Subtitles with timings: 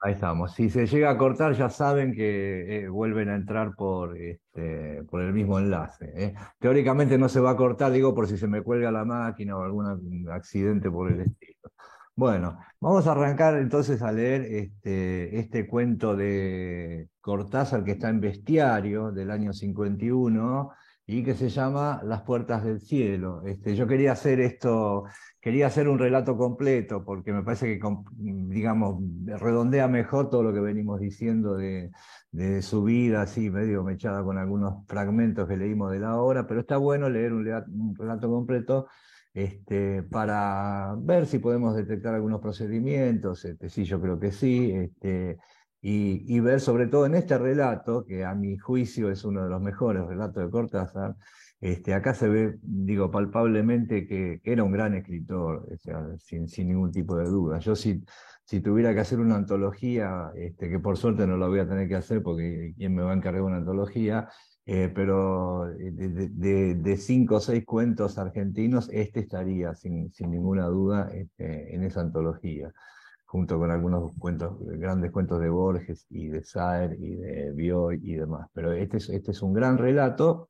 [0.00, 0.52] Ahí estamos.
[0.52, 5.22] Si se llega a cortar, ya saben que eh, vuelven a entrar por, este, por
[5.22, 6.12] el mismo enlace.
[6.14, 6.34] ¿eh?
[6.60, 9.62] Teóricamente no se va a cortar, digo, por si se me cuelga la máquina o
[9.62, 11.72] algún accidente por el estilo.
[12.14, 18.20] Bueno, vamos a arrancar entonces a leer este, este cuento de Cortázar que está en
[18.20, 20.70] Bestiario del año 51
[21.10, 23.42] y que se llama Las puertas del cielo.
[23.46, 25.04] Este, yo quería hacer esto,
[25.40, 30.60] quería hacer un relato completo, porque me parece que, digamos, redondea mejor todo lo que
[30.60, 31.90] venimos diciendo de,
[32.60, 36.76] su vida, así medio mechada con algunos fragmentos que leímos de la obra, pero está
[36.76, 38.86] bueno leer un, relato completo
[39.32, 45.38] este, para ver si podemos detectar algunos procedimientos, este, sí, yo creo que sí, este,
[45.80, 49.60] y, ver sobre todo en este relato, que a mi juicio es uno de los
[49.60, 51.16] mejores relatos de Cortázar,
[51.60, 55.66] este, acá se ve, digo, palpablemente que, era un gran escritor,
[56.18, 57.58] sin, ningún tipo de duda.
[57.58, 58.02] Yo si,
[58.44, 61.88] si tuviera que hacer una antología, este, que por suerte no lo voy a tener
[61.88, 64.28] que hacer porque quién me va a encargar una antología,
[64.66, 71.74] eh, pero de, cinco o seis cuentos argentinos, este estaría sin, sin ninguna duda este,
[71.74, 72.72] en esa antología
[73.28, 78.14] junto con algunos cuentos, grandes cuentos de Borges y de Saer y de Bioy y
[78.14, 78.48] demás.
[78.54, 80.48] Pero este es, este es un gran relato.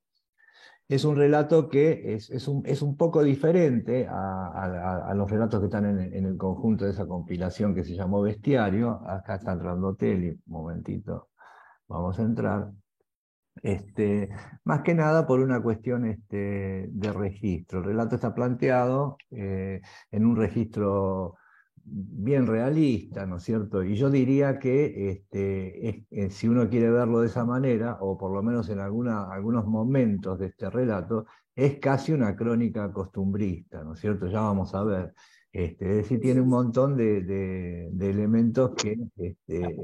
[0.87, 5.67] Es un relato que es, es, un, es un, poco diferente a, los relatos que
[5.67, 9.01] están en, el conjunto de esa compilación que se llamó Bestiario.
[9.07, 11.31] Acá está entrando Teli, momentito,
[11.89, 12.71] vamos a entrar.
[13.61, 14.29] Este,
[14.63, 17.81] más que nada por una cuestión este, de registro.
[17.81, 19.81] El relato está planteado eh,
[20.13, 21.35] en un registro
[21.91, 23.83] bien realista, ¿no es cierto?
[23.83, 28.33] Y yo diría que este, eh, si uno quiere verlo de esa manera, o por
[28.33, 33.95] lo menos en alguna, algunos momentos de este relato, es casi una crónica costumbrista, ¿no
[33.95, 34.27] es cierto?
[34.29, 35.15] Ya vamos a ver.
[35.53, 39.77] Este, es decir, tiene un montón de, elementos que este,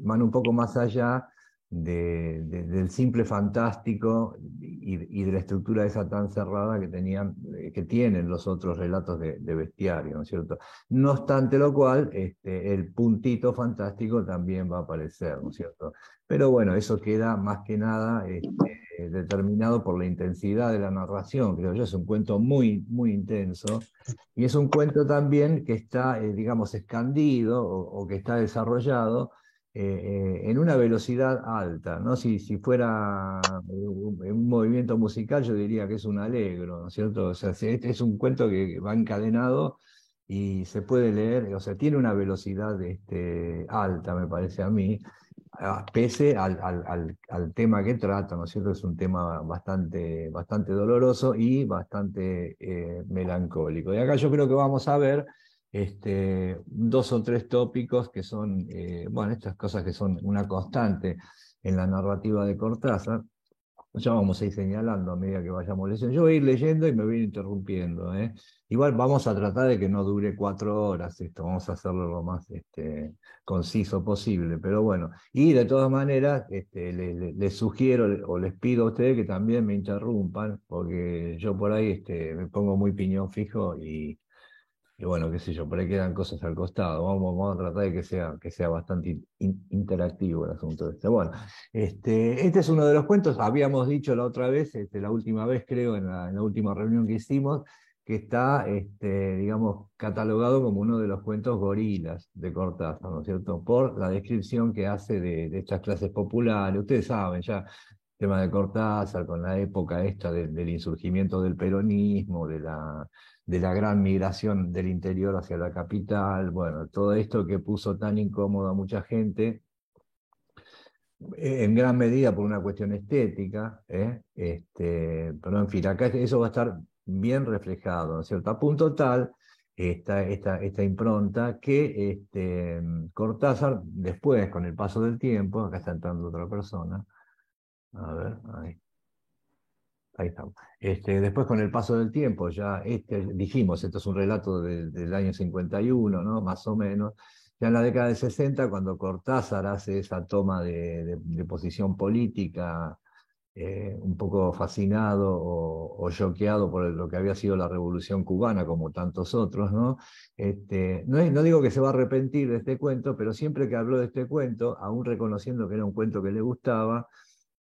[0.00, 1.28] van un poco más allá
[1.68, 8.28] del simple fantástico y, de la estructura esa tan cerrada que, tenían, eh, que tienen
[8.28, 10.58] los otros relatos de, bestiario, ¿no es cierto?
[10.90, 15.92] No obstante lo cual, este, el puntito fantástico también va a aparecer, ¿no es cierto?
[16.26, 21.56] Pero bueno, eso queda más que nada este, determinado por la intensidad de la narración,
[21.56, 23.80] creo yo, es un cuento muy, muy intenso,
[24.36, 29.32] y es un cuento también que está, eh, digamos, escandido o que está desarrollado
[29.78, 31.98] eh, en una velocidad alta.
[31.98, 32.16] ¿no?
[32.16, 37.28] Si, si fuera un, movimiento musical, yo diría que es un alegro, ¿no es cierto?
[37.28, 39.78] O sea, este es un cuento que va encadenado
[40.26, 44.98] y se puede leer, o sea, tiene una velocidad este, alta, me parece a mí,
[45.92, 48.70] pese al, al, al, tema que trata, ¿no es cierto?
[48.70, 53.92] Es un tema bastante, bastante doloroso y bastante eh, melancólico.
[53.92, 55.26] Y acá yo creo que vamos a ver
[55.72, 61.16] este, dos o tres tópicos que son, eh, bueno, estas cosas que son una constante
[61.62, 63.22] en la narrativa de Cortázar,
[63.98, 66.14] ya vamos a ir señalando a medida que vayamos leyendo.
[66.14, 68.14] Yo voy a ir leyendo y me voy interrumpiendo.
[68.14, 68.34] ¿eh?
[68.68, 72.22] Igual vamos a tratar de que no dure cuatro horas esto, vamos a hacerlo lo
[72.22, 75.10] más este, conciso posible, pero bueno.
[75.32, 79.74] Y de todas maneras, este, les, sugiero o les pido a ustedes que también me
[79.74, 82.04] interrumpan, porque yo por ahí
[82.36, 84.18] me pongo muy piñón fijo y,
[84.98, 87.04] y bueno, qué sé yo, por ahí quedan cosas al costado.
[87.04, 91.08] Vamos, vamos a tratar de que sea, que sea bastante interactivo el asunto este.
[91.08, 91.32] Bueno,
[91.72, 95.44] este, este es uno de los cuentos, habíamos dicho la otra vez, este, la última
[95.44, 97.62] vez creo, en la, última reunión que hicimos,
[98.06, 103.26] que está, este, digamos, catalogado como uno de los cuentos gorilas de Cortázar, ¿no es
[103.26, 103.62] cierto?
[103.62, 106.80] Por la descripción que hace de, de estas clases populares.
[106.80, 107.64] Ustedes saben, ya el
[108.16, 113.06] tema de Cortázar, con la época esta del insurgimiento del peronismo, de la
[113.46, 118.18] de la gran migración del interior hacia la capital, bueno, todo esto que puso tan
[118.18, 119.62] incómodo a mucha gente,
[121.36, 124.20] eh, en gran medida por una cuestión estética, ¿eh?
[124.34, 128.50] este, pero en fin, acá eso va a estar bien reflejado, ¿no es cierto?
[128.50, 129.32] A punto tal,
[129.76, 132.82] esta, esta, impronta que este,
[133.12, 137.04] Cortázar, después, con el paso del tiempo, acá está entrando otra persona,
[137.94, 138.80] a ver, ahí.
[140.18, 140.54] Ahí estamos.
[140.80, 145.14] Este, después, con el paso del tiempo, ya este, dijimos, esto es un relato del
[145.14, 146.40] año 51, ¿no?
[146.40, 147.14] más o menos.
[147.60, 151.18] Ya en la década de 60, cuando Cortázar hace esa toma de,
[151.48, 152.98] posición política,
[153.54, 158.90] eh, un poco fascinado o, choqueado por lo que había sido la revolución cubana, como
[158.92, 159.98] tantos otros, ¿no?
[160.36, 163.76] Este, no, no digo que se va a arrepentir de este cuento, pero siempre que
[163.76, 167.08] habló de este cuento, aún reconociendo que era un cuento que le gustaba,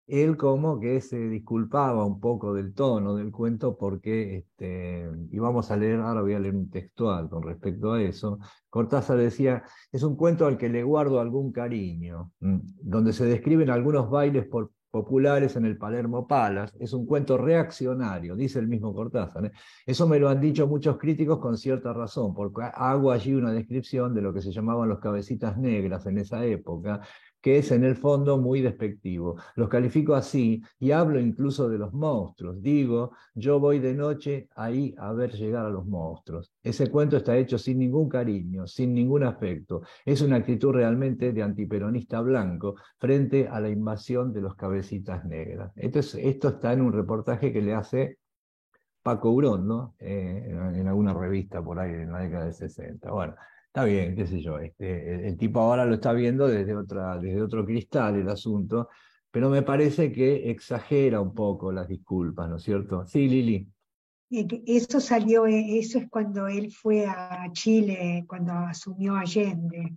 [0.06, 5.70] él como que se disculpaba un poco del tono del cuento porque, este, y vamos
[5.70, 8.38] a leer, ahora voy a leer un textual con respecto a eso,
[8.68, 14.10] Cortázar decía, es un cuento al que le guardo algún cariño, donde se describen algunos
[14.10, 14.46] bailes
[14.90, 19.46] populares en el Palermo Palace, es un cuento reaccionario, dice el mismo Cortázar.
[19.46, 19.52] ¿eh?
[19.86, 24.14] Eso me lo han dicho muchos críticos con cierta razón, porque hago allí una descripción
[24.14, 27.00] de lo que se llamaban los cabecitas negras en esa época,
[27.42, 29.36] que es en el fondo muy despectivo.
[29.56, 32.62] Los califico así y hablo incluso de los monstruos.
[32.62, 36.54] Digo, yo voy de noche ahí a ver llegar a los monstruos.
[36.62, 39.82] Ese cuento está hecho sin ningún cariño, sin ningún afecto.
[40.04, 45.72] Es una actitud realmente de antiperonista blanco frente a la invasión de los cabecitas negras.
[45.76, 48.18] Esto, está en un reportaje que le hace
[49.02, 49.94] Paco Urón, ¿no?
[49.98, 53.10] Eh, en, alguna revista por ahí en la década de 60.
[53.10, 53.34] Bueno,
[53.74, 54.58] Está bien, qué sé yo.
[54.58, 58.90] Este, el, tipo ahora lo está viendo desde, otra, desde otro cristal el asunto,
[59.30, 63.06] pero me parece que exagera un poco las disculpas, ¿no es cierto?
[63.06, 63.66] Sí, Lili.
[64.28, 69.96] Eso salió, eh, eso es cuando él fue a Chile, cuando asumió Allende,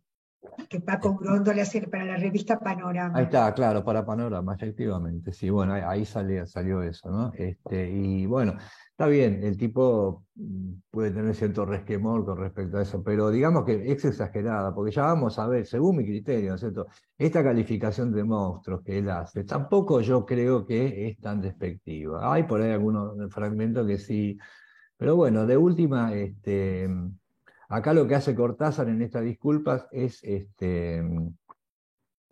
[0.70, 3.18] que Paco Grondo le hace para la revista Panorama.
[3.18, 5.32] Ahí está, claro, para Panorama, efectivamente.
[5.32, 7.32] Sí, bueno, ahí, salió, salió eso, ¿no?
[7.36, 8.56] Este, y bueno,
[8.98, 13.66] Está bien, el tipo mm, puede tener cierto resquemor con respecto a eso, pero digamos
[13.66, 16.88] que es exagerada, porque ya vamos a ver, según mi criterio, ¿no es cierto?
[17.18, 22.34] Esta calificación de monstruos que él hace, tampoco yo creo que es tan despectiva.
[22.34, 24.38] Hay por ahí algunos fragmentos que sí,
[24.96, 26.90] pero bueno, de última, este,
[27.70, 31.04] acá lo que hace Cortázar en estas disculpas es este,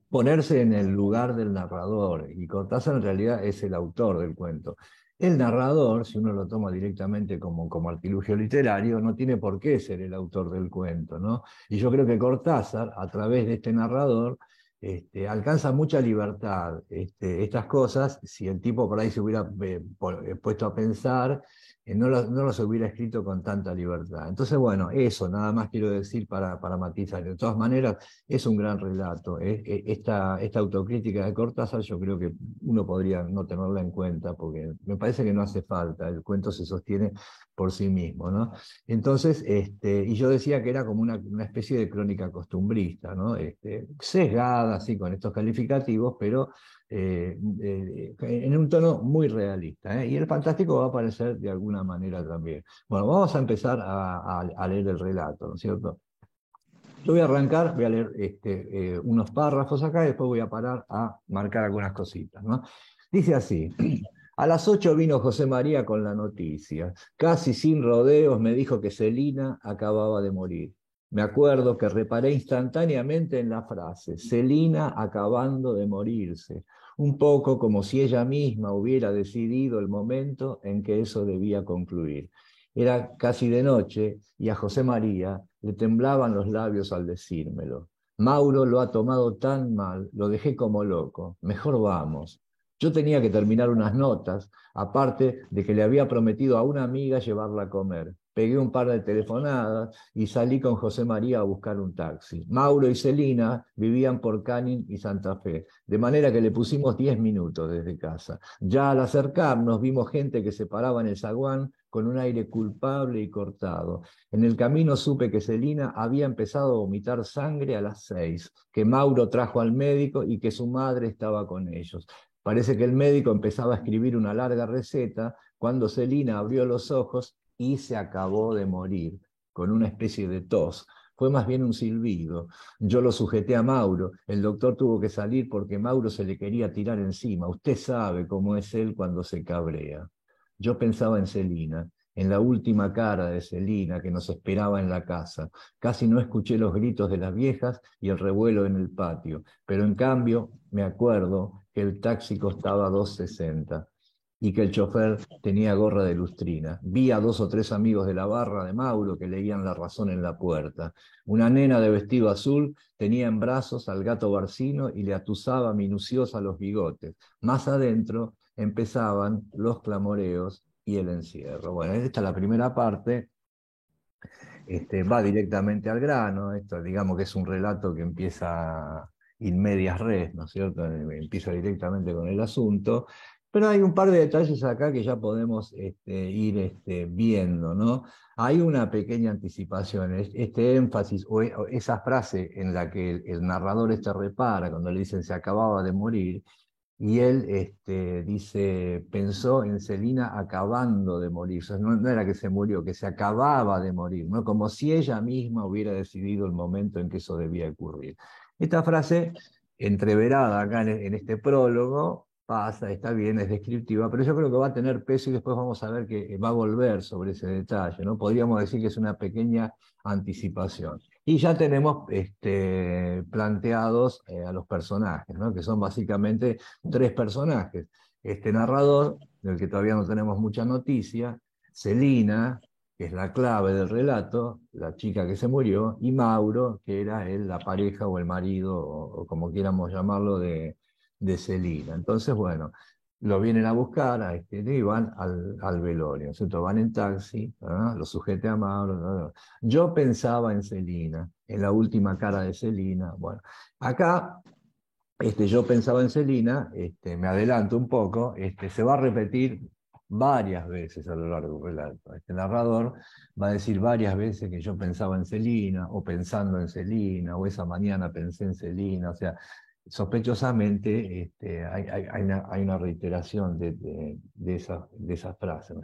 [0.09, 4.75] ponerse en el lugar del narrador, y Cortázar en realidad es el autor del cuento.
[5.17, 9.79] El narrador, si uno lo toma directamente como, como artilugio literario, no tiene por qué
[9.79, 11.17] ser el autor del cuento.
[11.17, 11.43] ¿no?
[11.69, 14.37] Y yo creo que Cortázar, a través de este narrador,
[14.83, 16.83] este, alcanza mucha libertad.
[16.89, 19.81] Este, estas cosas, si el tipo por ahí se hubiera eh,
[20.25, 21.41] eh, puesto a pensar,
[21.85, 24.29] no, no, los hubiera escrito con tanta libertad.
[24.29, 27.23] Entonces, bueno, eso nada más quiero decir para, para matizar.
[27.23, 27.97] De todas maneras,
[28.27, 29.39] es un gran relato.
[29.39, 29.61] ¿eh?
[29.65, 32.31] E, esta, esta autocrítica de Cortázar yo creo que
[32.61, 36.07] uno podría no tenerla en cuenta porque me parece que no hace falta.
[36.07, 37.11] El cuento se sostiene
[37.53, 38.31] por sí mismo.
[38.31, 38.53] ¿no?
[38.87, 43.35] Entonces, este, y yo decía que era como una, una especie de crónica costumbrista, ¿no?
[43.35, 46.49] este, sesgada así con estos calificativos, pero
[46.95, 49.99] eh, en un tono muy realista.
[49.99, 50.09] ¿eh?
[50.09, 52.63] Y el fantástico va a aparecer de alguna manera también.
[52.87, 55.97] Bueno, vamos a empezar a, leer el relato, ¿no es cierto?
[57.03, 60.39] Yo voy a arrancar, voy a leer este, eh, unos párrafos acá y después voy
[60.39, 62.43] a parar a marcar algunas cositas.
[63.11, 63.75] Dice así.
[64.35, 66.91] A las ocho vino José María con la noticia.
[67.15, 70.73] Casi sin rodeos me dijo que Celina acababa de morir.
[71.11, 76.63] Me acuerdo que reparé instantáneamente en la frase, Celina acabando de morirse
[76.97, 82.29] un poco como si ella misma hubiera decidido el momento en que eso debía concluir.
[82.75, 87.89] Era casi de noche y a José María le temblaban los labios al decírmelo.
[88.17, 91.37] Mauro lo ha tomado tan mal, lo dejé como loco.
[91.41, 92.41] Mejor vamos.
[92.79, 97.19] Yo tenía que terminar unas notas, aparte de que le había prometido a una amiga
[97.19, 101.79] llevarla a comer pegué un par de telefonadas y salí con José María a buscar
[101.79, 102.45] un taxi.
[102.49, 107.19] Mauro y Celina vivían por Canin y Santa Fe, de manera que le pusimos 10
[107.19, 108.39] minutos desde casa.
[108.59, 113.21] Ya al acercarnos vimos gente que se paraba en el zaguán con un aire culpable
[113.21, 114.01] y cortado.
[114.31, 118.83] En el camino supe que Celina había empezado a vomitar sangre a las seis, que
[118.83, 122.07] Mauro trajo al médico y que su madre estaba con ellos.
[122.41, 127.37] Parece que el médico empezaba a escribir una larga receta cuando Celina abrió los ojos
[127.57, 129.19] y se acabó de morir
[129.51, 130.87] con una especie de tos.
[131.15, 132.47] Fue más bien un silbido.
[132.79, 134.11] Yo lo sujeté a Mauro.
[134.27, 137.47] El doctor tuvo que salir porque Mauro se le quería tirar encima.
[137.47, 140.07] Usted sabe cómo es él cuando se cabrea.
[140.57, 145.05] Yo pensaba en Celina, en la última cara de Celina que nos esperaba en la
[145.05, 145.49] casa.
[145.79, 149.83] Casi no escuché los gritos de las viejas y el revuelo en el patio, pero
[149.83, 153.87] en cambio me acuerdo que el taxi costaba 2.60
[154.43, 156.77] y que el chofer tenía gorra de lustrina.
[156.83, 160.09] Vi a dos o tres amigos de la barra de Mauro que leían la razón
[160.09, 160.93] en la puerta.
[161.23, 166.41] Una nena de vestido azul tenía en brazos al gato barcino y le atusaba minuciosa
[166.41, 167.15] los bigotes.
[167.39, 171.71] Más adentro empezaban los clamoreos y el encierro.
[171.71, 173.29] Bueno, esta es la primera parte.
[174.67, 176.53] Este, va directamente al grano.
[176.53, 179.09] Esto, digamos que es un relato que empieza
[179.43, 180.85] in medias res, ¿no es cierto?
[180.85, 183.07] Empieza directamente con el asunto.
[183.53, 188.03] Pero hay un par de detalles acá que ya podemos este, ir este, viendo, ¿no?
[188.35, 194.11] Hay una pequeña anticipación, este énfasis o esa frase en la que el, narrador este
[194.11, 196.43] repara cuando le dicen se acababa de morir,
[196.97, 202.49] y él este, dice, pensó en Celina acabando de morir, no, no, era que se
[202.49, 204.43] murió, que se acababa de morir, ¿no?
[204.43, 208.17] como si ella misma hubiera decidido el momento en que eso debía ocurrir.
[208.57, 209.33] Esta frase,
[209.77, 214.67] entreverada acá en, este prólogo, pasa, está bien, es descriptiva, pero yo creo que va
[214.67, 218.03] a tener peso y después vamos a ver que va a volver sobre ese detalle,
[218.03, 218.17] ¿no?
[218.17, 219.73] Podríamos decir que es una pequeña
[220.03, 220.99] anticipación.
[221.25, 225.53] Y ya tenemos este, planteados eh, a los personajes, ¿no?
[225.53, 226.57] que son básicamente
[226.89, 227.87] tres personajes.
[228.21, 231.37] Este narrador, del que todavía no tenemos mucha noticia,
[231.73, 232.59] Celina,
[232.97, 237.29] que es la clave del relato, la chica que se murió, y Mauro, que era
[237.29, 240.77] él, la pareja o el marido, o, como quieramos llamarlo, de,
[241.23, 241.95] de Celina.
[241.95, 242.71] Entonces, bueno,
[243.21, 246.61] lo vienen a buscar este, y van al, al velorio, ¿cierto?
[246.61, 249.33] Van en taxi, lo sujete a Mauro.
[249.61, 253.13] Yo pensaba en Celina, en la última cara de Celina.
[253.17, 253.41] Bueno,
[253.79, 254.41] acá
[255.19, 259.69] este, yo pensaba en Celina, este, me adelanto un poco, este, se va a repetir
[260.09, 262.13] varias veces a lo largo del relato.
[262.13, 262.93] Este narrador
[263.41, 267.47] va a decir varias veces que yo pensaba en Celina, o pensando en Celina, o
[267.47, 269.37] esa mañana pensé en Celina, o sea,
[269.85, 273.73] sospechosamente este, hay, una, reiteración de,
[274.35, 275.77] de, esa, esas frases.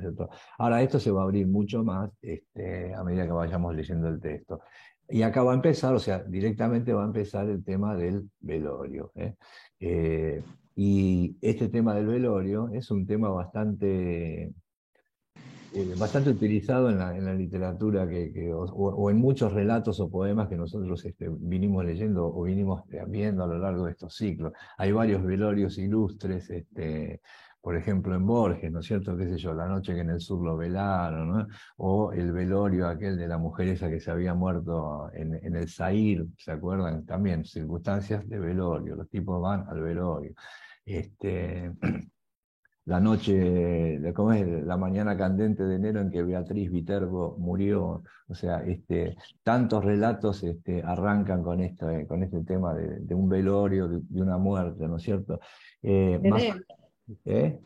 [0.58, 4.20] Ahora, esto se va a abrir mucho más este, a medida que vayamos leyendo el
[4.20, 4.62] texto.
[5.10, 9.12] Y acá va a empezar, o sea, directamente va a empezar el tema del velorio.
[9.16, 9.36] ¿eh?
[9.80, 10.44] Eh,
[10.76, 14.54] y este tema del velorio es un tema bastante
[15.74, 21.06] eh, bastante utilizado en la, literatura que, o, en muchos relatos o poemas que nosotros
[21.06, 24.54] este, vinimos leyendo o vinimos viendo a lo largo de estos ciclos.
[24.78, 27.22] Hay varios velorios ilustres, este,
[27.62, 29.16] por ejemplo en Borges, ¿no es cierto?
[29.18, 29.54] ¿Qué sé yo?
[29.54, 31.48] La noche que en el sur lo velaron, ¿no?
[31.78, 35.70] O el velorio aquel de la mujer esa que se había muerto en, en el
[35.70, 37.06] Zair, ¿se acuerdan?
[37.06, 40.34] También circunstancias de velorio, los tipos van al velorio.
[40.86, 41.72] Este,
[42.90, 44.48] la noche, ¿cómo es?
[44.66, 48.02] la mañana candente de enero en que Beatriz Viterbo murió.
[48.28, 53.88] O sea, este, tantos relatos este, arrancan con, esto, con este tema de, un velorio,
[53.88, 55.40] de, una muerte, ¿no es cierto?
[55.84, 56.64] Eh, de, Nevi.
[57.26, 57.60] ¿eh?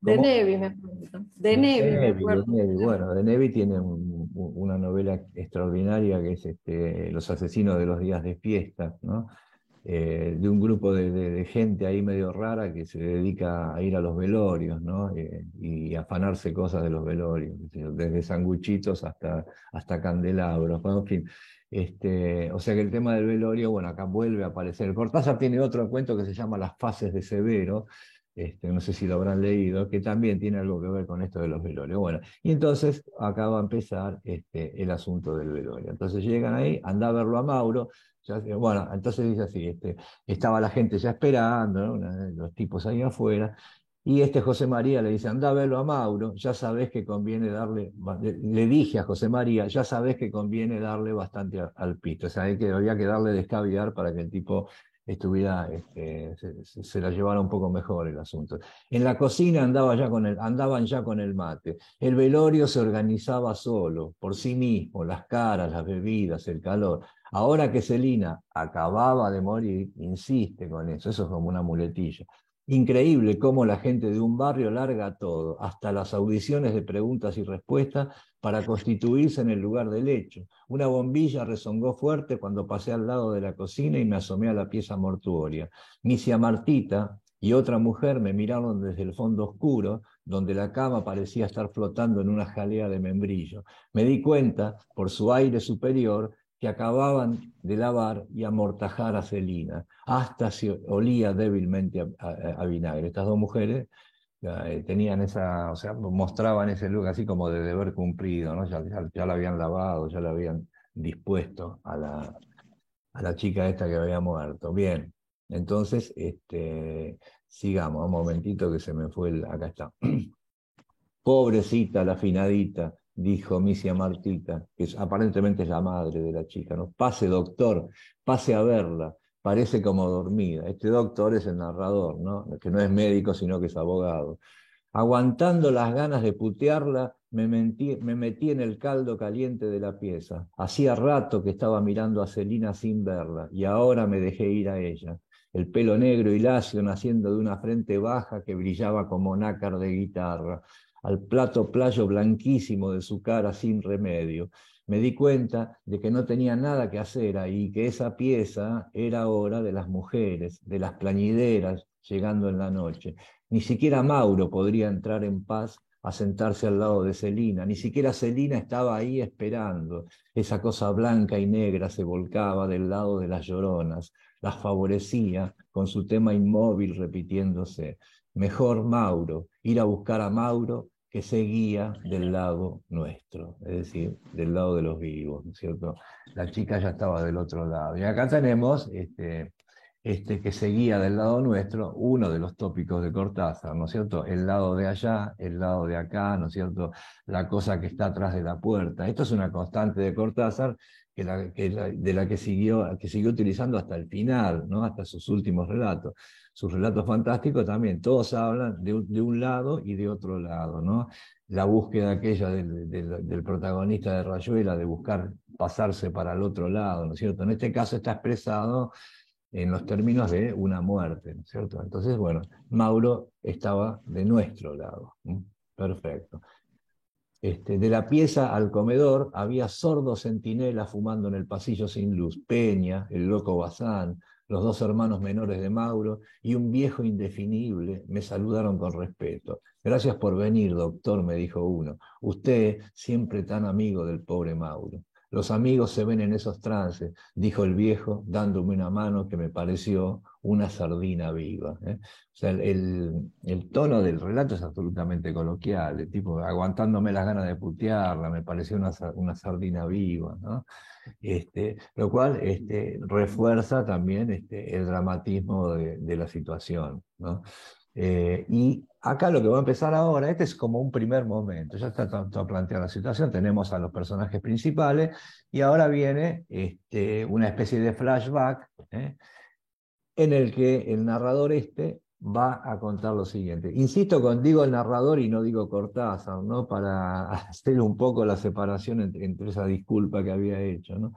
[0.00, 1.24] de Nevi, me acuerdo.
[1.36, 7.84] De Nevi, Bueno, de Nevi tiene una novela extraordinaria que es este, Los asesinos de
[7.84, 9.28] los días de fiesta, ¿no?
[9.86, 14.00] Eh, de un grupo de, gente ahí medio rara que se dedica a ir a
[14.00, 15.14] los velorios, ¿no?
[15.14, 21.28] Eh, y afanarse cosas de los velorios, desde sanguchitos hasta, hasta candelabros, en fin.
[21.70, 24.94] Este, o sea que el tema del velorio, bueno, acá vuelve a aparecer.
[24.94, 27.86] Cortázar tiene otro cuento que se llama Las fases de Severo,
[28.34, 31.40] este, no sé si lo habrán leído, que también tiene algo que ver con esto
[31.40, 31.98] de los velorios.
[31.98, 35.90] Bueno, y entonces acá va a empezar este, el asunto del velorio.
[35.90, 37.90] Entonces llegan ahí, anda a verlo a Mauro,
[38.56, 43.56] bueno, entonces dice así, este, estaba la gente ya esperando, los tipos ahí afuera,
[44.06, 47.48] y este José María le dice, anda a verlo a Mauro, ya sabes que conviene
[47.48, 47.92] darle,
[48.42, 52.44] le dije a José María, ya sabes que conviene darle bastante al pito, o sea,
[52.44, 54.68] hay que, había que darle descaviar para que el tipo
[55.06, 58.58] estuviera, este, se, la llevara un poco mejor el asunto.
[58.90, 61.76] En la cocina andaba ya con el, andaban ya con el mate.
[61.98, 67.00] El velorio se organizaba solo, por sí mismo, las caras, las bebidas, el calor.
[67.34, 72.24] Ahora que Celina acababa de morir, insiste con eso, eso es como una muletilla.
[72.68, 77.42] Increíble cómo la gente de un barrio larga todo, hasta las audiciones de preguntas y
[77.42, 80.46] respuestas, para constituirse en el lugar del hecho.
[80.68, 84.54] Una bombilla rezongó fuerte cuando pasé al lado de la cocina y me asomé a
[84.54, 85.68] la pieza mortuoria.
[86.04, 91.46] Misia Martita y otra mujer me miraron desde el fondo oscuro, donde la cama parecía
[91.46, 93.64] estar flotando en una jalea de membrillo.
[93.92, 96.32] Me di cuenta, por su aire superior,
[96.64, 99.84] que acababan de lavar y amortajar a Celina.
[100.06, 103.08] Hasta se olía débilmente a, vinagre.
[103.08, 103.86] Estas dos mujeres
[104.40, 108.64] eh, tenían esa, o sea, mostraban ese look así como de deber cumplido, ¿no?
[108.64, 112.34] Ya, ya, la habían lavado, ya la habían dispuesto a la,
[113.12, 114.72] a la chica esta que había muerto.
[114.72, 115.12] Bien,
[115.50, 119.92] entonces, este, sigamos, un momentito que se me fue el, acá está.
[121.22, 126.92] Pobrecita, la afinadita, dijo Misia Martita, que aparentemente es la madre de la chica, ¿no?
[126.96, 127.88] Pase, doctor,
[128.24, 130.68] pase a verla, parece como dormida.
[130.68, 132.46] Este doctor es el narrador, ¿no?
[132.60, 134.38] Que no es médico, sino que es abogado.
[134.92, 140.48] Aguantando las ganas de putearla, me, me metí en el caldo caliente de la pieza.
[140.56, 144.78] Hacía rato que estaba mirando a Celina sin verla, y ahora me dejé ir a
[144.78, 145.18] ella.
[145.52, 149.88] El pelo negro y lacio naciendo de una frente baja que brillaba como nácar de
[149.88, 150.62] guitarra
[151.04, 154.50] al plato playo blanquísimo de su cara sin remedio.
[154.86, 159.28] me di cuenta de que no tenía nada que hacer ahí, que esa pieza era
[159.28, 163.14] hora de las mujeres, de las plañideras llegando en la noche.
[163.48, 168.12] Ni siquiera Mauro podría entrar en paz a sentarse al lado de Celina, ni siquiera
[168.12, 170.06] Celina estaba ahí esperando.
[170.34, 175.86] Esa cosa blanca y negra se volcaba del lado de las lloronas, las favorecía con
[175.86, 177.98] su tema inmóvil repitiéndose.
[178.34, 184.52] Mejor Mauro, ir a buscar a Mauro que seguía del lado nuestro, es decir, del
[184.52, 185.94] lado de los vivos, ¿no es cierto?
[186.34, 187.96] La chica ya estaba del otro lado.
[187.96, 189.52] Y acá tenemos este,
[190.02, 194.26] este, que seguía del lado nuestro, uno de los tópicos de Cortázar, ¿no es cierto?
[194.26, 196.90] El lado de allá, el lado de acá, ¿no es cierto?
[197.26, 199.06] La cosa que está atrás de la puerta.
[199.06, 200.76] Esto es una constante de Cortázar
[201.16, 204.84] de la que siguió, que siguió utilizando hasta el final, ¿no?
[204.84, 206.14] hasta sus últimos relatos
[206.54, 211.08] sus relatos fantásticos también, todos hablan de, un lado y de otro lado, ¿no?
[211.48, 217.14] La búsqueda aquella del, protagonista de Rayuela de buscar pasarse para el otro lado, ¿no
[217.14, 217.42] es cierto?
[217.42, 218.92] En este caso está expresado
[219.50, 221.82] en los términos de una muerte, ¿no es cierto?
[221.82, 225.16] Entonces, bueno, Mauro estaba de nuestro lado.
[225.74, 226.40] Perfecto.
[227.44, 232.40] Este, de la pieza al comedor había sordos centinelas fumando en el pasillo sin luz.
[232.46, 238.22] Peña, el loco Bazán, los dos hermanos menores de Mauro y un viejo indefinible me
[238.22, 239.60] saludaron con respeto.
[239.82, 241.98] Gracias por venir, doctor, me dijo uno.
[242.22, 245.02] Usted, siempre tan amigo del pobre Mauro.
[245.34, 249.48] Los amigos se ven en esos trances, dijo el viejo, dándome una mano que me
[249.48, 251.76] pareció una sardina viva.
[251.84, 251.98] ¿eh?
[252.40, 258.30] El, el, tono del relato es absolutamente coloquial, de tipo aguantándome las ganas de putearla,
[258.30, 260.38] me pareció una, una sardina viva.
[261.20, 267.02] Este, lo cual este, refuerza también este, el dramatismo de, la situación.
[267.96, 271.76] Eh, y acá lo que va a empezar ahora, este es como un primer momento,
[271.76, 275.16] ya está toda planteada la situación, tenemos a los personajes principales
[275.52, 279.16] y ahora viene este, una especie de flashback ¿eh?
[280.16, 283.70] en el que el narrador este va a contar lo siguiente.
[283.74, 286.66] Insisto con digo el narrador y no digo Cortázar, ¿no?
[286.66, 290.98] para hacer un poco la separación entre, esa disculpa que había hecho.
[290.98, 291.12] ¿no?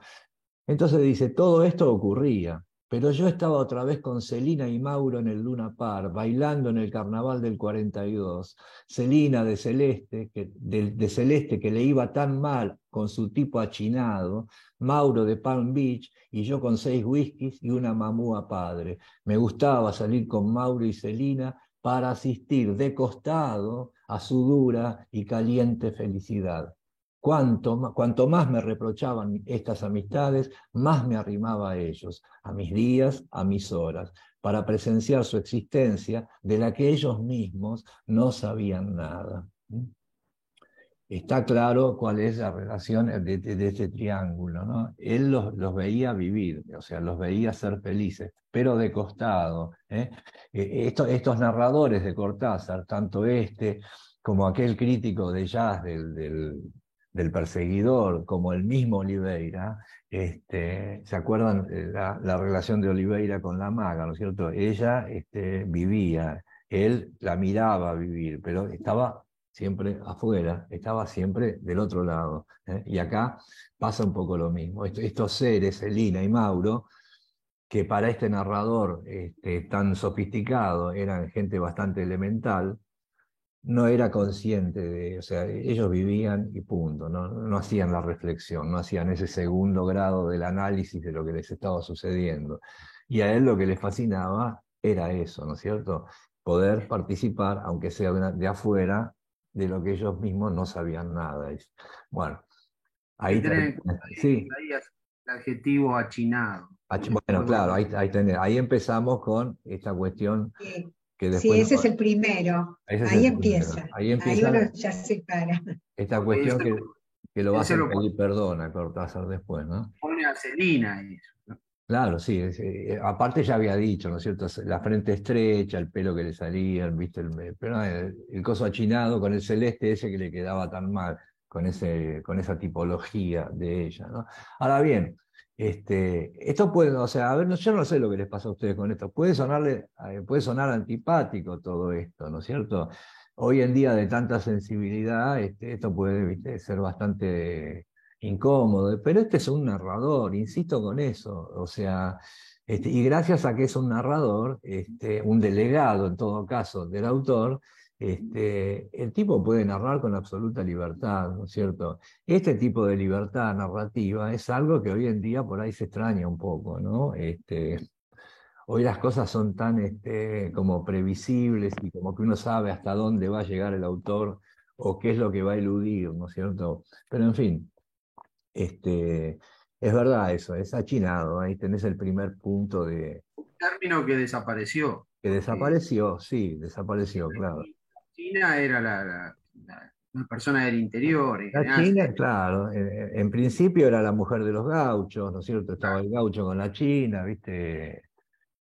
[0.66, 5.28] Entonces dice, todo esto ocurría, pero yo estaba otra vez con Celina y Mauro en
[5.28, 8.56] el Luna Par, bailando en el carnaval del 42.
[8.86, 14.48] Celina de Celeste, que, de, Celeste que le iba tan mal con su tipo achinado,
[14.78, 18.98] Mauro de Palm Beach y yo con seis whiskies y una mamúa padre.
[19.24, 25.26] Me gustaba salir con Mauro y Celina para asistir de costado a su dura y
[25.26, 26.74] caliente felicidad.
[27.20, 33.44] Cuanto, más me reprochaban estas amistades, más me arrimaba a ellos, a mis días, a
[33.44, 39.46] mis horas, para presenciar su existencia de la que ellos mismos no sabían nada.
[41.08, 44.64] Está claro cuál es la relación de, este triángulo.
[44.64, 44.94] ¿no?
[44.98, 49.72] Él los, los, veía vivir, o sea, los veía ser felices, pero de costado.
[49.88, 50.10] ¿eh?
[50.52, 53.80] Eh, estos, estos narradores de Cortázar, tanto este
[54.22, 56.62] como aquel crítico de jazz del
[57.32, 59.78] perseguidor, como el mismo Oliveira,
[60.10, 64.50] este, ¿se acuerdan eh, la, la, relación de Oliveira con la maga, ¿no es cierto?
[64.50, 69.24] Ella este, vivía, él la miraba vivir, pero estaba
[69.58, 72.46] siempre afuera, estaba siempre del otro lado.
[72.66, 72.82] ¿eh?
[72.86, 73.38] Y acá
[73.76, 74.84] pasa un poco lo mismo.
[74.84, 76.86] Estos seres, Elina y Mauro,
[77.68, 82.78] que para este narrador este, tan sofisticado eran gente bastante elemental,
[83.62, 88.70] no era consciente de, o sea, ellos vivían y punto, no, no hacían la reflexión,
[88.70, 92.60] no hacían ese segundo grado del análisis de lo que les estaba sucediendo.
[93.08, 96.06] Y a él lo que le fascinaba era eso, ¿no es cierto?
[96.42, 99.14] Poder participar, aunque sea de, afuera,
[99.52, 101.50] de lo que ellos mismos no sabían nada.
[102.10, 102.40] Bueno,
[103.18, 103.42] ahí,
[104.20, 104.46] sí.
[104.58, 106.68] el adjetivo achinado.
[107.26, 110.54] Bueno, claro, ahí, ahí, ahí empezamos con esta cuestión
[111.38, 112.78] sí, ese es el primero.
[112.86, 113.88] Ahí empieza.
[113.92, 114.48] Ahí empieza.
[114.48, 115.60] Ahí uno ya se para.
[115.96, 116.76] Esta cuestión que,
[117.34, 119.92] que, lo va a hacer pedir perdón a Cortázar después, ¿no?
[120.00, 121.58] Pone a Celina eso.
[121.88, 122.38] Claro, sí.
[122.38, 124.46] Eh, aparte ya había dicho, ¿no es cierto?
[124.66, 127.22] La frente estrecha, el pelo que le salía, ¿viste?
[127.22, 131.18] El, pero, el, el coso achinado con el celeste ese que le quedaba tan mal,
[131.48, 134.26] con, ese, con esa tipología de ella, ¿no?
[134.58, 135.16] Ahora bien,
[135.58, 138.52] este, esto puede, o sea, a ver, yo no sé lo que les pasa a
[138.52, 139.10] ustedes con esto.
[139.10, 142.90] Puede, sonarle, eh, puede sonar antipático todo esto, ¿no es cierto?
[143.34, 147.88] Hoy en día de tanta sensibilidad, este, esto puede ser bastante
[148.20, 152.18] incómodo, pero este es un narrador, insisto con eso, o sea,
[152.66, 154.60] este, y gracias a que es un narrador,
[155.24, 157.60] un delegado en todo caso del autor,
[157.98, 161.98] este, el tipo puede narrar con absoluta libertad, ¿no es cierto?
[162.26, 166.28] Este tipo de libertad narrativa es algo que hoy en día por ahí se extraña
[166.28, 167.14] un poco, ¿no?
[167.14, 167.78] Este,
[168.66, 173.28] hoy las cosas son tan este, como previsibles y como que uno sabe hasta dónde
[173.28, 174.38] va a llegar el autor
[174.76, 176.84] o qué es lo que va a eludir, ¿no es cierto?
[177.10, 177.72] Pero en fin,
[178.54, 179.38] este,
[179.80, 183.24] es verdad eso, es achinado, ahí tenés el primer punto de...
[183.34, 185.08] Un término que desapareció.
[185.20, 187.64] Que desapareció, sí, desapareció, claro.
[188.18, 189.36] China era la,
[190.12, 191.40] una persona del interior.
[191.52, 195.74] La China, claro, en, principio era la mujer de los gauchos, ¿no es cierto?
[195.74, 198.02] Estaba el gaucho con la China, ¿viste?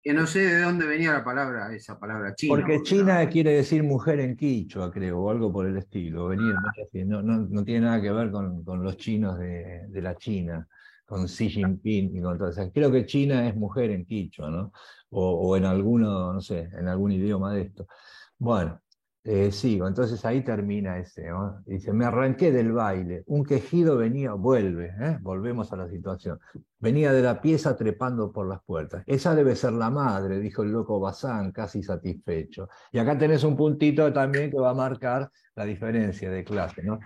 [0.02, 2.56] Que no sé de dónde venía la palabra, esa palabra china.
[2.56, 6.28] Porque China quiere decir mujer en quichua, creo, o algo por el estilo.
[6.28, 6.56] Venir,
[7.06, 10.66] no, no, no tiene nada que ver con, con los chinos de, de la China
[11.06, 12.72] con Xi Jinping y con todo eso.
[12.74, 14.72] Creo que China es mujer en quichua, ¿no?
[15.10, 17.88] O, o, en alguno, no sé, en algún idioma de esto.
[18.38, 18.83] Bueno,
[19.26, 21.28] eh, sigo, entonces ahí termina ese.
[21.66, 25.18] Dice, me arranqué del baile, un quejido venía, vuelve, ¿eh?
[25.22, 26.40] volvemos a la situación.
[26.80, 29.02] Venía de la pieza trepando por las puertas.
[29.06, 32.68] Esa debe ser la madre, dijo el loco Bazán, casi satisfecho.
[32.92, 37.00] Y acá tenés un puntito también que va a marcar la diferencia de clase, ¿no?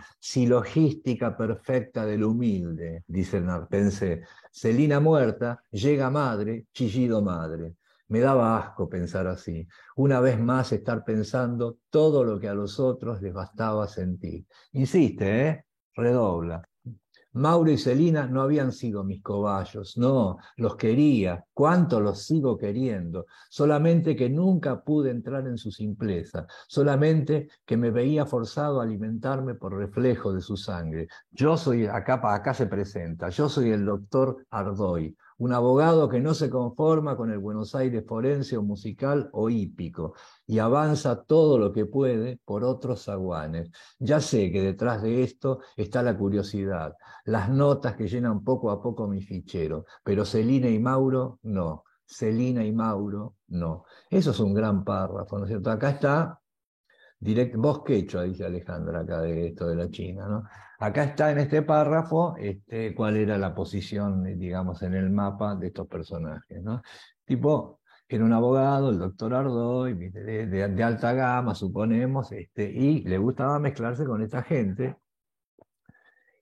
[0.48, 4.24] logística perfecta del humilde, dice el narpense.
[4.52, 7.76] Celina muerta, llega madre, chillido madre.
[8.10, 9.68] Me daba asco pensar así.
[9.96, 14.46] Una vez más estar pensando todo lo que a los otros les bastaba sentir.
[14.72, 15.66] Insiste, ¿eh?
[15.94, 16.64] Redobla.
[17.38, 23.28] Mauro y Celina no habían sido mis cobayos, no, los quería, cuánto los sigo queriendo,
[23.50, 29.54] solamente que nunca pude entrar en su simpleza, solamente que me veía forzado a alimentarme
[29.54, 31.08] por reflejo de su sangre.
[31.30, 36.34] Yo soy, acá, acá se presenta, yo soy el doctor Ardoy, un abogado que no
[36.34, 40.14] se conforma con el Buenos Aires forense o musical o hípico
[40.46, 43.70] y avanza todo lo que puede por otros zaguanes.
[44.00, 46.96] Ya sé que detrás de esto está la curiosidad,
[47.26, 51.84] las notas que llenan poco a poco mi fichero, pero Celina y Mauro no.
[52.06, 53.84] Celina y Mauro no.
[54.10, 55.70] Eso es un gran párrafo, ¿no es cierto?
[55.70, 56.40] Acá está
[57.20, 60.44] Direct, vos quechua, dice Alejandra acá de esto de la China, ¿no?
[60.80, 65.68] Acá está en este párrafo este, cuál era la posición, digamos, en el mapa de
[65.68, 66.82] estos personajes, ¿no?
[67.26, 73.18] Tipo, era un abogado, el doctor Ardoy, de, de, alta gama, suponemos, este, y le
[73.18, 74.96] gustaba mezclarse con esta gente,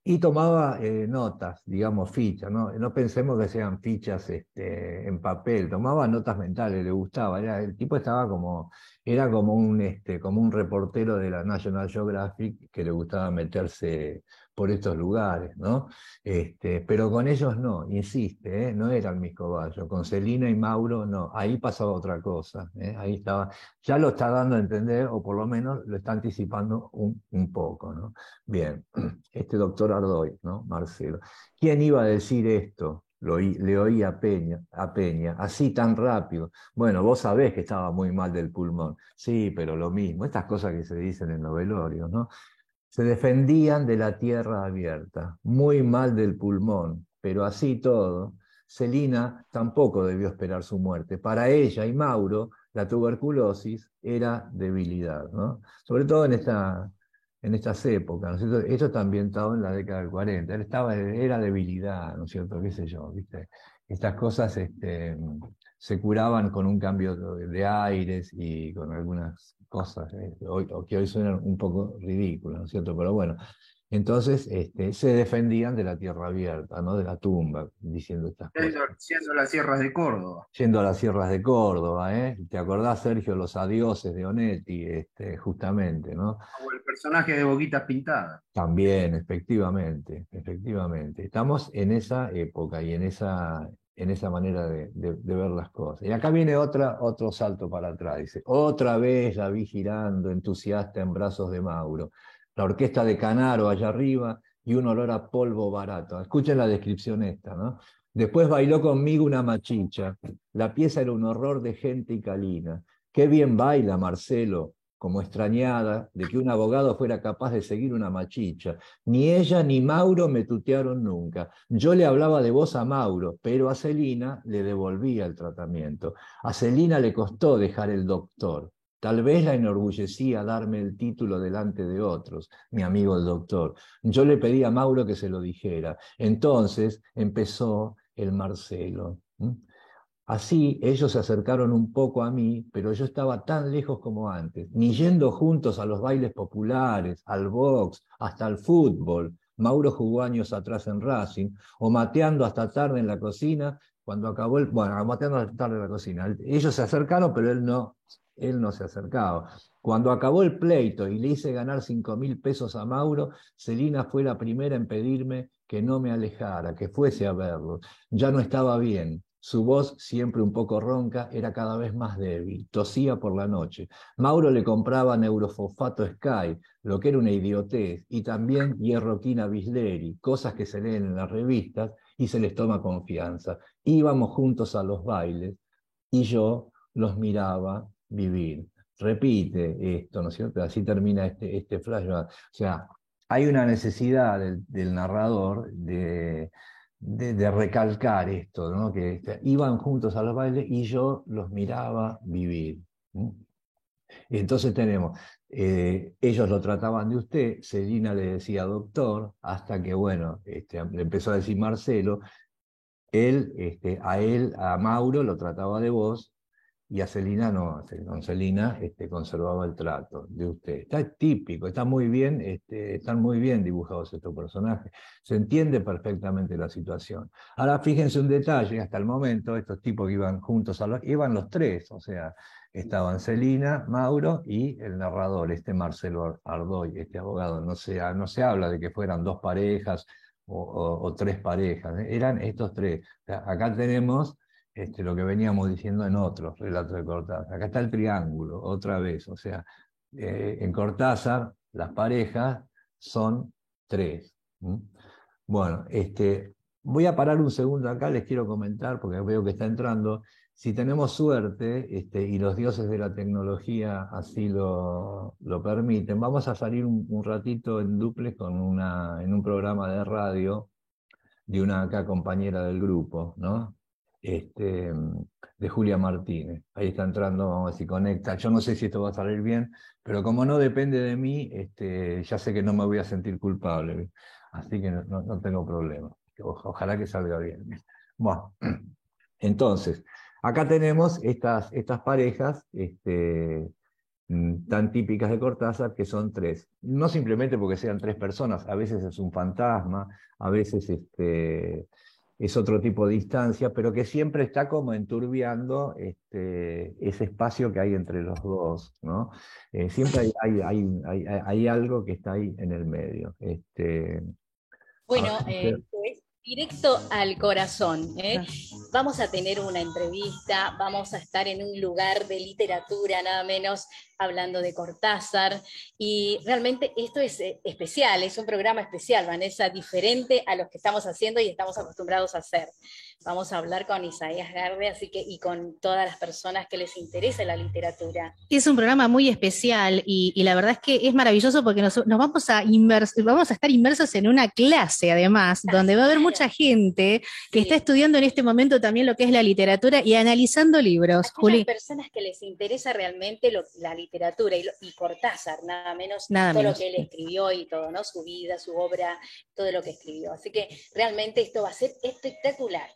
[0.07, 2.71] y tomaba eh, notas, digamos, fichas, ¿no?
[2.71, 7.95] no pensemos que sean fichas este, en papel, tomaba notas mentales, le gustaba, el tipo
[7.95, 8.71] estaba como
[9.03, 14.23] era como un, este, como un reportero de la National Geographic que le gustaba meterse
[14.55, 15.87] por estos lugares, ¿no?
[16.23, 18.73] Este, pero con ellos no, insiste, ¿eh?
[18.73, 22.95] no eran mis cobayos, con Celina y Mauro no, ahí pasaba otra cosa, ¿eh?
[22.97, 23.51] ahí estaba,
[23.83, 27.51] ya lo está dando a entender, o por lo menos lo está anticipando un, un
[27.51, 28.13] poco, ¿no?
[28.45, 28.85] Bien,
[29.33, 30.63] este doctor Ardoy, ¿no?
[30.63, 31.19] Marcelo.
[31.59, 33.05] ¿Quién iba a decir esto?
[33.21, 36.51] le oí a Peña, a Peña, así tan rápido.
[36.75, 38.97] Bueno, vos sabés que estaba muy mal del pulmón.
[39.15, 42.29] Sí, pero lo mismo, estas cosas que se dicen en los velorios, ¿no?
[42.95, 50.05] Se defendían de la tierra abierta, muy mal del pulmón, pero así todo, Celina tampoco
[50.05, 51.17] debió esperar su muerte.
[51.17, 55.59] Para ella y Mauro, la tuberculosis era debilidad, ¿no?
[55.83, 56.89] Sobre todo en esta
[57.41, 61.37] en estas épocas, ¿no Esto está ambientado en la década del 40, él estaba, era
[61.37, 62.61] debilidad, ¿no es cierto?
[62.61, 63.11] ¿Qué sé yo?
[63.11, 63.49] ¿viste?
[63.89, 65.17] Estas cosas este,
[65.77, 70.35] se curaban con un cambio de aires y con algunas cosas eh,
[70.87, 72.95] que hoy suenan un poco ridículas, ¿no es cierto?
[72.95, 73.35] Pero bueno,
[73.89, 76.97] entonces este, se defendían de la tierra abierta, ¿no?
[76.97, 78.73] de la tumba, diciendo estas cosas.
[79.07, 80.47] Yendo a las sierras de Córdoba.
[80.57, 82.37] Yendo a las sierras de Córdoba, ¿eh?
[82.49, 86.31] ¿Te acordás, Sergio, los adioses de Onetti, este, justamente, ¿no?
[86.31, 88.41] O el personaje de Boquitas Pintadas.
[88.53, 91.23] También, efectivamente, efectivamente.
[91.23, 96.07] Estamos en esa época y en esa, en esa manera de, ver las cosas.
[96.07, 98.17] Y acá viene otra, otro salto para atrás.
[98.17, 102.11] Dice, otra vez la vi girando, entusiasta en brazos de Mauro
[102.55, 106.19] la orquesta de Canaro allá arriba y un olor a polvo barato.
[106.19, 107.79] Escuchen la descripción esta, ¿no?
[108.13, 110.17] Después bailó conmigo una machicha.
[110.53, 112.81] La pieza era un horror de gente y calina.
[113.11, 114.74] Qué bien baila Marcelo,
[115.05, 118.79] como extrañada de que un abogado fuera capaz de seguir una machicha.
[119.05, 121.51] Ni ella ni Mauro me tutearon nunca.
[121.69, 126.15] Yo le hablaba de vos a Mauro, pero a Celina le devolvía el tratamiento.
[126.41, 128.71] A Celina le costó dejar el doctor.
[128.99, 133.75] Tal vez la enorgullecía darme el título delante de otros, mi amigo el doctor.
[134.01, 135.99] Yo le pedí a Mauro que se lo dijera.
[136.17, 139.19] Entonces empezó el Marcelo.
[140.27, 144.67] Así ellos se acercaron un poco a mí, pero yo estaba tan lejos como antes,
[144.71, 149.37] ni yendo juntos a los bailes populares, al box, hasta el fútbol.
[149.57, 154.57] Mauro jugó años atrás en Racing, o mateando hasta tarde en la cocina, cuando acabó
[154.57, 156.35] el, bueno, mateando hasta tarde en la cocina.
[156.43, 157.97] Ellos se acercaron, pero él no,
[158.35, 159.49] él no se acercaba.
[159.79, 164.23] Cuando acabó el pleito y le hice ganar cinco mil pesos a Mauro, Celina fue
[164.23, 167.79] la primera en pedirme que no me alejara, que fuese a verlo.
[168.09, 172.67] Ya no estaba bien, su voz, siempre un poco ronca, era cada vez más débil,
[172.71, 173.87] tosía por la noche.
[174.17, 180.55] Mauro le compraba neurofosfato Sky, lo que era una idiotez, y también hierroquina bisleri, cosas
[180.55, 183.59] que se leen en las revistas y se les toma confianza.
[183.83, 185.53] Íbamos juntos a los bailes
[186.09, 188.67] y yo los miraba vivir.
[188.97, 190.63] Repite esto, ¿no es cierto?
[190.63, 192.29] Así termina este, este flashback.
[192.29, 192.87] O sea,
[193.29, 196.49] hay una necesidad del narrador de
[197.05, 198.91] de, recalcar esto, ¿no?
[198.91, 202.79] que este, iban juntos a los bailes y yo los miraba vivir.
[204.29, 205.17] Y entonces tenemos,
[205.49, 211.03] eh, ellos lo trataban de usted, Celina le decía doctor, hasta que, bueno, este, le
[211.03, 212.19] empezó a decir Marcelo,
[213.11, 216.34] él, este, a él, a Mauro lo trataba de vos,
[216.95, 220.75] y a Celina no, con Celina este, conservaba el trato de usted.
[220.75, 226.55] Está típico, está muy bien, este, están muy bien dibujados estos personajes, se entiende perfectamente
[226.55, 227.29] la situación.
[227.57, 231.33] Ahora fíjense un detalle, hasta el momento estos tipos que iban juntos, a los, iban
[231.33, 232.33] los tres, o sea,
[232.71, 238.41] estaban Celina, Mauro y el narrador, este Marcelo Ardoy, este abogado, no se, no se
[238.41, 240.05] habla de que fueran dos parejas
[240.45, 242.15] o, tres parejas, ¿eh?
[242.15, 243.05] eran estos tres.
[243.27, 244.37] acá tenemos
[244.75, 247.53] este, lo que veníamos diciendo en otros relatos de Cortázar.
[247.53, 249.27] Acá está el triángulo, otra vez.
[249.29, 249.65] O sea,
[250.11, 252.63] eh, en Cortázar las parejas
[252.97, 253.53] son
[253.87, 254.35] tres.
[255.47, 259.65] Bueno, este, voy a parar un segundo acá, les quiero comentar, porque veo que está
[259.65, 260.23] entrando.
[260.53, 266.47] Si tenemos suerte este, y los dioses de la tecnología así lo, lo permiten, vamos
[266.47, 270.69] a salir un, ratito en duples con una, en un programa de radio
[271.45, 273.74] de una acá compañera del grupo, ¿no?
[274.25, 274.91] Este,
[275.57, 276.63] de Julia Martínez.
[276.73, 278.35] Ahí está entrando, vamos a si conecta.
[278.35, 279.71] Yo no sé si esto va a salir bien,
[280.03, 283.39] pero como no depende de mí, este, ya sé que no me voy a sentir
[283.39, 284.09] culpable,
[284.51, 286.09] así que no, tengo problema.
[286.39, 287.69] ojalá que salga bien.
[288.17, 288.55] Bueno,
[289.39, 290.03] entonces,
[290.41, 293.69] acá tenemos estas, estas parejas este,
[294.27, 296.67] mm, tan típicas de Cortázar, que son tres.
[296.81, 300.07] No simplemente porque sean tres personas, a veces es un fantasma,
[300.39, 301.87] a veces este,
[302.37, 307.79] es otro tipo de instancia, pero que siempre está como enturbiando este, ese espacio que
[307.79, 308.93] hay entre los dos.
[309.01, 309.31] ¿no?
[309.71, 311.01] Eh, siempre hay, hay,
[311.45, 313.35] hay, algo que está ahí en el medio.
[313.39, 314.21] Este,
[315.07, 316.14] bueno, eh, pues,
[316.45, 318.13] directo al corazón.
[318.19, 318.45] ¿eh?
[318.91, 323.87] Vamos a tener una entrevista, vamos a estar en un lugar de literatura, nada menos
[324.19, 325.59] hablando de Cortázar.
[325.97, 330.77] Y realmente esto es eh, especial, es un programa especial, Vanessa, diferente a los que
[330.77, 332.69] estamos haciendo y estamos acostumbrados a hacer.
[333.23, 336.95] Vamos a hablar con Isaías Garde, así que, y con todas las personas que les
[336.95, 338.35] interese la literatura.
[338.51, 342.49] Es un programa muy especial y, la verdad es que es maravilloso porque nos, vamos,
[342.51, 342.63] a
[343.23, 347.59] vamos a estar inmersos en una clase, además, donde va a haber mucha gente que
[347.59, 351.31] está estudiando en este momento también lo que es la literatura y analizando libros.
[351.33, 351.65] Juli.
[351.65, 356.89] personas que les interesa realmente lo, la literatura y, Cortázar, nada menos todo lo que
[356.89, 358.03] él escribió y todo, ¿no?
[358.03, 359.19] Su vida, su obra,
[359.55, 360.33] todo lo que escribió.
[360.33, 362.87] Así que realmente esto va a ser espectacular.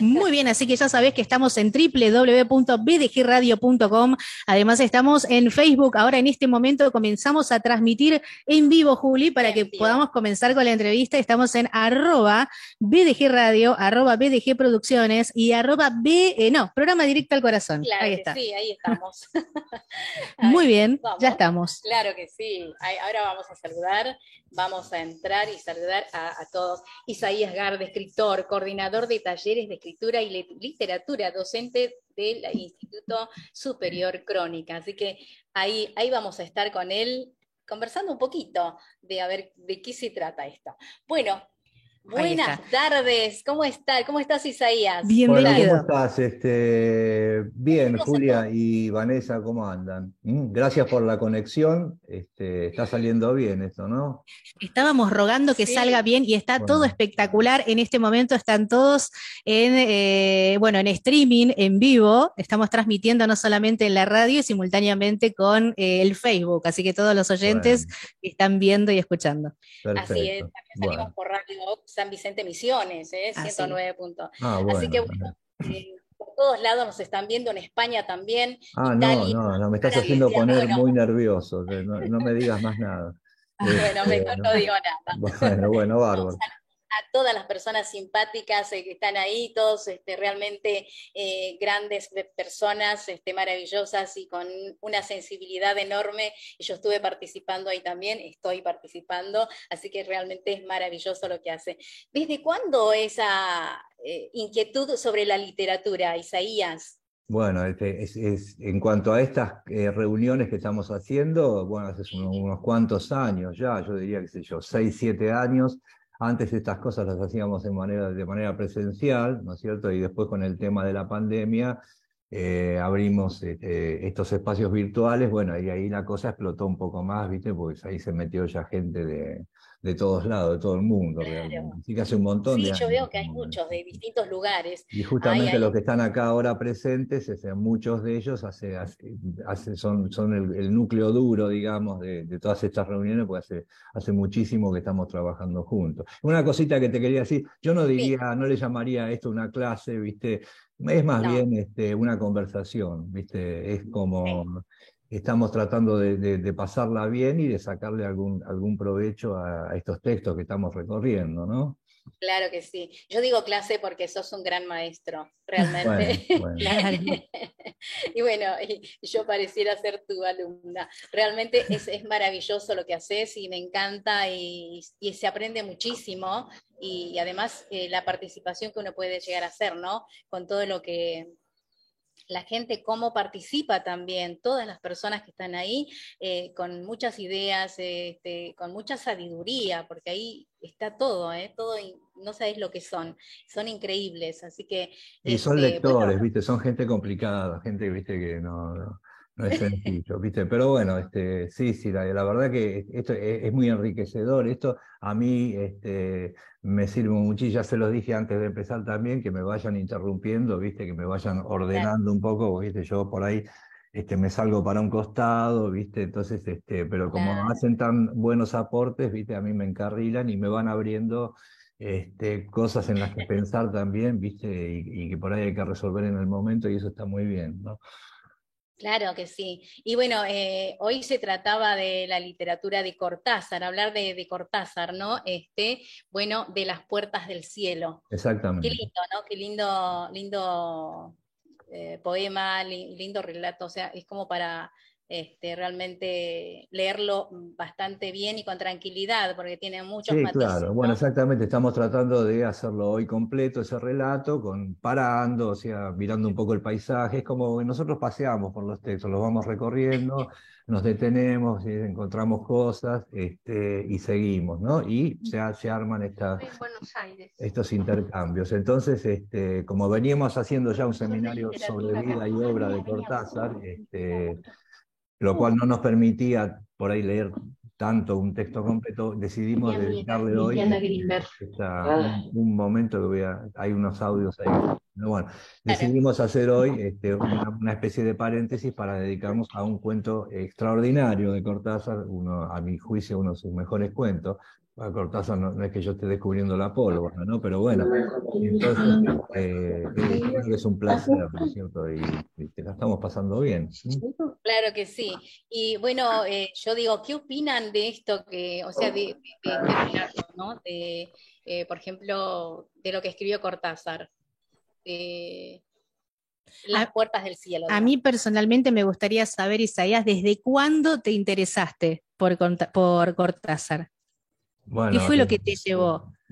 [0.00, 4.16] Muy bien, así que ya sabés que estamos en www.bdgradio.com.
[4.46, 5.96] Además, estamos en Facebook.
[5.96, 10.64] Ahora, en este momento, comenzamos a transmitir en vivo, Juli, para que podamos comenzar con
[10.64, 11.18] la entrevista.
[11.18, 12.48] Estamos en arroba
[12.80, 17.82] BDG Radio, arroba BDG Producciones y arroba B, eh, no, programa directo al corazón.
[17.82, 18.34] Claro ahí está.
[18.34, 19.28] sí, ahí estamos.
[20.38, 21.80] Muy bien, ya estamos.
[21.82, 22.72] Claro que sí.
[23.02, 24.18] Ahora vamos a saludar,
[24.54, 26.82] vamos a entrar y saludar a, todos.
[27.06, 34.76] Isaías Garde, escritor, coordinador de talleres de escritura y literatura, docente del Instituto Superior Crónica.
[34.76, 35.18] Así que
[35.52, 37.34] ahí, ahí vamos a estar con él
[37.66, 40.76] conversando un poquito de a ver de qué se trata esto.
[41.06, 41.42] Bueno,
[42.06, 44.04] Buenas tardes, ¿cómo estás?
[44.04, 45.06] ¿Cómo estás, Isaías?
[45.06, 45.68] Bienvenido.
[45.68, 46.18] ¿Cómo estás?
[46.18, 50.14] Este, bien, Julia y Vanessa, ¿cómo andan?
[50.22, 50.52] ¿Mm?
[50.52, 51.98] Gracias por la conexión.
[52.06, 54.22] Este, está saliendo bien esto, ¿no?
[54.60, 57.64] Estábamos rogando que salga bien y está todo espectacular.
[57.66, 59.10] En este momento están todos
[59.46, 62.34] en, eh, bueno, en streaming, en vivo.
[62.36, 66.66] Estamos transmitiendo no solamente en la radio, simultáneamente con eh, el Facebook.
[66.66, 67.86] Así que todos los oyentes
[68.20, 69.54] están viendo y escuchando.
[69.96, 71.44] Así es, también salimos por Radio
[71.94, 73.32] San Vicente Misiones, ¿eh?
[73.34, 74.30] 109 puntos.
[74.42, 75.36] Ah, Así que bueno,
[75.70, 75.94] eh,
[76.36, 78.58] todos lados nos están viendo, en España también.
[78.76, 83.14] Ah, no, no, no, me estás haciendo poner muy nervioso, no, me digas más nada.
[83.58, 85.18] bueno, mejor no digo nada.
[85.18, 86.36] Bueno, bueno, bárbaro
[86.94, 93.08] a todas las personas simpáticas eh, que están ahí, todos este, realmente eh, grandes personas,
[93.08, 94.46] este, maravillosas y con
[94.80, 96.32] una sensibilidad enorme.
[96.58, 101.78] Yo estuve participando ahí también, estoy participando, así que realmente es maravilloso lo que hace.
[102.12, 107.00] ¿Desde cuándo esa eh, inquietud sobre la literatura, Isaías?
[107.26, 108.16] Bueno, este, es,
[108.60, 113.80] en cuanto a estas reuniones que estamos haciendo, bueno, hace unos, unos, cuantos años ya,
[113.80, 115.78] yo diría que sé yo, seis, siete años,
[116.18, 119.90] antes estas cosas las hacíamos de manera, de manera presencial, ¿no es cierto?
[119.90, 121.80] Y después con el tema de la pandemia
[122.30, 127.28] eh, abrimos este, estos espacios virtuales, bueno, y ahí la cosa explotó un poco más,
[127.30, 127.54] ¿viste?
[127.54, 129.46] Pues ahí se metió ya gente de,
[129.84, 131.76] de todos lados, de todo el mundo, realmente.
[131.78, 134.86] Así que hace un montón sí, de yo veo que hay muchos de distintos lugares.
[134.90, 140.54] Y justamente los que están acá ahora presentes, muchos de ellos hace, hace, son, son
[140.56, 145.06] el, núcleo duro, digamos, de, de, todas estas reuniones, porque hace, hace muchísimo que estamos
[145.08, 146.06] trabajando juntos.
[146.22, 149.98] Una cosita que te quería decir, yo no diría, no le llamaría esto una clase,
[149.98, 150.40] ¿viste?
[150.78, 153.74] Es más bien este, una conversación, ¿viste?
[153.74, 154.64] Es como
[155.16, 160.42] estamos tratando de, pasarla bien y de sacarle algún, algún provecho a, estos textos que
[160.42, 161.78] estamos recorriendo, ¿no?
[162.20, 162.90] Claro que sí.
[163.08, 166.26] Yo digo clase porque sos un gran maestro, realmente.
[168.14, 168.46] y bueno,
[169.00, 170.88] yo pareciera ser tu alumna.
[171.12, 176.50] Realmente es, maravilloso lo que haces y me encanta y, se aprende muchísimo.
[176.78, 180.06] Y, además eh, la participación que uno puede llegar a hacer, ¿no?
[180.28, 181.28] Con todo lo que,
[182.28, 185.88] la gente cómo participa también, todas las personas que están ahí,
[186.20, 191.52] eh, con muchas ideas, este, con mucha sabiduría, porque ahí está todo, ¿eh?
[191.56, 191.76] todo,
[192.16, 193.16] no sabéis lo que son,
[193.48, 194.90] son increíbles, así que...
[195.22, 196.40] Y son este, lectores, ¿viste?
[196.40, 198.18] Son gente complicada, gente, ¿viste?
[198.18, 199.00] Que no no
[199.36, 200.46] es sencillo, ¿viste?
[200.46, 204.46] Pero bueno, este, sí, sí, la, verdad que esto es, muy enriquecedor.
[204.46, 209.22] Esto a mí este, me sirve mucho, ya se los dije antes de empezar también,
[209.22, 210.86] que me vayan interrumpiendo, ¿viste?
[210.86, 212.84] Que me vayan ordenando un poco, ¿viste?
[212.84, 213.44] Yo por ahí
[213.92, 216.02] este, me salgo para un costado, ¿viste?
[216.02, 219.34] Entonces, este, pero como hacen tan buenos aportes, ¿viste?
[219.34, 221.34] A mí me encarrilan y me van abriendo
[221.78, 224.46] este, cosas en las que pensar también, ¿viste?
[224.74, 227.24] Y, y que por ahí hay que resolver en el momento y eso está muy
[227.24, 227.80] bien, ¿no?
[228.84, 229.62] Claro que sí.
[229.82, 235.22] Y bueno, eh, hoy se trataba de la literatura de Cortázar, hablar de, Cortázar, ¿no?
[235.24, 238.02] Este, bueno, de las puertas del cielo.
[238.10, 238.68] Exactamente.
[238.68, 239.24] Qué lindo, ¿no?
[239.26, 241.16] Qué lindo, lindo
[241.72, 243.64] eh, poema, lindo relato.
[243.64, 244.70] O sea, es como para
[245.08, 251.44] este, realmente leerlo bastante bien y con tranquilidad, porque tiene muchos sí, Claro, bueno, exactamente,
[251.44, 256.54] estamos tratando de hacerlo hoy completo, ese relato, con, parando, o sea, mirando un poco
[256.54, 260.28] el paisaje, es como que nosotros paseamos por los textos, los vamos recorriendo,
[260.66, 264.82] nos detenemos, y encontramos cosas este, y seguimos, ¿no?
[264.88, 266.40] Y se, se arman estas,
[267.36, 268.50] estos intercambios.
[268.52, 274.40] Entonces, este, como veníamos haciendo ya un seminario sobre vida y obra de Cortázar, este,
[275.20, 277.32] lo cual no nos permitía por ahí leer
[277.76, 280.60] tanto un texto completo, decidimos dedicarle hoy
[281.60, 282.22] ah.
[282.32, 284.76] un, momento que voy a, hay unos audios ahí.
[284.94, 285.28] bueno,
[285.64, 291.42] decidimos hacer hoy este, una, especie de paréntesis para dedicarnos a un cuento extraordinario de
[291.42, 294.36] Cortázar, uno, a mi juicio uno de sus mejores cuentos,
[294.76, 297.40] a Cortázar no, es que yo esté descubriendo la pólvora, ¿no?
[297.40, 297.86] Pero bueno,
[298.34, 299.84] entonces eh,
[300.50, 301.88] es un placer, ¿no es cierto?
[301.88, 302.00] Y,
[302.48, 303.70] te la estamos pasando bien.
[304.42, 305.12] Claro que sí.
[305.48, 310.00] Y bueno, eh, yo digo, ¿qué opinan de esto que, o sea, de, de,
[310.34, 310.60] ¿no?
[310.64, 311.12] de
[311.44, 314.10] eh, por ejemplo, de lo que escribió Cortázar?
[316.66, 317.66] las puertas del cielo.
[317.70, 322.36] A mí personalmente me gustaría saber, Isaías, ¿desde cuándo te interesaste por,
[322.70, 323.90] por Cortázar?
[324.90, 326.12] ¿Qué fue lo que te llevó?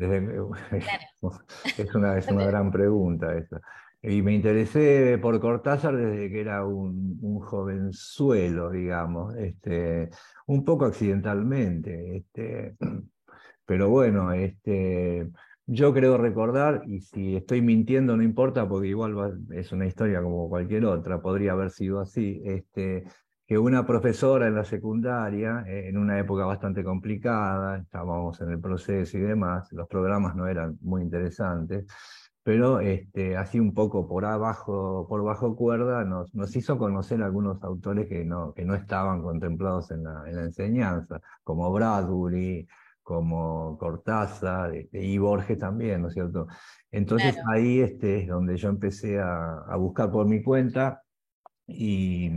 [1.79, 3.61] es, una, es una gran pregunta esa.
[4.03, 10.11] Y me interesé por Cortázar desde que era un, un jovenzuelo, digamos, este,
[10.47, 12.17] un poco accidentalmente.
[12.17, 12.75] Este,
[13.65, 15.31] pero bueno, este,
[15.67, 20.49] yo creo recordar, y si estoy mintiendo no importa, porque igual es una historia como
[20.49, 22.43] cualquier otra, podría haber sido así.
[22.45, 23.05] Este,
[23.47, 28.61] que una profesora en la secundaria, eh, en una época bastante complicada, estábamos en el
[28.61, 31.87] proceso y demás, los programas no eran muy interesantes,
[32.43, 37.63] pero este, así un poco por abajo, por bajo cuerda, nos, nos hizo conocer algunos
[37.63, 42.67] autores que no, que no estaban contemplados en la, en la enseñanza, como Bradbury,
[43.03, 46.47] como Cortázar este, y Borges también, ¿no es cierto?
[46.91, 51.03] Entonces ahí este, es donde yo empecé a, buscar por mi cuenta
[51.67, 52.31] y,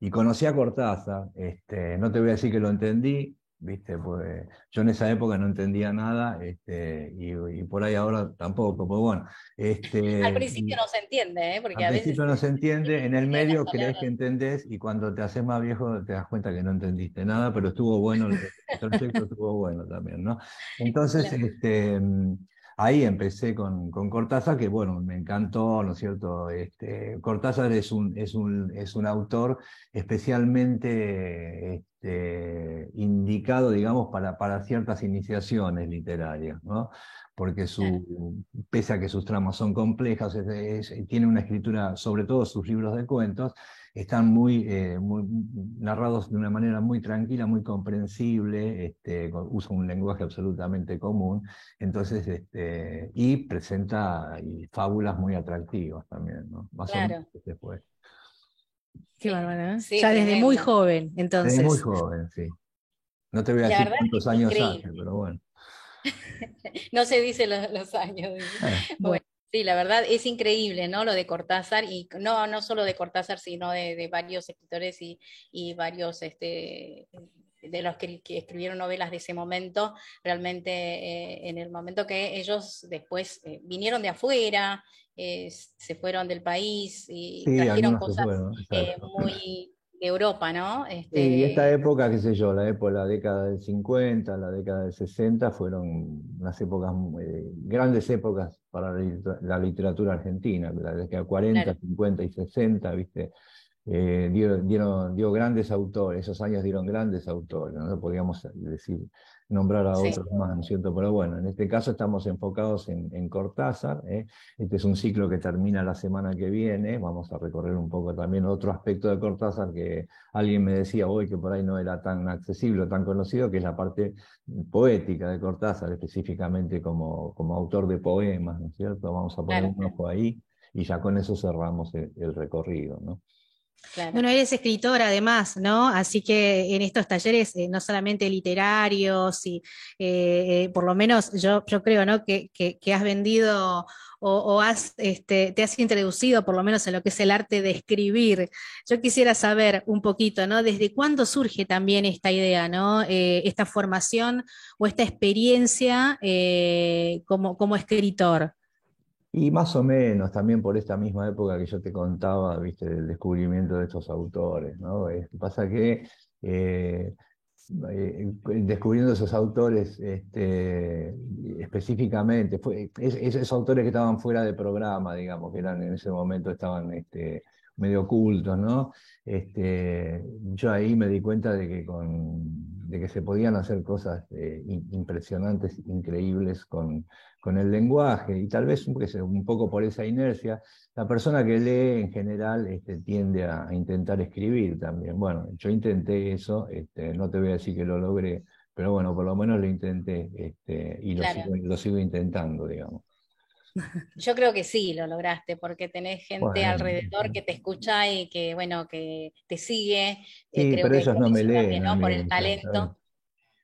[0.00, 1.28] y conocí a Cortázar.
[1.34, 3.98] Este, no te voy a decir que lo entendí, ¿viste?
[3.98, 9.00] Pues yo en esa época no entendía nada este, y, por ahí ahora tampoco, pues
[9.00, 9.26] bueno.
[9.56, 11.62] Este, al principio no se entiende, ¿eh?
[11.62, 14.78] Porque al a veces principio no se entiende, en el medio crees que entendés y
[14.78, 18.28] cuando te haces más viejo te das cuenta que no entendiste nada, pero estuvo bueno,
[18.28, 18.38] el,
[18.78, 20.38] proyecto estuvo bueno también, ¿no?
[20.78, 22.00] Entonces, este,
[22.78, 26.48] ahí empecé con, con, Cortázar, que bueno, me encantó, ¿no es cierto?
[26.48, 29.58] Este, Cortázar es un, es, un, es un autor
[29.92, 36.90] especialmente este, indicado, digamos, para, para ciertas iniciaciones literarias, ¿no?
[37.34, 40.36] Porque su, pese a que sus tramas son complejas,
[41.08, 43.54] tiene una escritura, sobre todo sus libros de cuentos,
[43.94, 45.24] están muy, eh, muy,
[45.78, 51.42] narrados de una manera muy tranquila, muy comprensible, este, usa un lenguaje absolutamente común,
[51.78, 54.36] entonces, este, y presenta
[54.72, 56.68] fábulas muy atractivas también, ¿no?
[56.72, 57.82] Más o menos después.
[59.18, 59.78] Qué bárbaro, ¿eh?
[60.00, 61.56] ya desde muy joven, entonces.
[61.56, 62.48] Desde muy joven, sí.
[63.32, 65.40] No te voy a decir cuántos años hace, pero bueno.
[66.92, 68.30] no se dice los, años.
[68.62, 68.96] Eh.
[68.98, 69.27] Bueno.
[69.50, 71.04] Sí, la verdad es increíble, ¿no?
[71.04, 76.20] Lo de Cortázar, y no, no solo de Cortázar, sino de, varios escritores y, varios
[76.22, 77.08] este,
[77.62, 82.86] de los que, escribieron novelas de ese momento, realmente eh, en el momento que ellos
[82.90, 84.84] después eh, vinieron de afuera,
[85.16, 88.26] eh, se fueron del país y trajeron cosas
[89.18, 90.86] muy de Europa, ¿no?
[90.86, 91.16] Este...
[91.16, 94.92] Sí, esta época, qué sé yo, la época, la década del 50, la década del
[94.92, 96.92] 60, fueron unas épocas,
[97.64, 103.32] grandes épocas para la literatura argentina, la década 40, 50 y 60, ¿viste?
[103.86, 109.00] Eh, dieron, dio grandes autores, esos años dieron grandes autores, no podíamos decir
[109.48, 110.94] nombrar a otros más, ¿no es cierto?
[110.94, 114.26] Pero bueno, en este caso estamos enfocados en, Cortázar, ¿eh?
[114.56, 118.14] este es un ciclo que termina la semana que viene, vamos a recorrer un poco
[118.14, 122.00] también otro aspecto de Cortázar que alguien me decía hoy que por ahí no era
[122.02, 124.14] tan accesible o tan conocido, que es la parte
[124.70, 129.12] poética de Cortázar, específicamente como, como autor de poemas, ¿no es cierto?
[129.12, 130.40] Vamos a poner un ojo ahí
[130.72, 133.20] y ya con eso cerramos el recorrido, ¿no?
[134.12, 135.88] Bueno, eres escritora además, ¿no?
[135.88, 139.62] Así que en estos talleres, eh, no solamente literarios, y
[139.98, 142.24] eh, eh, por lo menos yo, yo creo, ¿no?
[142.24, 142.50] Que,
[142.92, 143.86] has vendido
[144.20, 147.62] o, has, este, te has introducido por lo menos en lo que es el arte
[147.62, 148.50] de escribir.
[148.88, 150.62] Yo quisiera saber un poquito, ¿no?
[150.62, 153.02] ¿Desde cuándo surge también esta idea, ¿no?
[153.08, 154.44] esta formación
[154.78, 156.18] o esta experiencia
[157.26, 158.54] como, como escritor.
[159.32, 163.06] Y más o menos también por esta misma época que yo te contaba, viste, del
[163.06, 165.06] descubrimiento de estos autores, ¿no?
[165.38, 166.08] pasa que
[166.42, 167.14] eh,
[167.90, 168.32] eh,
[168.64, 171.14] descubriendo esos autores este,
[171.58, 176.50] específicamente, fue, esos autores que estaban fuera de programa, digamos, que eran en ese momento
[176.50, 177.42] estaban este,
[177.78, 178.92] medio ocultos, ¿no?
[179.24, 180.22] Este,
[180.54, 184.62] yo ahí me di cuenta de que con de que se podían hacer cosas eh,
[184.92, 187.06] impresionantes, increíbles con,
[187.38, 190.62] con, el lenguaje, y tal vez un poco por esa inercia,
[190.96, 195.18] la persona que lee en general este, tiende a, intentar escribir también.
[195.18, 199.14] Bueno, yo intenté eso, este, no te voy a decir que lo logré, pero bueno,
[199.14, 203.02] por lo menos lo intenté este, y lo, sigo, lo sigo intentando, digamos.
[204.16, 208.54] Yo creo que sí lo lograste, porque tenés gente alrededor que te escucha y que,
[208.54, 210.24] bueno, que te sigue.
[210.52, 211.82] Eh, sí, pero ellos no me leen.
[211.82, 211.98] ¿no?
[211.98, 212.96] Por el talento.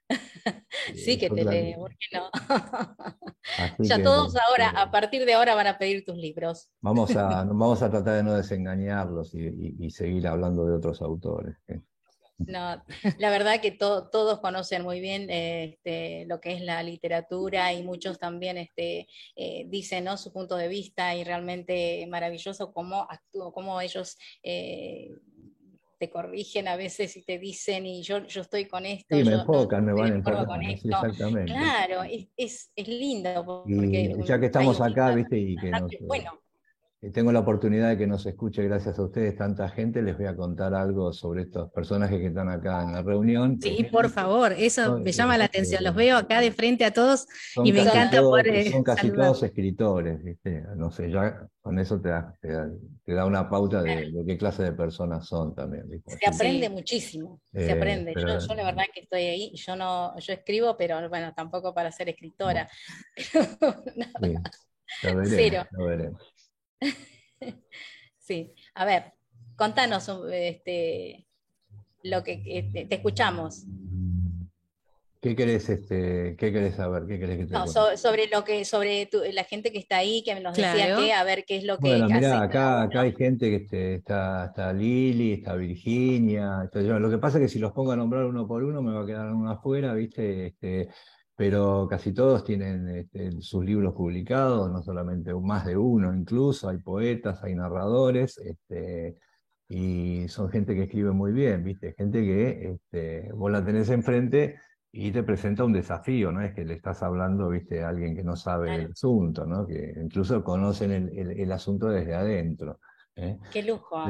[0.94, 2.30] sí, que te leen, ¿por qué no?
[3.78, 6.70] ya todos ahora, a partir de ahora, van a pedir tus libros.
[6.80, 11.56] Vamos a, vamos a tratar de no desengañarlos y, seguir hablando de otros autores.
[12.38, 12.82] No,
[13.18, 18.18] la verdad que todos conocen muy bien este, lo que es la literatura y muchos
[18.18, 19.06] también este,
[19.36, 20.16] eh, dicen ¿no?
[20.16, 23.06] su punto de vista y realmente maravilloso cómo,
[23.52, 25.10] cómo ellos eh,
[25.98, 29.16] te corrigen a veces y te dicen y yo, yo estoy con esto.
[29.16, 30.60] Sí, me enfocan, me van a enfocar.
[30.64, 31.52] exactamente.
[31.52, 32.02] Claro,
[32.36, 33.64] es, es, lindo.
[34.24, 35.70] ya que estamos acá, viste, y que
[36.00, 36.43] bueno,
[37.12, 40.36] tengo la oportunidad de que nos escuche gracias a ustedes tanta gente, les voy a
[40.36, 43.58] contar algo sobre estos personajes que están acá en la reunión.
[43.60, 45.82] Sí, por favor, eso me llama la atención.
[45.84, 47.26] Los veo acá de frente a todos
[47.62, 48.70] y me encanta poder.
[48.70, 50.62] Son casi todos escritores, ¿viste?
[50.76, 54.72] No sé, ya con eso te da, te da, una pauta de, qué clase de
[54.72, 55.84] personas son también.
[56.06, 58.12] Se aprende muchísimo, se eh, aprende.
[58.14, 62.10] yo, la verdad que estoy ahí, yo no, yo escribo, pero bueno, tampoco para ser
[62.10, 62.68] escritora.
[65.02, 66.33] lo veremos, lo veremos.
[68.18, 69.12] sí, a ver,
[69.56, 71.26] contanos este,
[72.02, 73.64] lo que te, escuchamos.
[75.20, 77.06] ¿Qué querés, este, qué querés saber?
[77.06, 80.38] ¿Qué querés que te no, sobre lo que, sobre la gente que está ahí, que
[80.38, 83.48] nos decía que, a ver qué es lo que bueno, mirá, acá, acá hay gente
[83.48, 87.92] que este, está, está Lili, está Virginia, lo que pasa es que si los pongo
[87.92, 90.48] a nombrar uno por uno me va a quedar uno afuera, ¿viste?
[90.48, 90.90] Este,
[91.36, 96.78] pero casi todos tienen este, sus libros publicados, no solamente más de uno incluso, hay
[96.78, 99.16] poetas, hay narradores, este,
[99.68, 101.94] y son gente que escribe muy bien, ¿viste?
[101.96, 104.56] Gente que este, vos la tenés enfrente
[104.92, 108.22] y te presenta un desafío, no es que le estás hablando, viste, a alguien que
[108.22, 109.66] no sabe el asunto, ¿no?
[109.66, 112.78] Que incluso conocen el, asunto desde adentro.
[113.16, 113.38] ¿Eh?
[113.52, 114.04] Qué lujo.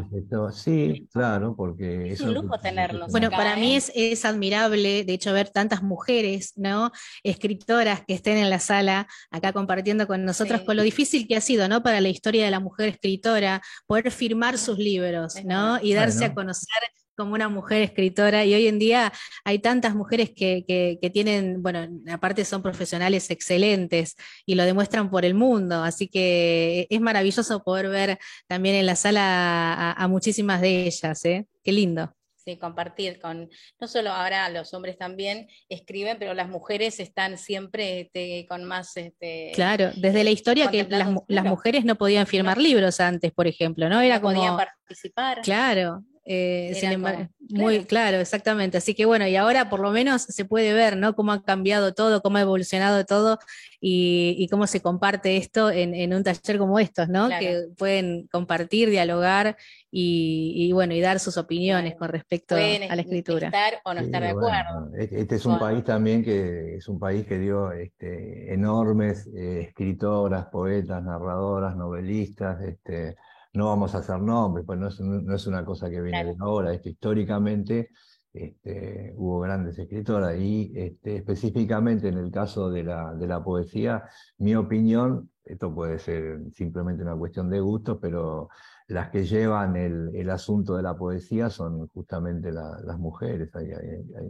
[0.52, 3.10] Sí, claro, porque es un lujo tenerlos.
[3.10, 3.76] Bueno, para mí ¿eh?
[3.76, 6.90] es, es, admirable, de hecho, ver tantas mujeres, ¿no?
[7.22, 11.40] Escritoras que estén en la sala acá compartiendo con nosotros, con lo difícil que ha
[11.40, 11.82] sido, ¿no?
[11.82, 15.78] Para la historia de la mujer escritora, poder firmar sus libros, ¿no?
[15.82, 16.82] Y darse a conocer
[17.16, 19.12] como una mujer escritora y hoy en día
[19.44, 25.24] hay tantas mujeres que, que, tienen, bueno, aparte son profesionales excelentes y lo demuestran por
[25.24, 30.86] el mundo, así que es maravilloso poder ver también en la sala a, muchísimas de
[30.86, 31.46] ellas, ¿eh?
[31.62, 32.14] Qué lindo.
[32.36, 33.48] Sí, compartir con,
[33.80, 38.94] no solo ahora los hombres también escriben, pero las mujeres están siempre este, con más...
[38.98, 43.46] Este, claro, desde la historia que las, las, mujeres no podían firmar libros antes, por
[43.46, 44.02] ejemplo, ¿no?
[44.02, 44.34] Era como...
[44.34, 45.40] Podían participar.
[45.40, 48.18] Claro, eh, muy claro.
[48.18, 48.78] exactamente.
[48.78, 51.14] Así que bueno, y ahora por lo menos se puede ver, ¿no?
[51.14, 53.38] Cómo ha cambiado todo, cómo ha evolucionado todo
[53.80, 57.28] y, cómo se comparte esto en, un taller como estos, ¿no?
[57.28, 59.56] Que pueden compartir, dialogar
[59.90, 63.48] y, bueno, y dar sus opiniones con respecto a la escritura.
[63.48, 64.90] Estar o no estar de acuerdo.
[64.96, 70.46] este es un país también que es un país que dio este, enormes eh, escritoras,
[70.46, 73.16] poetas, narradoras, novelistas, este,
[73.54, 74.88] no vamos a hacer nombres, pues no
[75.34, 77.90] es, una cosa que viene de ahora, esto históricamente
[78.32, 84.04] este, hubo grandes escritoras y este, específicamente en el caso de la, de la poesía,
[84.38, 88.48] mi opinión, esto puede ser simplemente una cuestión de gusto, pero
[88.88, 93.54] las que llevan el, asunto de la poesía son justamente las mujeres.
[93.54, 93.70] Hay,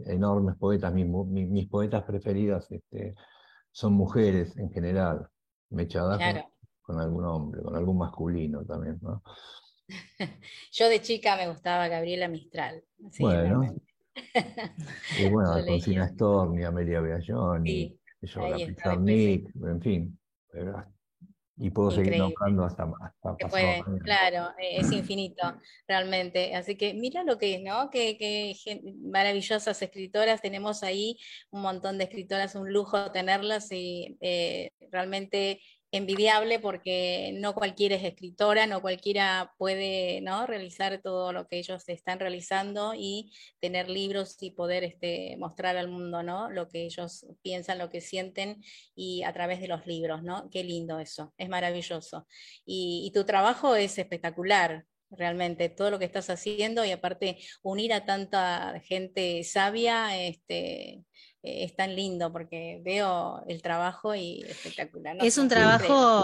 [0.05, 3.15] enormes poetas, mis, mis, poetas preferidas este,
[3.71, 5.27] son mujeres en general.
[5.69, 6.17] Mechada
[6.85, 9.23] con algún hombre, con algún masculino también, ¿no?
[10.71, 12.83] Yo de chica me gustaba Gabriela Mistral.
[13.19, 13.75] bueno.
[15.19, 20.19] y bueno, Alfonsina Storni, Amelia Bealloni, yo, Nick, en fin.
[21.57, 25.43] Y puedo seguir nombrando hasta, hasta puede, Claro, e, es infinito,
[25.87, 26.53] realmente.
[26.53, 27.89] Así que mira lo que es, ¿no?
[27.89, 28.53] Que,
[29.03, 31.17] maravillosas escritoras, tenemos ahí
[31.51, 35.61] un montón de escritoras, un lujo tenerlas y eh, realmente
[35.97, 40.45] envidiable porque no cualquiera es escritora, no cualquiera puede ¿no?
[40.45, 43.31] realizar todo lo que ellos están realizando y
[43.61, 46.49] tener libros y poder este, mostrar al mundo ¿no?
[46.49, 48.61] lo que ellos piensan, lo que sienten
[48.93, 50.21] y a través de los libros.
[50.21, 50.49] ¿no?
[50.49, 52.27] Qué lindo eso, es maravilloso.
[52.65, 54.85] Y, y tu trabajo es espectacular,
[55.17, 61.03] realmente todo lo que estás haciendo y aparte unir a tanta gente sabia, este,
[61.45, 65.15] eh, es tan lindo porque veo el trabajo y espectacular.
[65.21, 66.23] Es un trabajo,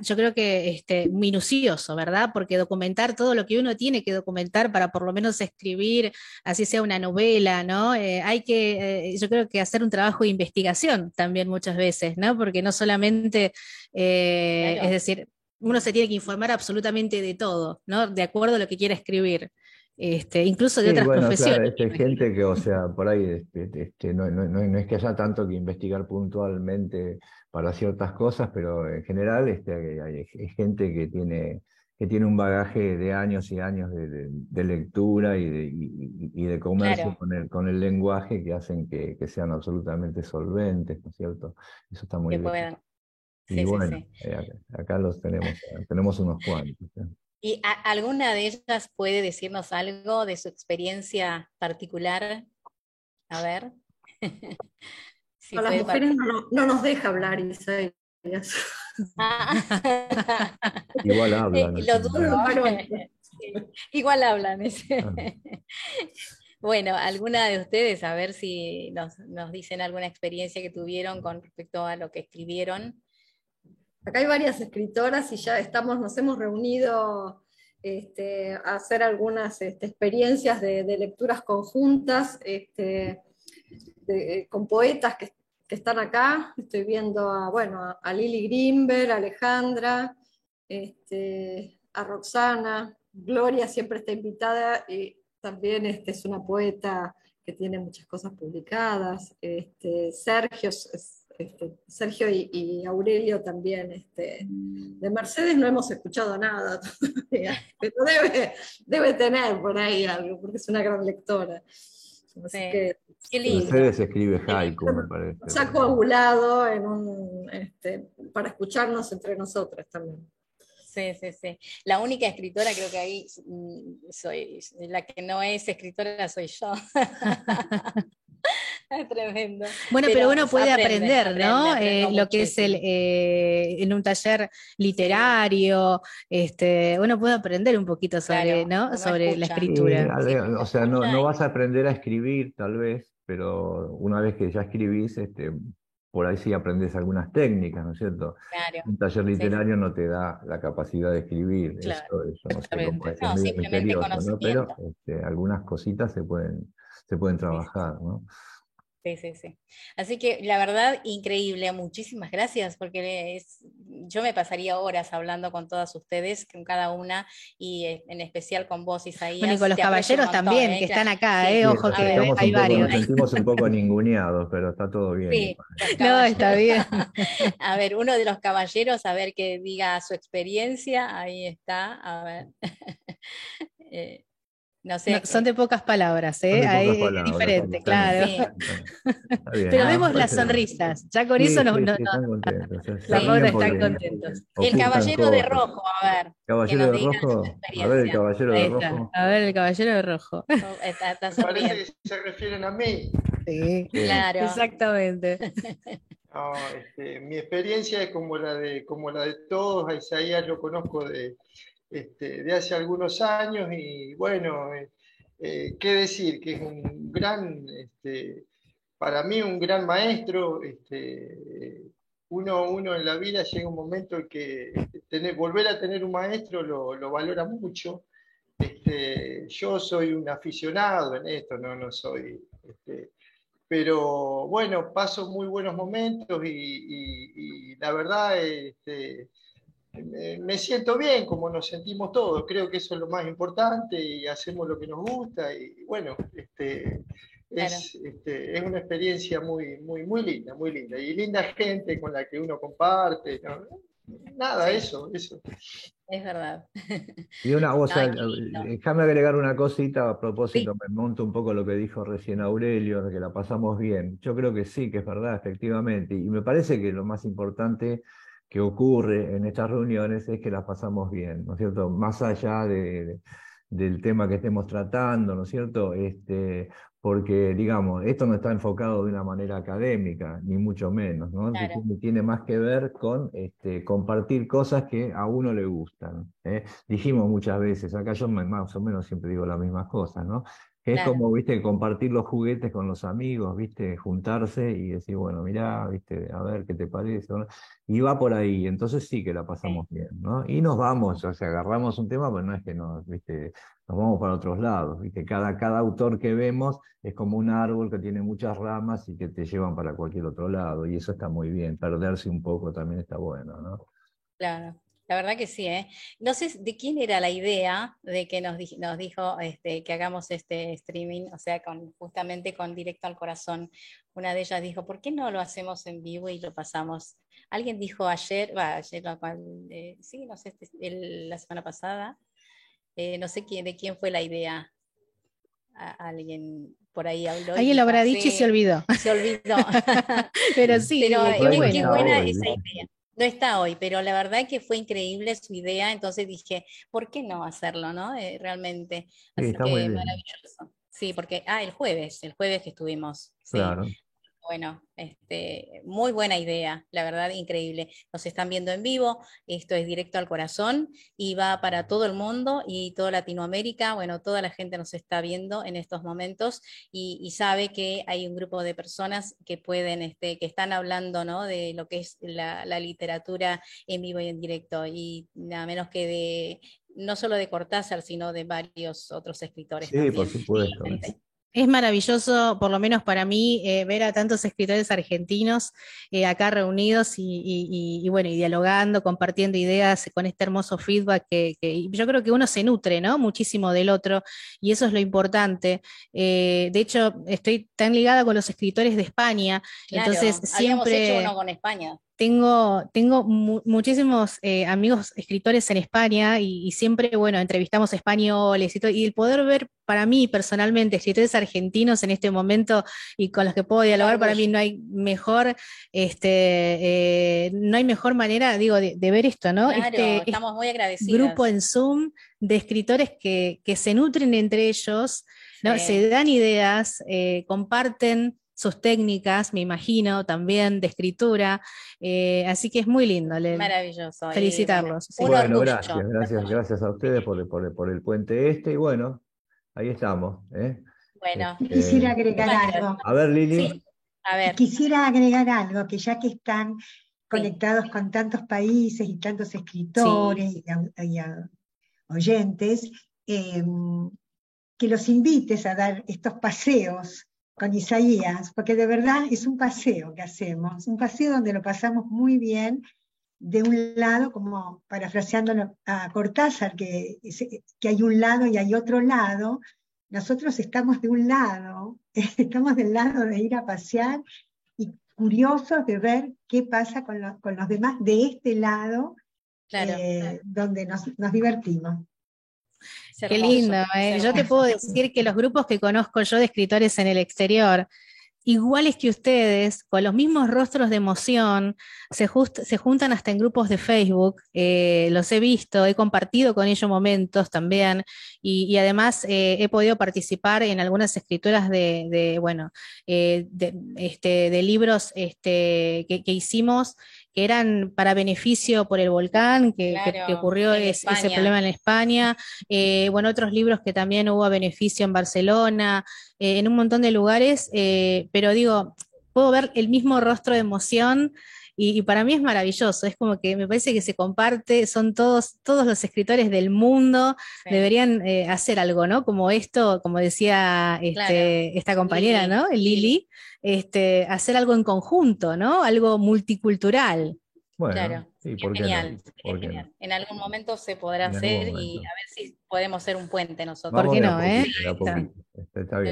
[0.00, 2.30] yo creo que este, minucioso, ¿verdad?
[2.32, 6.12] Porque documentar todo lo que uno tiene que documentar para por lo menos escribir,
[6.42, 7.94] así sea una novela, ¿no?
[7.94, 12.16] Eh, hay que, eh, yo creo que hacer un trabajo de investigación también muchas veces,
[12.16, 12.36] ¿no?
[12.36, 13.52] Porque no solamente,
[13.92, 15.28] es decir,
[15.60, 18.08] uno se tiene que informar absolutamente de todo, ¿no?
[18.08, 19.50] De acuerdo a lo que quiera escribir.
[20.00, 21.74] Este, incluso de otras profesiones.
[21.74, 25.16] Claro, hay gente que, o sea, por ahí este, este, no, no, es que haya
[25.16, 27.18] tanto que investigar puntualmente
[27.50, 30.24] para ciertas cosas, pero en general este, hay,
[30.56, 31.62] gente que tiene,
[31.98, 37.16] que tiene un bagaje de años y años de, lectura y de, y, de comercio
[37.18, 41.56] con, el, con el lenguaje que hacen que, que, sean absolutamente solventes, ¿no es cierto?
[41.90, 42.76] Eso está muy bien.
[43.48, 45.48] Y bueno, eh, acá los tenemos,
[45.88, 46.88] tenemos unos cuantos.
[46.96, 47.06] ¿eh?
[47.40, 52.44] ¿Y alguna de ellas puede decirnos algo de su experiencia particular?
[53.30, 53.72] A ver.
[55.56, 56.16] a las mujeres
[56.50, 57.94] no, nos deja hablar, Isabel.
[59.16, 59.54] Ah.
[61.04, 61.76] Igual hablan.
[63.92, 64.60] Igual hablan.
[66.58, 71.40] Bueno, alguna de ustedes, a ver si nos, nos dicen alguna experiencia que tuvieron con
[71.40, 73.00] respecto a lo que escribieron.
[74.04, 77.42] Acá hay varias escritoras y ya estamos, nos hemos reunido
[77.82, 83.22] este, a hacer algunas este, experiencias de, lecturas conjuntas este,
[84.48, 85.32] con poetas que,
[85.68, 86.54] están acá.
[86.56, 90.16] Estoy viendo a, bueno, a Lili Grimberg, a Alejandra,
[91.92, 98.32] a Roxana, Gloria siempre está invitada y también es una poeta que tiene muchas cosas
[98.32, 99.34] publicadas.
[100.12, 100.70] Sergio,
[101.38, 103.92] este, Sergio y, Aurelio también.
[103.92, 110.40] Este, de Mercedes no hemos escuchado nada todavía, pero debe, debe tener por ahí algo,
[110.40, 111.62] porque es una gran lectora.
[112.34, 115.38] Mercedes escribe haiku, me parece.
[115.46, 120.28] Se ha coagulado en un, este, para escucharnos entre nosotras también.
[120.98, 121.58] Sí, sí, sí.
[121.84, 126.72] La única escritora creo que ahí mm, soy, la que no es escritora soy yo.
[129.08, 129.66] tremendo.
[129.90, 131.76] Bueno, pero, uno puede aprender, ¿no?
[131.76, 137.84] Eh, lo que es el eh, en un taller literario, este, uno puede aprender un
[137.84, 138.96] poquito sobre, ¿no?
[138.96, 140.16] sobre la escritura.
[140.58, 144.50] o sea, no, no, vas a aprender a escribir, tal vez, pero una vez que
[144.50, 145.52] ya escribís, este,
[146.10, 148.36] por ahí sí aprendes algunas técnicas, ¿no es cierto?
[148.86, 151.92] Un taller literario no te da la capacidad de escribir, eso,
[152.52, 154.38] no sé cómo es, no, es misterioso, ¿no?
[154.38, 156.72] Pero este, algunas cositas se pueden,
[157.06, 158.24] se pueden trabajar, ¿no?
[159.04, 159.58] Sí, sí, sí.
[159.96, 163.64] Así que la verdad, increíble, muchísimas gracias, porque es,
[164.08, 167.26] yo me pasaría horas hablando con todas ustedes, con cada una,
[167.58, 169.40] y eh, en especial con vos, Isaías.
[169.40, 170.78] Bueno, y con los caballeros también, ¿eh?
[170.80, 172.02] que están acá, eh, ojo que
[172.36, 172.80] hay varios.
[172.80, 175.32] Nos sentimos un poco ninguneados, pero está todo bien.
[175.32, 175.56] Sí,
[176.00, 176.84] no, está bien.
[177.60, 182.24] a ver, uno de los caballeros, a ver que diga su experiencia, ahí está, a
[182.24, 182.46] ver.
[183.92, 184.24] eh,
[185.24, 186.66] son de pocas palabras, ¿eh?
[186.66, 188.52] Ahí es diferente, claro.
[189.52, 192.88] Pero vemos las sonrisas, ya con eso nos, nos, están contentos.
[192.88, 194.42] están contentos.
[194.56, 196.32] El caballero de rojo, a ver.
[196.46, 197.42] Caballero de rojo.
[197.82, 199.10] A ver el caballero de rojo.
[199.14, 200.46] A ver el caballero de rojo.
[201.42, 203.10] Parece que se refieren a mí.
[203.46, 204.40] Sí, claro.
[204.40, 205.38] Exactamente.
[206.76, 211.08] Este, mi experiencia es como la de, como la de todos, a Isaías lo conozco
[211.08, 211.36] de,
[211.90, 214.90] este, de hace algunos años y bueno, eh,
[215.40, 218.44] eh, qué decir, que es un gran, este,
[218.98, 221.82] para mí un gran maestro, este,
[222.28, 224.72] uno, uno en la vida llega un momento en que
[225.08, 228.04] tener, volver a tener un maestro lo, valora mucho.
[229.48, 232.44] yo soy un aficionado en esto, no, no soy...
[233.66, 239.28] pero bueno, paso muy buenos momentos y, la verdad este,
[239.92, 244.26] me, siento bien como nos sentimos todos, creo que eso es lo más importante y
[244.26, 247.04] hacemos lo que nos gusta y bueno, este,
[247.50, 252.12] es, este, es, una experiencia muy, muy, muy linda, muy linda y linda gente con
[252.12, 253.40] la que uno comparte,
[254.36, 255.40] nada, eso, eso.
[256.08, 256.64] Es verdad.
[257.44, 258.10] Y una cosa, eh,
[258.64, 263.02] déjame agregar una cosita a propósito, me monto un poco lo que dijo recién Aurelio,
[263.02, 264.18] de que la pasamos bien.
[264.20, 266.14] Yo creo que sí, que es verdad, efectivamente.
[266.14, 268.02] Y me parece que lo más importante
[268.48, 271.90] que ocurre en estas reuniones es que las pasamos bien, ¿no es cierto?
[271.90, 273.20] Más allá de,
[273.70, 275.92] del tema que estemos tratando, ¿no es cierto?
[275.92, 276.68] Este,
[277.00, 281.52] porque, digamos, esto no está enfocado de una manera académica, ni mucho menos, ¿no?
[282.00, 286.32] Tiene más que ver con este, compartir cosas que a uno le gustan.
[286.44, 286.64] ¿eh?
[286.88, 290.42] Dijimos muchas veces, acá yo más o menos siempre digo las mismas cosas, ¿no?
[290.94, 295.86] Es como, viste, compartir los juguetes con los amigos, viste, juntarse y decir, bueno, mirá,
[295.88, 297.32] viste, a ver qué te parece.
[297.86, 300.44] Y va por ahí, entonces sí que la pasamos bien, ¿no?
[300.46, 303.52] Y nos vamos, o sea, agarramos un tema, pues no es que nos, viste,
[303.86, 305.24] nos vamos para otros lados, viste.
[305.24, 309.28] Cada, cada autor que vemos es como un árbol que tiene muchas ramas y que
[309.28, 311.76] te llevan para cualquier otro lado, y eso está muy bien.
[311.76, 313.86] Perderse un poco también está bueno, ¿no?
[314.38, 314.74] Claro.
[315.08, 315.88] La verdad que sí, ¿eh?
[316.18, 320.30] No sé de quién era la idea de que nos, nos dijo este, que hagamos
[320.30, 323.70] este streaming, o sea, con, justamente con Directo al Corazón.
[324.12, 327.16] Una de ellas dijo, ¿por qué no lo hacemos en vivo y lo pasamos?
[327.48, 329.02] Alguien dijo ayer, va, ayer,
[329.70, 330.90] eh, sí, no sé, este,
[331.26, 332.18] la semana pasada,
[332.94, 334.70] eh, no sé quién, de quién fue la idea.
[335.74, 337.54] alguien por ahí habló.
[337.54, 338.84] Alguien lo habrá dicho y se olvidó.
[338.98, 339.56] Se olvidó.
[340.54, 341.24] Pero sí, Pero,
[341.70, 342.86] qué buena esa idea.
[343.18, 347.22] No está hoy, pero la verdad que fue increíble su idea, entonces dije, ¿por qué
[347.22, 348.16] no hacerlo, no?
[348.16, 349.08] Eh, realmente.
[349.36, 350.72] Así que maravilloso.
[350.88, 353.32] Sí, porque, ah, el jueves, el jueves que estuvimos.
[353.50, 353.84] Claro
[354.48, 357.90] bueno, este, muy buena idea, la verdad, increíble.
[358.14, 360.88] Nos están viendo en vivo, esto es directo al corazón
[361.18, 363.92] y va para todo el mundo y toda Latinoamérica.
[363.92, 368.34] Bueno, toda la gente nos está viendo en estos momentos y, sabe que hay un
[368.34, 371.44] grupo de personas que pueden, este, que están hablando ¿no?
[371.44, 376.06] de lo que es la, literatura en vivo y en directo y nada menos que
[376.06, 376.60] de
[376.96, 379.90] no solo de Cortázar, sino de varios otros escritores.
[379.90, 380.84] Sí, por supuesto.
[381.52, 385.72] Es maravilloso, por lo menos para mí, eh, ver a tantos escritores argentinos
[386.10, 391.56] eh, acá reunidos y, bueno, y dialogando, compartiendo ideas con este hermoso feedback que,
[391.90, 393.16] yo creo que uno se nutre, ¿no?
[393.18, 394.22] Muchísimo del otro
[394.60, 395.80] y eso es lo importante.
[396.12, 401.18] Eh, de hecho, estoy tan ligada con los escritores de España, entonces siempre...
[401.18, 407.38] Hecho uno con España tengo, tengo muchísimos eh, amigos escritores en España y, siempre, bueno,
[407.38, 412.32] entrevistamos españoles y todo, y el poder ver para mí personalmente escritores argentinos en este
[412.32, 412.84] momento
[413.16, 415.54] y con los que puedo dialogar, para mí no hay mejor,
[415.92, 416.28] este,
[417.46, 419.68] eh, no hay mejor manera, digo, de, ver esto, ¿no?
[419.68, 421.20] Claro, este, estamos muy agradecidos.
[421.20, 422.10] Grupo en Zoom
[422.40, 425.24] de escritores que, se nutren entre ellos,
[425.62, 425.78] ¿no?
[425.78, 431.60] se dan ideas, eh, comparten sus técnicas, me imagino, también de escritura.
[432.00, 433.36] Eh, así que es muy lindo.
[433.56, 434.32] Maravilloso.
[434.32, 435.06] Felicitarlos.
[435.20, 437.38] bueno, gracias, gracias, gracias a ustedes por,
[437.88, 438.72] el puente este.
[438.72, 439.22] Y bueno,
[439.76, 440.40] ahí estamos.
[440.56, 440.82] ¿eh?
[441.20, 441.56] Bueno.
[441.60, 442.98] Este, Quisiera agregar algo.
[443.04, 443.80] A ver, Lili.
[444.24, 444.56] A ver.
[444.56, 446.74] Quisiera agregar algo, que ya que están
[447.30, 450.64] conectados con tantos países y tantos escritores y,
[452.08, 452.90] oyentes,
[453.24, 454.10] em,
[454.76, 457.27] que los invites a dar estos paseos
[457.58, 462.06] con Isaías, porque de verdad es un paseo que hacemos, un paseo donde lo pasamos
[462.06, 462.82] muy bien,
[463.40, 467.18] de un lado, como parafraseando a Cortázar, que,
[467.78, 469.60] que hay un lado y hay otro lado,
[470.10, 474.22] nosotros estamos de un lado, estamos del lado de ir a pasear
[474.76, 479.16] y curiosos de ver qué pasa con, los demás de este lado,
[479.70, 482.06] eh, donde nos, nos divertimos.
[483.18, 484.20] Qué lindo, ¿eh?
[484.22, 487.88] yo te puedo decir que los grupos que conozco yo de escritores en el exterior,
[488.44, 491.76] iguales que ustedes, con los mismos rostros de emoción,
[492.10, 492.30] se,
[492.64, 496.88] se juntan hasta en grupos de Facebook, eh, los he visto, he compartido con ellos
[496.88, 498.04] momentos también,
[498.40, 502.70] y, además eh, he podido participar en algunas escrituras de, bueno,
[503.06, 503.46] de,
[503.96, 506.96] este, de libros este, que, que hicimos
[507.38, 509.94] que eran para beneficio por el volcán, que,
[510.36, 512.36] ocurrió ese problema en España,
[512.68, 516.04] eh, bueno, otros libros que también hubo beneficio en Barcelona,
[516.40, 518.96] eh, en un montón de lugares, eh, pero digo,
[519.32, 521.32] puedo ver el mismo rostro de emoción.
[521.80, 525.60] Y, para mí es maravilloso, es como que me parece que se comparte, son todos,
[525.62, 528.20] todos los escritores del mundo, deberían
[528.50, 529.24] hacer algo, ¿no?
[529.24, 532.66] Como esto, como decía este, esta compañera, ¿no?
[532.72, 533.28] Lili,
[533.62, 535.84] este, hacer algo en conjunto, ¿no?
[535.84, 537.36] Algo multicultural.
[537.78, 539.92] Bueno, claro, genial, genial.
[540.00, 544.02] En algún momento se podrá hacer y a ver si podemos ser un puente nosotros.
[544.02, 544.42] ¿Por qué no?
[544.42, 544.66] eh?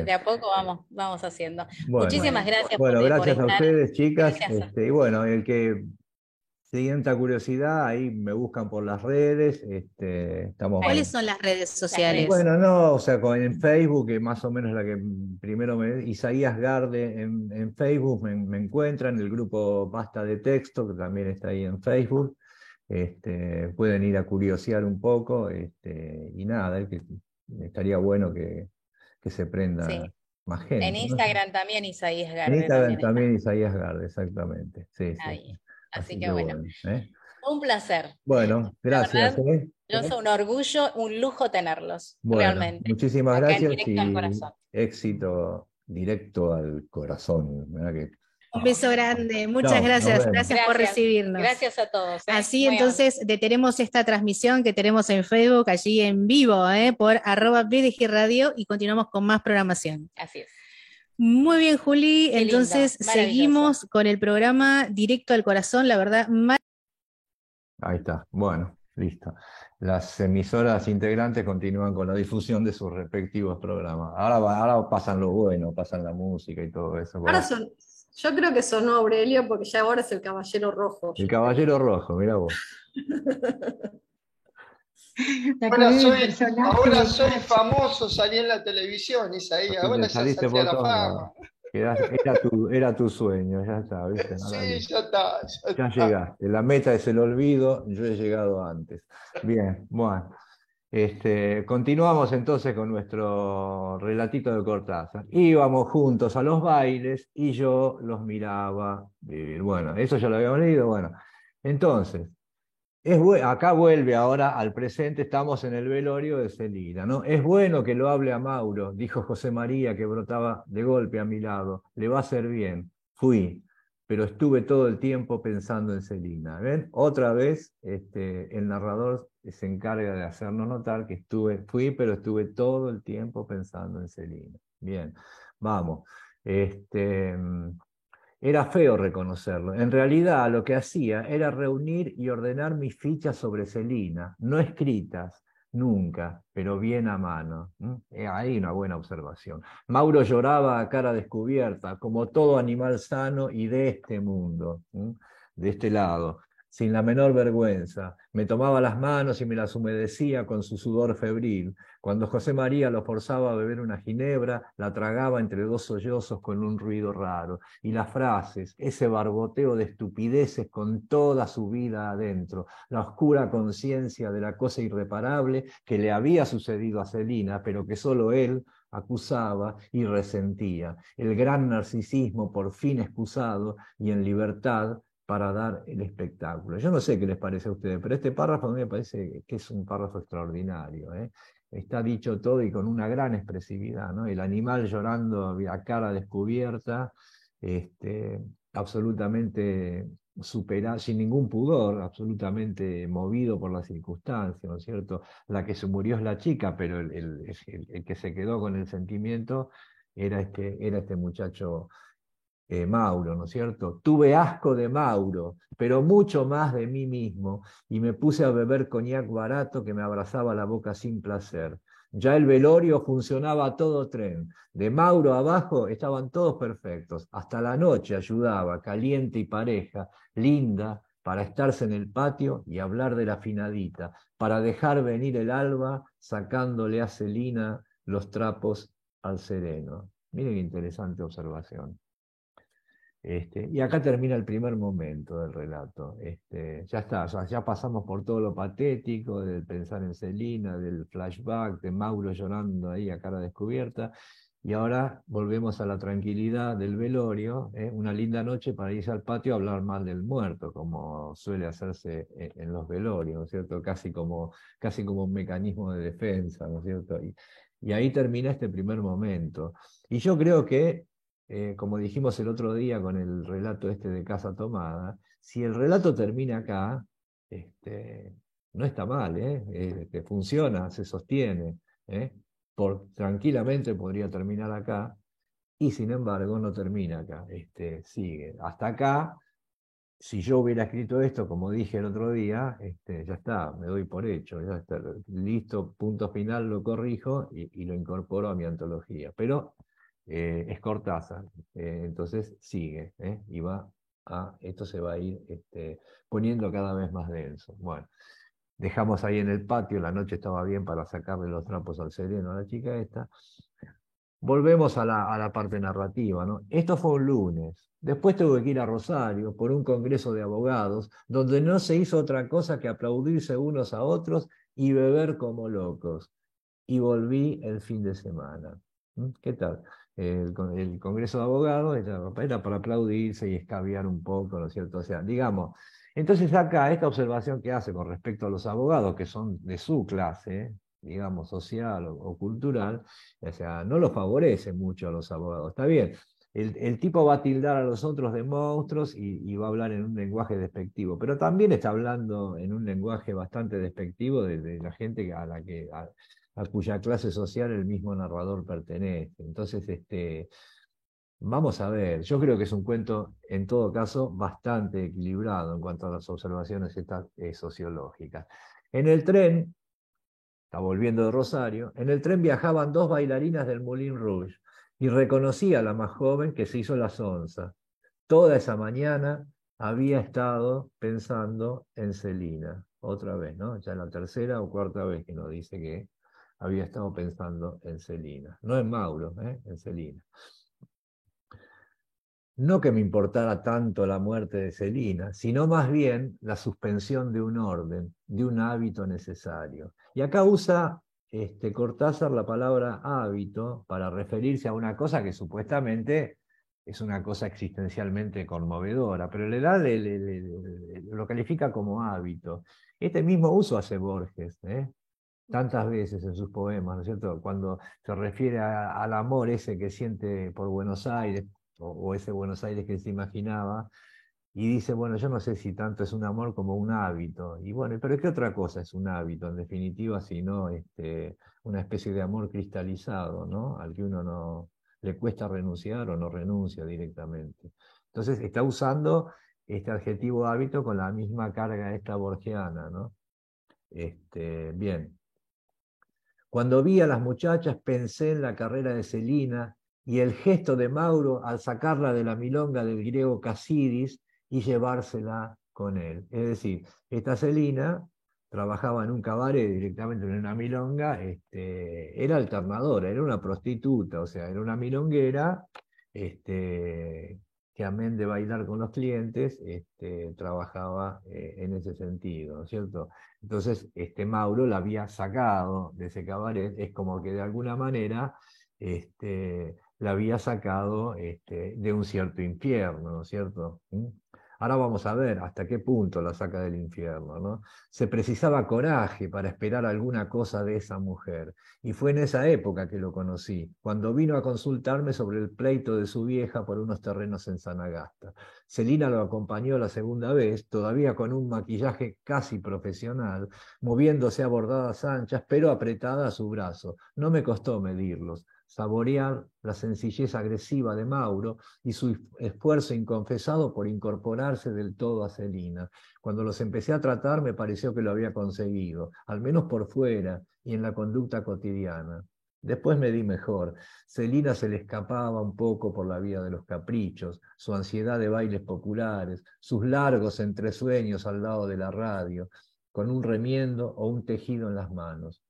[0.05, 1.67] De a poco vamos, vamos haciendo.
[1.89, 2.79] Muchísimas gracias.
[2.79, 4.39] Bueno, gracias a ustedes, chicas.
[4.49, 5.85] Este, y bueno, el que
[6.71, 9.63] Siguiente curiosidad, ahí me buscan por las redes.
[9.63, 12.27] Este, estamos, ¿Cuáles son las redes sociales?
[12.27, 15.01] Bueno, no, o sea, en Facebook, que más o menos la que
[15.41, 16.03] primero me.
[16.03, 21.65] Isaías Garde en, Facebook me, encuentran, el grupo Basta de Texto, que también está ahí
[21.65, 22.37] en Facebook.
[22.89, 27.01] Este, pueden ir a curiosear un poco, este, y nada, que
[27.61, 28.69] estaría bueno que,
[29.25, 29.89] se prenda
[30.47, 30.87] más gente.
[30.87, 32.57] En Instagram también Isaías Garde.
[32.57, 34.89] En Instagram también, Isaías Garde, exactamente.
[34.93, 35.57] Sí, sí.
[35.91, 36.63] Así, que, bueno.
[36.89, 37.11] ¿eh?
[37.49, 38.15] Un placer.
[38.25, 39.39] Bueno, gracias.
[39.39, 39.69] ¿eh?
[39.89, 42.91] Yo soy un orgullo, un lujo tenerlos, realmente.
[42.91, 43.97] Muchísimas gracias y
[44.73, 47.67] éxito directo al corazón.
[48.53, 50.27] Un beso grande, muchas gracias.
[50.27, 51.41] gracias, por recibirnos.
[51.41, 52.23] Gracias a todos.
[52.23, 52.33] ¿eh?
[52.33, 56.65] Así entonces detenemos esta transmisión que tenemos en Facebook, allí en vivo,
[56.99, 60.11] por arroba BDG Radio y continuamos con más programación.
[60.17, 60.56] Así es.
[61.19, 62.31] Muy bien, Juli.
[62.33, 66.29] Entonces seguimos con el programa Directo al Corazón, la verdad.
[67.81, 68.27] Ahí está.
[68.31, 69.35] Bueno, listo.
[69.79, 74.15] Las emisoras integrantes continúan con la difusión de sus respectivos programas.
[74.17, 77.19] Ahora, ahora pasan lo bueno, pasan la música y todo eso.
[77.19, 77.71] Ahora son,
[78.17, 81.13] yo creo que sonó Aurelio porque ya ahora es el Caballero Rojo.
[81.17, 82.55] El Caballero Rojo, mira vos.
[86.63, 91.33] Ahora soy, famoso, salí en la televisión, Isaí, ahora ya salí a la fama.
[91.73, 91.95] Era,
[92.41, 94.39] tu, era, tu, sueño, ya está, ¿viste?
[94.39, 95.41] sí, ya está.
[95.77, 96.49] Ya, llegaste.
[96.49, 99.03] La meta es el olvido, yo he llegado antes.
[99.43, 100.31] Bien, bueno.
[100.91, 105.27] Este, continuamos entonces con nuestro relatito de Cortázar.
[105.31, 110.87] Íbamos juntos a los bailes y yo los miraba Bueno, eso ya lo habíamos leído.
[110.87, 111.11] Bueno,
[111.63, 112.31] entonces,
[113.43, 117.07] acá vuelve ahora al presente, estamos en el velorio de Celina.
[117.07, 117.23] ¿no?
[117.25, 121.25] Es bueno que lo hable a Mauro, dijo José María, que brotaba de golpe a
[121.25, 121.85] mi lado.
[121.95, 122.91] Le va a ser bien.
[123.15, 123.63] Fui,
[124.07, 126.59] pero estuve todo el tiempo pensando en Celina.
[126.61, 126.89] ¿Ven?
[126.93, 132.47] Otra vez este, el narrador se encarga de hacernos notar que estuve, fui, pero estuve
[132.47, 134.59] todo el tiempo pensando en Celina.
[134.81, 135.15] bien,
[135.61, 136.05] vamos.
[136.45, 137.37] Este,
[138.41, 139.75] era feo reconocerlo.
[139.75, 145.45] En realidad lo que hacía era reunir y ordenar mis fichas sobre Celina, no escritas,
[145.73, 147.73] nunca, pero bien a mano.
[148.31, 149.63] Ahí una buena observación.
[149.89, 154.83] Mauro lloraba a cara descubierta, como todo animal sano y de este mundo,
[155.55, 156.41] de este lado
[156.77, 158.19] sin la menor vergüenza.
[158.35, 161.75] Me tomaba las manos y me las humedecía con su sudor febril.
[162.03, 166.63] Cuando José María lo forzaba a beber una ginebra, la tragaba entre dos sollozos con
[166.63, 167.61] un ruido raro.
[167.81, 174.31] Y las frases, ese barboteo de estupideces con toda su vida adentro, la oscura conciencia
[174.31, 179.77] de la cosa irreparable que le había sucedido a Celina, pero que solo él acusaba
[179.93, 180.95] y resentía.
[181.17, 186.79] El gran narcisismo por fin excusado y en libertad para dar el espectáculo.
[186.79, 189.43] Yo no sé qué les parece a ustedes, pero este párrafo a mí me parece
[189.47, 191.13] que es un párrafo extraordinario.
[191.15, 191.33] ¿eh?
[191.71, 194.13] Está dicho todo y con una gran expresividad.
[194.13, 194.27] ¿no?
[194.27, 197.13] El animal llorando a cara descubierta,
[197.61, 198.41] este,
[198.73, 200.09] absolutamente
[200.41, 205.23] superado, sin ningún pudor, absolutamente movido por las circunstancias, ¿no es cierto?
[205.49, 207.11] La que se murió es la chica, pero el,
[207.67, 209.71] el, que se quedó con el sentimiento
[210.15, 211.89] era este, era este muchacho
[212.69, 214.01] eh, Mauro, ¿no es cierto?
[214.03, 218.89] Tuve asco de Mauro, pero mucho más de mí mismo, y me puse a beber
[218.89, 221.79] coñac barato que me abrazaba la boca sin placer.
[222.13, 224.49] Ya el velorio funcionaba a todo tren.
[224.73, 227.29] De Mauro abajo estaban todos perfectos.
[227.33, 233.17] Hasta la noche ayudaba, caliente y pareja, linda, para estarse en el patio y hablar
[233.17, 240.11] de la finadita, para dejar venir el alba sacándole a Celina los trapos al sereno.
[240.33, 241.99] Miren qué interesante observación.
[243.27, 246.17] Este, y acá termina el primer momento del relato.
[246.21, 251.81] Este, ya está, ya, pasamos por todo lo patético, del pensar en Celina, del flashback,
[251.81, 254.13] de Mauro llorando ahí a cara descubierta,
[254.63, 257.91] y ahora volvemos a la tranquilidad del velorio, ¿eh?
[257.93, 262.29] una linda noche para irse al patio a hablar mal del muerto, como suele hacerse
[262.39, 263.83] e, en, los velorios, ¿no es cierto?
[263.83, 267.21] Casi como, casi como un mecanismo de defensa, ¿no es cierto?
[267.21, 267.35] Y,
[267.81, 269.73] y ahí termina este primer momento.
[270.09, 271.07] Y yo creo que
[271.49, 275.75] eh, como dijimos el otro día con el relato este de Casa Tomada, si el
[275.75, 277.05] relato termina acá,
[277.49, 278.35] este,
[278.73, 279.65] no está mal, ¿eh?
[279.73, 281.79] Este, funciona, se sostiene.
[282.09, 282.33] ¿eh?
[282.75, 285.17] Por, tranquilamente podría terminar acá,
[285.79, 288.57] y sin embargo no termina acá, este, sigue.
[288.61, 289.39] Hasta acá,
[290.19, 294.05] si yo hubiera escrito esto, como dije el otro día, este, ya está, me doy
[294.05, 298.65] por hecho, ya está, listo, punto final, lo corrijo y, y lo incorporo a mi
[298.65, 299.33] antología.
[299.37, 299.75] Pero
[300.27, 303.41] eh, es Cortázar, eh, entonces sigue, ¿eh?
[303.49, 303.89] y va
[304.27, 307.75] a, esto se va a ir este, poniendo cada vez más denso.
[307.79, 308.09] Bueno,
[308.77, 312.53] dejamos ahí en el patio, la noche estaba bien para sacarle los trapos al sereno
[312.53, 313.29] a la chica esta.
[314.41, 316.61] Volvemos a la, a la parte narrativa, ¿no?
[316.71, 317.91] Esto fue un lunes.
[318.01, 322.19] Después tuve que ir a Rosario por un congreso de abogados, donde no se hizo
[322.19, 326.31] otra cosa que aplaudirse unos a otros y beber como locos.
[326.87, 328.79] Y volví el fin de semana.
[329.17, 329.31] ¿Mm?
[329.41, 329.83] ¿Qué tal?
[330.17, 334.99] El, Congreso de Abogados era, para aplaudirse y escabiar un poco, ¿no es cierto?
[334.99, 335.77] O sea, digamos,
[336.15, 340.07] entonces acá esta observación que hace con respecto a los abogados que son de su
[340.07, 343.03] clase, digamos, social o, cultural,
[343.41, 345.69] o sea, no lo favorece mucho a los abogados.
[345.71, 346.15] Está bien,
[346.55, 350.05] el, tipo va a tildar a los otros de monstruos y, va a hablar en
[350.05, 355.33] un lenguaje despectivo, pero también está hablando en un lenguaje bastante despectivo de, la gente
[355.35, 355.87] a la que
[356.65, 359.43] cuya clase social el mismo narrador pertenece.
[359.43, 360.49] Entonces, este,
[361.41, 365.81] vamos a ver, yo creo que es un cuento, en todo caso, bastante equilibrado en
[365.81, 366.97] cuanto a las observaciones
[367.37, 368.47] eh, sociológicas.
[368.93, 369.75] En el tren,
[370.65, 374.57] está volviendo de Rosario, en el tren viajaban dos bailarinas del Moulin Rouge
[374.99, 377.75] y reconocí a la más joven que se hizo la sonza.
[378.27, 379.47] Toda esa mañana
[379.79, 383.79] había estado pensando en Celina, otra vez, ¿no?
[383.79, 386.09] Ya la tercera o cuarta vez que nos dice que
[386.59, 388.59] había estado pensando en Celina.
[388.63, 389.61] No en Mauro, ¿eh?
[389.65, 390.21] en Celina.
[392.57, 397.43] No que me importara tanto la muerte de Celina, sino más bien la suspensión de
[397.43, 399.93] un orden, de un hábito necesario.
[400.15, 406.39] Y acá usa este, Cortázar la palabra hábito para referirse a una cosa que supuestamente
[406.87, 412.63] es una cosa existencialmente conmovedora, pero le da, lo califica como hábito.
[412.99, 414.59] Este mismo uso hace Borges.
[414.63, 414.89] ¿eh?
[415.49, 417.41] Tantas veces en sus poemas, ¿no es cierto?
[417.41, 421.45] Cuando se refiere al amor ese que siente por Buenos Aires,
[421.79, 423.91] o, ese Buenos Aires que se imaginaba,
[424.55, 427.59] y dice, bueno, yo no sé si tanto es un amor como un hábito.
[427.61, 432.13] Y bueno, pero ¿qué otra cosa es un hábito, en definitiva, sino este, una especie
[432.13, 433.79] de amor cristalizado, ¿no?
[433.79, 434.71] Al que uno no,
[435.03, 437.73] le cuesta renunciar o no renuncia directamente.
[438.07, 439.33] Entonces está usando
[439.67, 443.13] este adjetivo hábito con la misma carga esta borgiana, ¿no?
[443.91, 445.19] Este, bien.
[446.51, 450.89] Cuando vi a las muchachas pensé en la carrera de Celina y el gesto de
[450.89, 456.27] Mauro al sacarla de la milonga del griego Casidis y llevársela con él.
[456.31, 458.07] Es decir, esta Celina
[458.49, 464.27] trabajaba en un cabaret directamente en una milonga, este, era alternadora, era una prostituta, o
[464.27, 465.67] sea, era una milonguera
[466.13, 467.41] este,
[467.77, 472.71] que amén de bailar con los clientes, este, trabajaba eh, en ese sentido, ¿no es
[472.71, 473.11] cierto?
[473.43, 478.35] Entonces, este Mauro la había sacado de ese cabaret, es como que de alguna manera
[478.79, 483.83] este, la había sacado este, de un cierto infierno, ¿no es cierto?
[483.91, 484.07] ¿Mm?
[484.59, 487.39] Ahora vamos a ver hasta qué punto la saca del infierno.
[487.39, 487.63] ¿no?
[487.91, 491.55] Se precisaba coraje para esperar alguna cosa de esa mujer.
[491.83, 495.97] Y fue en esa época que lo conocí, cuando vino a consultarme sobre el pleito
[495.97, 498.33] de su vieja por unos terrenos en Sanagasta.
[498.67, 503.49] Celina lo acompañó la segunda vez, todavía con un maquillaje casi profesional,
[503.81, 506.97] moviéndose a bordadas anchas, pero apretada a su brazo.
[507.15, 513.87] No me costó medirlos saborear la sencillez agresiva de Mauro y su esfuerzo inconfesado por
[513.87, 515.89] incorporarse del todo a Celina.
[516.21, 520.43] Cuando los empecé a tratar me pareció que lo había conseguido, al menos por fuera
[520.65, 522.25] y en la conducta cotidiana.
[522.61, 523.75] Después me di mejor.
[524.09, 528.29] Celina se le escapaba un poco por la vía de los caprichos, su ansiedad de
[528.29, 532.49] bailes populares, sus largos entresueños al lado de la radio,
[532.91, 535.45] con un remiendo o un tejido en las manos.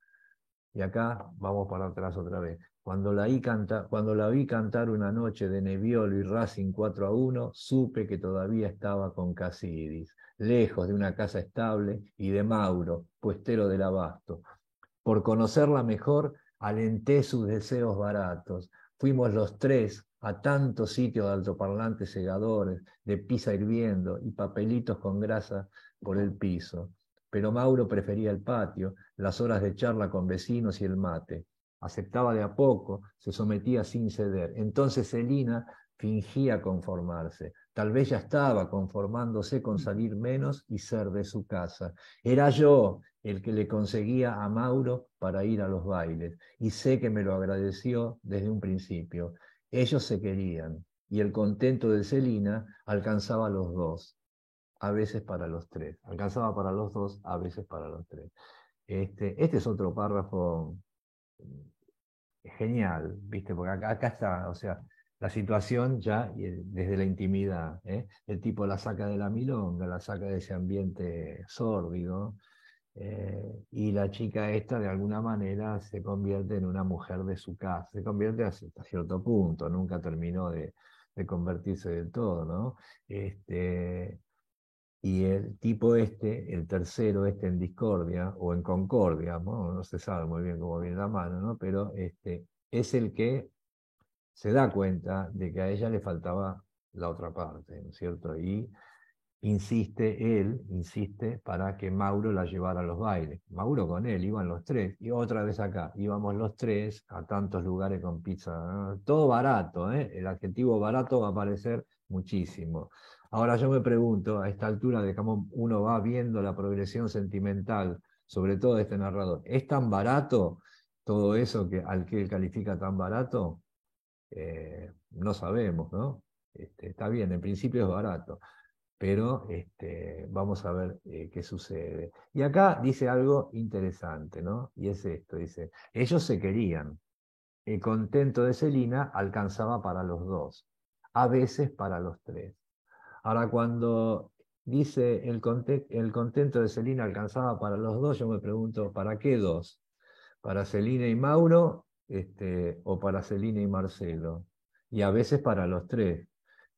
[0.74, 2.58] Y acá vamos para atrás otra vez.
[2.86, 8.16] Cuando la, vi cantar una noche de Nebbiolo y Racing 4 a 1, supe que
[8.16, 14.42] todavía estaba con Casidis, lejos de una casa estable y de Mauro, puestero del abasto.
[15.02, 18.70] Por conocerla mejor, alenté sus deseos baratos.
[19.00, 25.18] Fuimos los tres a tantos sitios de altoparlantes segadores, de pizza hirviendo y papelitos con
[25.18, 25.68] grasa
[25.98, 26.92] por el piso.
[27.30, 31.46] Pero Mauro prefería el patio, las horas de charla con vecinos y el mate
[31.80, 34.52] aceptaba de a poco, se sometía sin ceder.
[34.56, 35.66] Entonces Celina
[35.96, 37.52] fingía conformarse.
[37.72, 41.94] Tal vez ya estaba conformándose con salir menos y ser de su casa.
[42.22, 47.00] Era yo el que le conseguía a Mauro para ir a los bailes, y sé
[47.00, 49.34] que me lo agradeció desde un principio.
[49.70, 54.16] Ellos se querían, y el contento de Celina alcanzaba a los dos,
[54.80, 55.98] a veces para los tres.
[56.04, 58.30] Alcanzaba para los dos, a veces para los tres.
[58.86, 60.76] Este, este es otro párrafo
[62.44, 63.54] genial, ¿viste?
[63.54, 64.80] Porque acá, está, o sea,
[65.18, 67.80] la situación ya desde la intimidad.
[67.84, 68.06] ¿eh?
[68.26, 72.36] El tipo la saca de la milonga, la saca de ese ambiente sórdido,
[72.94, 77.56] eh, y la chica esta de alguna manera se convierte en una mujer de su
[77.56, 80.74] casa, se convierte hasta cierto punto, nunca terminó de,
[81.14, 82.76] de convertirse del todo, ¿no?
[83.08, 84.20] Este,
[85.06, 89.84] y el tipo este, el tercero este en discordia o en concordia, ¿no?
[89.84, 91.56] se sabe muy bien cómo viene la mano, ¿no?
[91.56, 93.48] pero este, es el que
[94.32, 96.60] se da cuenta de que a ella le faltaba
[96.94, 98.36] la otra parte, ¿no es cierto?
[98.36, 98.68] Y
[99.42, 103.40] insiste él, insiste para que Mauro la llevara a los bailes.
[103.50, 107.62] Mauro con él, iban los tres, y otra vez acá, íbamos los tres a tantos
[107.62, 110.10] lugares con pizza, todo barato, ¿eh?
[110.14, 112.90] el adjetivo barato va a aparecer muchísimo.
[113.30, 118.00] Ahora yo me pregunto, a esta altura de cómo uno va viendo la progresión sentimental,
[118.26, 120.60] sobre todo de este narrador, ¿es tan barato
[121.04, 123.62] todo eso que, al que él califica tan barato?
[124.30, 126.22] Eh, no sabemos, ¿no?
[126.54, 128.40] Este, está bien, en principio es barato,
[128.98, 132.12] pero este, vamos a ver eh, qué sucede.
[132.32, 134.72] Y acá dice algo interesante, ¿no?
[134.74, 136.98] Y es esto, dice, ellos se querían,
[137.64, 140.66] el contento de Celina alcanzaba para los dos,
[141.12, 142.54] a veces para los tres.
[143.26, 144.30] Ahora, cuando
[144.64, 149.80] dice el, contento de Celina alcanzaba para los dos, yo me pregunto, ¿para qué dos?
[150.40, 154.46] ¿Para Celina y Mauro este, o para Celina y Marcelo?
[154.90, 156.28] Y a veces para los tres.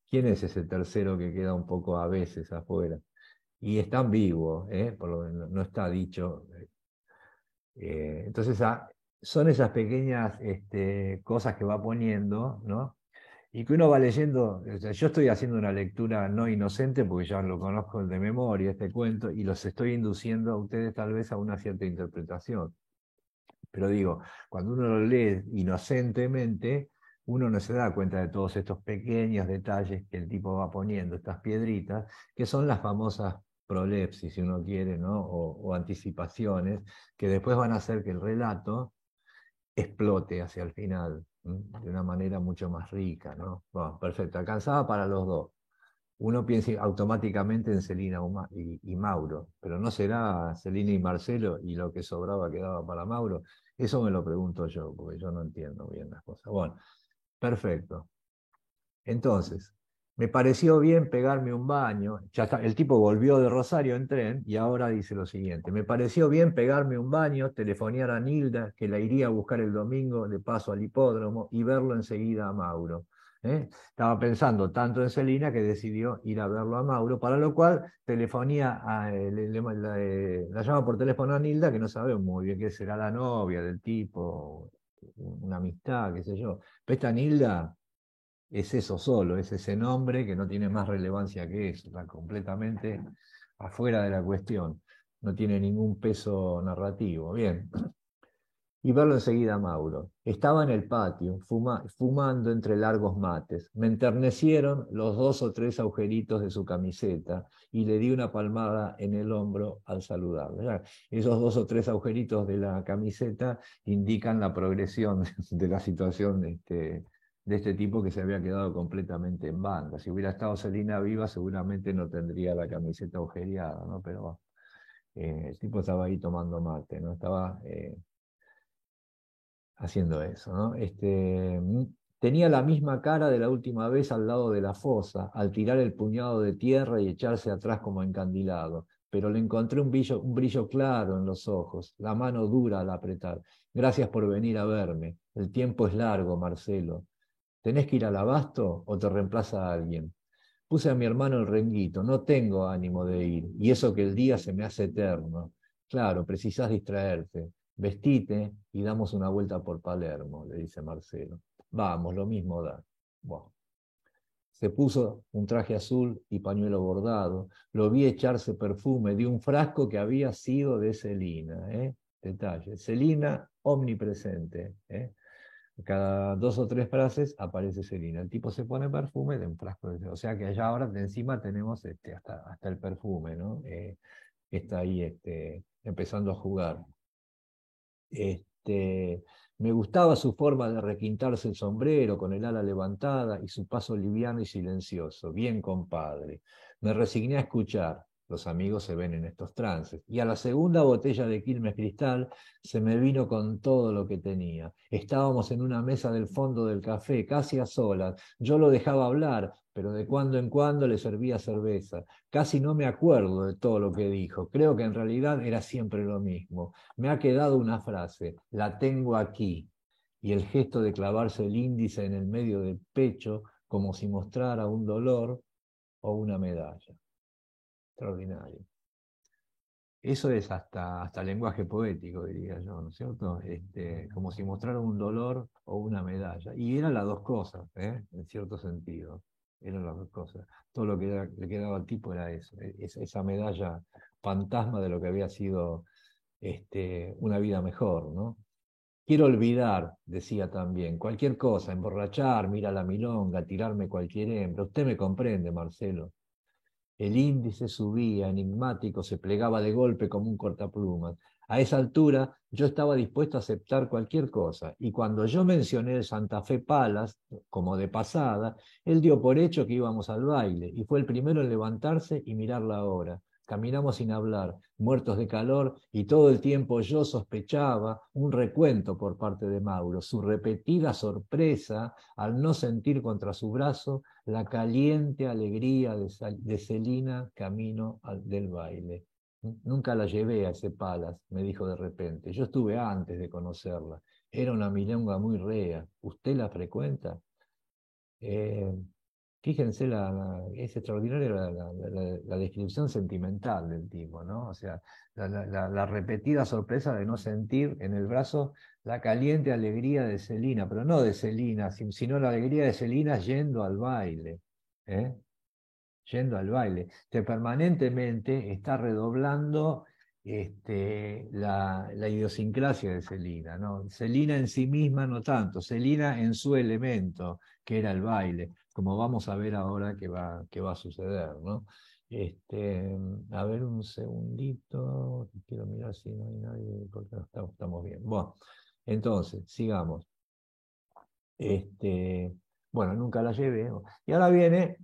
[0.09, 2.97] ¿Quién es ese tercero que queda un poco a veces afuera?
[3.59, 4.91] Y están vivos, ¿eh?
[4.97, 6.47] Por lo menos, no está dicho.
[7.75, 8.89] Eh, entonces, ah,
[9.21, 12.97] son esas pequeñas este, cosas que va poniendo, ¿no?
[13.51, 17.59] Y que uno va leyendo, yo estoy haciendo una lectura no inocente porque ya lo
[17.59, 21.57] conozco de memoria, este cuento, y los estoy induciendo a ustedes tal vez a una
[21.57, 22.75] cierta interpretación.
[23.71, 26.91] Pero digo, cuando uno lo lee inocentemente,
[27.25, 31.15] uno no se da cuenta de todos estos pequeños detalles que el tipo va poniendo,
[31.15, 33.35] estas piedritas, que son las famosas
[33.67, 35.21] prolepsis, si uno quiere, ¿no?
[35.21, 36.81] o, o anticipaciones,
[37.17, 38.93] que después van a hacer que el relato
[39.75, 41.25] explote hacia el final.
[41.43, 43.63] De una manera mucho más rica, ¿no?
[43.71, 45.51] Bueno, perfecto, alcanzaba para los dos.
[46.19, 48.19] Uno piensa automáticamente en Celina
[48.51, 53.43] y, Mauro, pero ¿no será Celina y Marcelo y lo que sobraba quedaba para Mauro?
[53.77, 56.51] Eso me lo pregunto yo, porque yo no entiendo bien las cosas.
[56.51, 56.75] Bueno,
[57.39, 58.09] perfecto.
[59.05, 59.73] Entonces,
[60.19, 62.19] me pareció bien pegarme un baño.
[62.33, 65.71] Ya el tipo volvió de Rosario en tren y ahora dice lo siguiente.
[65.71, 69.71] Me pareció bien pegarme un baño, telefonear a Nilda, que la iría a buscar el
[69.71, 73.05] domingo de paso al hipódromo y verlo enseguida a Mauro.
[73.43, 73.69] ¿eh?
[73.91, 77.89] Estaba pensando tanto en Celina que decidió ir a verlo a Mauro, para lo cual
[78.03, 82.69] telefonía a, eh, la, llama por teléfono a Nilda, que no sabemos muy bien qué
[82.69, 84.69] será la novia del tipo,
[85.15, 86.59] una amistad, qué sé yo.
[86.83, 87.73] Pero esta Nilda
[88.49, 93.01] es eso solo, es ese nombre que no tiene más relevancia que eso, está completamente
[93.59, 94.81] afuera de la cuestión,
[95.21, 97.33] no tiene ningún peso narrativo.
[97.33, 97.69] Bien.
[98.81, 100.11] Y verlo enseguida Mauro.
[100.23, 101.39] Estaba en el patio,
[101.97, 103.69] fumando entre largos mates.
[103.73, 108.95] Me enternecieron los dos o tres agujeritos de su camiseta y le di una palmada
[108.97, 110.81] en el hombro al saludarle.
[111.11, 117.03] Esos dos o tres agujeritos de la camiseta indican la progresión de la situación este,
[117.49, 119.97] de este tipo que se había quedado completamente en banda.
[119.97, 124.01] Si hubiera estado Selina viva, seguramente no tendría la camiseta agujereada, ¿no?
[124.03, 124.39] Pero
[125.15, 127.13] eh, el tipo estaba ahí tomando mate, ¿no?
[127.13, 127.97] Estaba eh,
[129.77, 130.75] haciendo eso, ¿no?
[130.75, 131.85] Este, mm,
[132.19, 135.79] tenía la misma cara de la última vez al lado de la fosa, al tirar
[135.79, 140.35] el puñado de tierra y echarse atrás como encandilado pero le encontré un brillo, un
[140.35, 143.41] brillo claro en los ojos, la mano dura al apretar.
[143.73, 145.17] Gracias por venir a verme.
[145.33, 147.05] El tiempo es largo, Marcelo.
[147.61, 150.13] ¿Tenés que ir al abasto o te reemplaza alguien?
[150.67, 154.15] Puse a mi hermano el renguito, no tengo ánimo de ir, y eso que el
[154.15, 155.53] día se me hace eterno.
[155.87, 157.51] Claro, precisás distraerte.
[157.75, 161.41] Vestite y damos una vuelta por Palermo, le dice Marcelo.
[161.71, 162.83] Vamos, lo mismo da.
[164.51, 167.47] Se puso un traje azul y pañuelo bordado.
[167.71, 171.71] Lo vi echarse perfume de un frasco que había sido de Celina.
[171.71, 171.95] ¿eh?
[172.21, 172.77] Detalle.
[172.77, 174.75] Celina omnipresente.
[174.89, 175.13] ¿eh?
[175.83, 178.21] Cada dos o tres frases aparece Selina.
[178.21, 180.07] El tipo se pone perfume de un frasco de...
[180.09, 183.61] O sea que allá ahora de encima tenemos este, hasta, hasta el perfume, ¿no?
[183.65, 183.97] Eh,
[184.51, 186.85] está ahí este, empezando a jugar.
[188.09, 189.23] Este,
[189.57, 193.95] me gustaba su forma de requintarse el sombrero con el ala levantada y su paso
[193.95, 196.41] liviano y silencioso, bien compadre.
[196.81, 200.03] Me resigné a escuchar, los amigos se ven en estos trances.
[200.07, 202.29] Y a la segunda botella de Quilmes Cristal
[202.63, 204.71] se me vino con todo lo que tenía.
[204.91, 208.21] Estábamos en una mesa del fondo del café, casi a solas.
[208.37, 212.05] Yo lo dejaba hablar, pero de cuando en cuando le servía cerveza.
[212.29, 214.47] Casi no me acuerdo de todo lo que dijo.
[214.49, 216.73] Creo que en realidad era siempre lo mismo.
[216.97, 219.67] Me ha quedado una frase, la tengo aquí.
[220.21, 224.67] Y el gesto de clavarse el índice en el medio del pecho como si mostrara
[224.67, 225.41] un dolor
[226.01, 226.95] o una medalla
[227.99, 228.59] extraordinario.
[230.01, 233.41] Eso es hasta, hasta lenguaje poético, diría yo, ¿no es cierto?
[233.41, 236.53] Este, como si mostrara un dolor o una medalla.
[236.55, 238.01] Y eran las dos cosas, ¿eh?
[238.13, 239.23] en cierto sentido.
[239.59, 240.47] Eran las dos cosas.
[240.71, 243.81] Todo lo que le quedaba al tipo era eso, e, esa medalla
[244.21, 245.83] fantasma de lo que había sido
[246.39, 248.37] este, una vida mejor, ¿no?
[249.05, 254.63] Quiero olvidar, decía también, cualquier cosa, emborrachar, mirar la milonga, tirarme cualquier hembra.
[254.63, 256.13] Usted me comprende, Marcelo.
[256.99, 261.15] El índice subía, enigmático, se plegaba de golpe como un cortaplumas.
[261.47, 266.03] A esa altura yo estaba dispuesto a aceptar cualquier cosa, y cuando yo mencioné el
[266.03, 267.17] Santa Fe Palas,
[267.49, 271.41] como de pasada, él dio por hecho que íbamos al baile, y fue el primero
[271.41, 273.21] en levantarse y mirar la hora.
[273.49, 279.17] Caminamos sin hablar, muertos de calor, y todo el tiempo yo sospechaba un recuento por
[279.17, 285.95] parte de Mauro, su repetida sorpresa al no sentir contra su brazo la caliente alegría
[285.95, 289.07] de, Celina camino del baile.
[289.41, 292.31] Nunca la llevé a ese palas, me dijo de repente.
[292.31, 293.99] Yo estuve antes de conocerla.
[294.29, 295.83] Era una milonga muy rea.
[296.01, 297.19] ¿Usted la frecuenta?
[298.21, 298.75] Eh,
[299.41, 304.49] Fíjense, la, es extraordinaria la, descripción sentimental del tipo, ¿no?
[304.49, 304.81] O sea,
[305.15, 308.53] la, repetida sorpresa de no sentir en el brazo
[308.83, 313.63] la caliente alegría de Celina, pero no de Celina, sino la alegría de Celina yendo
[313.63, 314.41] al baile,
[314.85, 315.15] ¿eh?
[316.11, 316.89] Yendo al baile.
[317.09, 319.85] Que permanentemente está redoblando
[320.21, 323.89] este, la, idiosincrasia de Celina, ¿no?
[323.89, 328.95] Celina en sí misma no tanto, Celina en su elemento, que era el baile como
[328.95, 331.65] vamos a ver ahora que va, va a suceder, ¿no?
[332.09, 332.97] Este,
[333.31, 337.99] a ver un segundito, quiero mirar si no hay nadie, porque estamos, estamos bien.
[338.01, 338.37] Bueno,
[338.85, 340.07] entonces, sigamos.
[341.37, 342.33] Este,
[342.71, 343.69] bueno, nunca la llevé.
[344.05, 344.77] Y ahora viene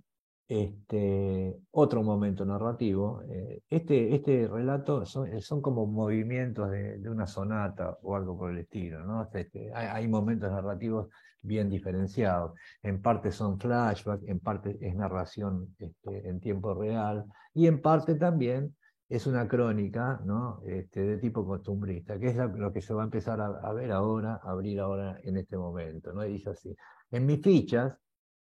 [0.48, 3.22] este, otro momento narrativo.
[3.28, 8.58] Eh, este, este relato son, son como movimientos de, una sonata o algo por el
[8.58, 9.04] estilo.
[9.04, 9.28] ¿no?
[9.32, 11.08] Este, hay, momentos narrativos
[11.42, 12.52] bien diferenciados.
[12.82, 17.24] En parte son flashbacks, en parte es narración este, en tiempo real
[17.54, 18.74] y en parte también
[19.08, 20.62] es una crónica ¿no?
[20.66, 24.40] este, de tipo costumbrista, que es lo que se va a empezar a, ver ahora,
[24.42, 26.12] a abrir ahora en este momento.
[26.12, 26.24] ¿no?
[26.24, 26.76] Y dice así,
[27.10, 27.96] en mis fichas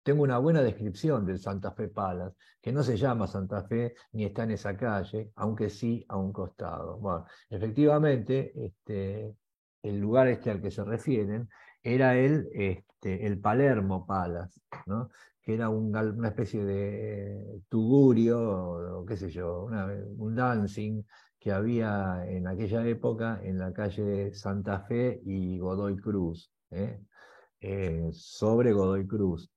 [0.07, 4.25] tengo una buena descripción del Santa Fe Palace, que no se llama Santa Fe ni
[4.25, 6.97] está en esa calle, aunque sí a un costado.
[6.99, 9.35] Bueno, efectivamente, este,
[9.83, 11.49] el lugar este al que se refieren
[11.83, 15.11] era el, este, el Palermo Palace, ¿no?
[15.43, 19.69] que era una especie de tugurio, o, qué sé yo,
[20.19, 21.03] un dancing
[21.41, 27.01] que había en aquella época en la calle Santa Fe y Godoy Cruz, ¿eh?
[27.61, 29.51] Eh, sobre Godoy Cruz.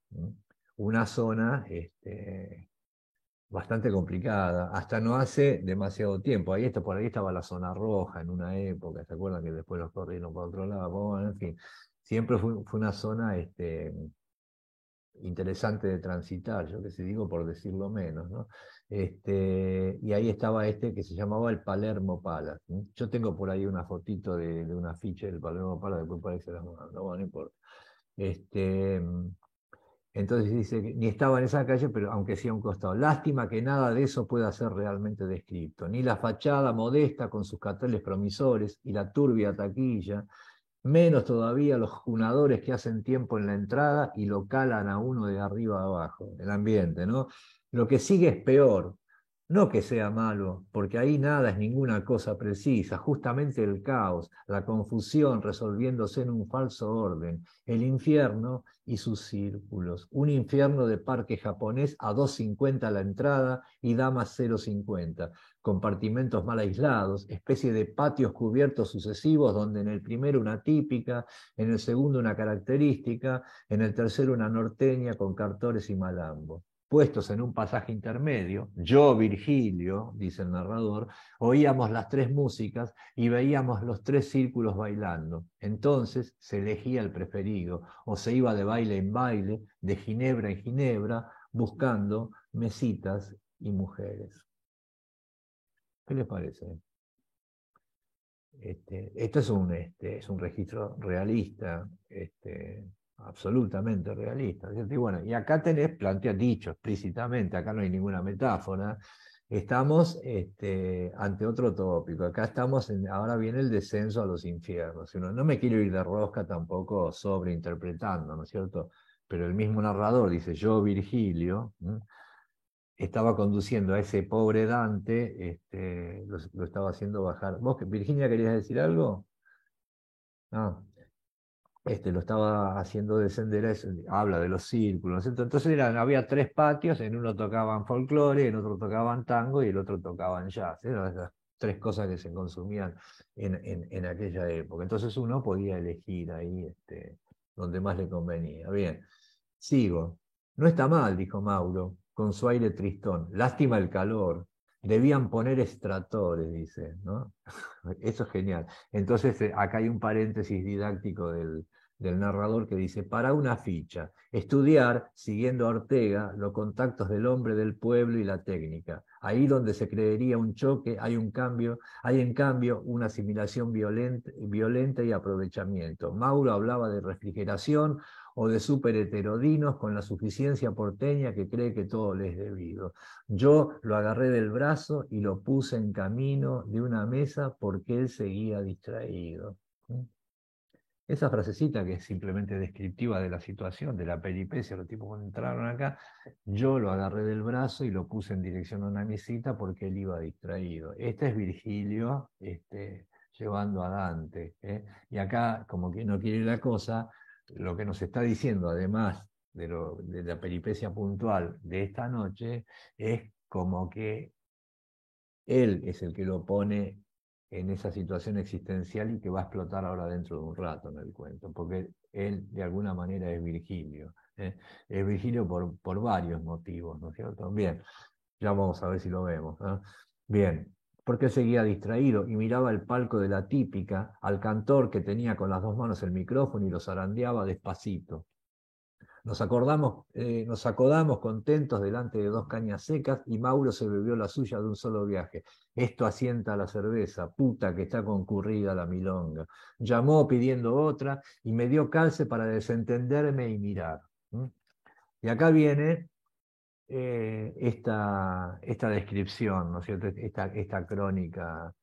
[0.78, 2.70] Una zona este,
[3.50, 6.54] bastante complicada, hasta no hace demasiado tiempo.
[6.54, 9.80] Ahí está, por ahí estaba la zona roja en una época, ¿se acuerdan que después
[9.80, 10.90] los corrieron por otro lado?
[10.90, 11.58] Bueno, en fin,
[12.02, 13.94] siempre fue, una zona este,
[15.22, 18.48] interesante de transitar, yo que sé, digo por decirlo menos, ¿no?
[18.90, 22.62] Este, y ahí estaba este que se llamaba el Palermo Palace.
[22.96, 26.46] Yo tengo por ahí una fotito de, de un afiche del Palermo Palace, después parece
[26.46, 27.56] que se las mando, bueno, no importa.
[28.18, 29.02] Este,
[30.20, 32.94] entonces dice que ni estaba en esa calle, pero aunque sí a un costado.
[32.94, 37.60] Lástima que nada de eso pueda ser realmente descrito, ni la fachada modesta con sus
[37.60, 40.26] carteles promisores y la turbia taquilla,
[40.84, 45.26] menos todavía los junadores que hacen tiempo en la entrada y lo calan a uno
[45.26, 47.28] de arriba a abajo, el ambiente, ¿no?
[47.72, 48.96] Lo que sigue es peor,
[49.50, 54.64] no que sea malo, porque ahí nada es ninguna cosa precisa, justamente el caos, la
[54.64, 61.38] confusión resolviéndose en un falso orden, el infierno y sus círculos, un infierno de parque
[61.38, 65.32] japonés a 2.50 la entrada y damas 0.50,
[65.64, 71.26] compartimentos mal aislados, especie de patios cubiertos sucesivos donde en el primero una típica,
[71.58, 76.64] en el segundo una característica, en el tercero una norteña con cartores y malambo.
[76.90, 81.08] Puestos en un pasaje intermedio, yo, Virgilio, dice el narrador,
[81.38, 85.46] oíamos las tres músicas y veíamos los tres círculos bailando.
[85.60, 90.58] Entonces se elegía el preferido o se iba de baile en baile, de ginebra en
[90.64, 94.44] ginebra, buscando mesitas y mujeres.
[96.08, 96.66] ¿Qué les parece?
[98.62, 102.84] Este, esto es un, este, registro realista, este,
[103.20, 104.70] absolutamente realista.
[104.74, 108.98] Y bueno, y acá tenés, plantea dicho explícitamente, acá no hay ninguna metáfora,
[109.50, 115.14] estamos este, ante otro tópico, acá estamos, ahora viene el descenso a los infiernos.
[115.16, 118.90] No me quiero ir de rosca tampoco sobreinterpretando, ¿no es cierto?
[119.28, 121.74] Pero el mismo narrador dice, yo Virgilio,
[122.98, 127.60] estaba conduciendo a ese pobre Dante, este, lo, estaba haciendo bajar.
[127.60, 129.26] ¿Vos, Virginia, querías decir algo?
[130.52, 130.89] No.
[131.90, 133.76] Este, lo estaba haciendo descender,
[134.10, 135.26] habla de los círculos.
[135.26, 139.78] Entonces eran, había tres patios, en uno tocaban folclore, en otro tocaban tango y el
[139.78, 140.86] otro tocaban jazz.
[140.86, 142.94] Eran esas tres cosas que se consumían
[143.36, 144.84] en, en, aquella época.
[144.84, 147.18] Entonces uno podía elegir ahí este,
[147.56, 148.70] donde más le convenía.
[148.70, 149.02] Bien,
[149.58, 150.20] sigo.
[150.58, 153.30] No está mal, dijo Mauro con su aire tristón.
[153.32, 154.46] Lástima el calor.
[154.84, 156.98] Debían poner estratores, dice.
[157.04, 157.34] ¿no?
[158.00, 158.68] Eso es genial.
[158.92, 161.66] Entonces, eh, acá hay un paréntesis didáctico del,
[162.00, 167.56] del narrador que dice, para una ficha, estudiar, siguiendo a Ortega, los contactos del hombre
[167.56, 169.04] del pueblo y la técnica.
[169.22, 174.32] Ahí donde se creería un choque, hay un cambio, hay en cambio una asimilación violenta,
[174.40, 176.14] violenta y aprovechamiento.
[176.14, 178.00] Mauro hablaba de refrigeración
[178.36, 182.94] o de superheterodinos con la suficiencia porteña que cree que todo le es debido.
[183.28, 188.08] Yo lo agarré del brazo y lo puse en camino de una mesa porque él
[188.08, 189.58] seguía distraído.
[191.10, 195.26] Esa frasecita que es simplemente descriptiva de la situación, de la peripecia, los tipos cuando
[195.26, 195.98] entraron acá,
[196.46, 199.98] yo lo agarré del brazo y lo puse en dirección a una mesita porque él
[199.98, 200.94] iba distraído.
[201.00, 203.08] Este es Virgilio este,
[203.40, 204.54] llevando a Dante.
[204.62, 204.86] ¿eh?
[205.10, 207.10] Y acá, como que no quiere la cosa,
[207.56, 209.68] lo que nos está diciendo, además de,
[210.24, 212.66] la peripecia puntual de esta noche,
[212.96, 214.32] es como que
[215.48, 217.00] él es el que lo pone
[217.52, 221.00] en esa situación existencial y que va a explotar ahora dentro de un rato en
[221.00, 224.14] el cuento, porque él de alguna manera es Virgilio.
[224.38, 224.56] ¿eh?
[224.88, 227.50] Es Virgilio por, por varios motivos, ¿no es cierto?
[227.52, 227.82] Bien,
[228.40, 229.58] ya vamos a ver si lo vemos.
[230.28, 235.36] Bien, porque seguía distraído y miraba el palco de la típica, al cantor que tenía
[235.36, 238.28] con las dos manos el micrófono y lo zarandeaba despacito.
[239.24, 244.16] Nos, acordamos, eh, nos acodamos contentos delante de dos cañas secas y Mauro se bebió
[244.16, 245.44] la suya de un solo viaje.
[245.76, 249.46] Esto asienta la cerveza, puta que está concurrida la milonga.
[249.78, 254.02] Llamó pidiendo otra y me dio calce para desentenderme y mirar.
[255.22, 256.10] Y acá viene
[256.88, 260.08] eh, esta, esta descripción, ¿no es cierto?
[260.08, 261.74] Esta, esta crónica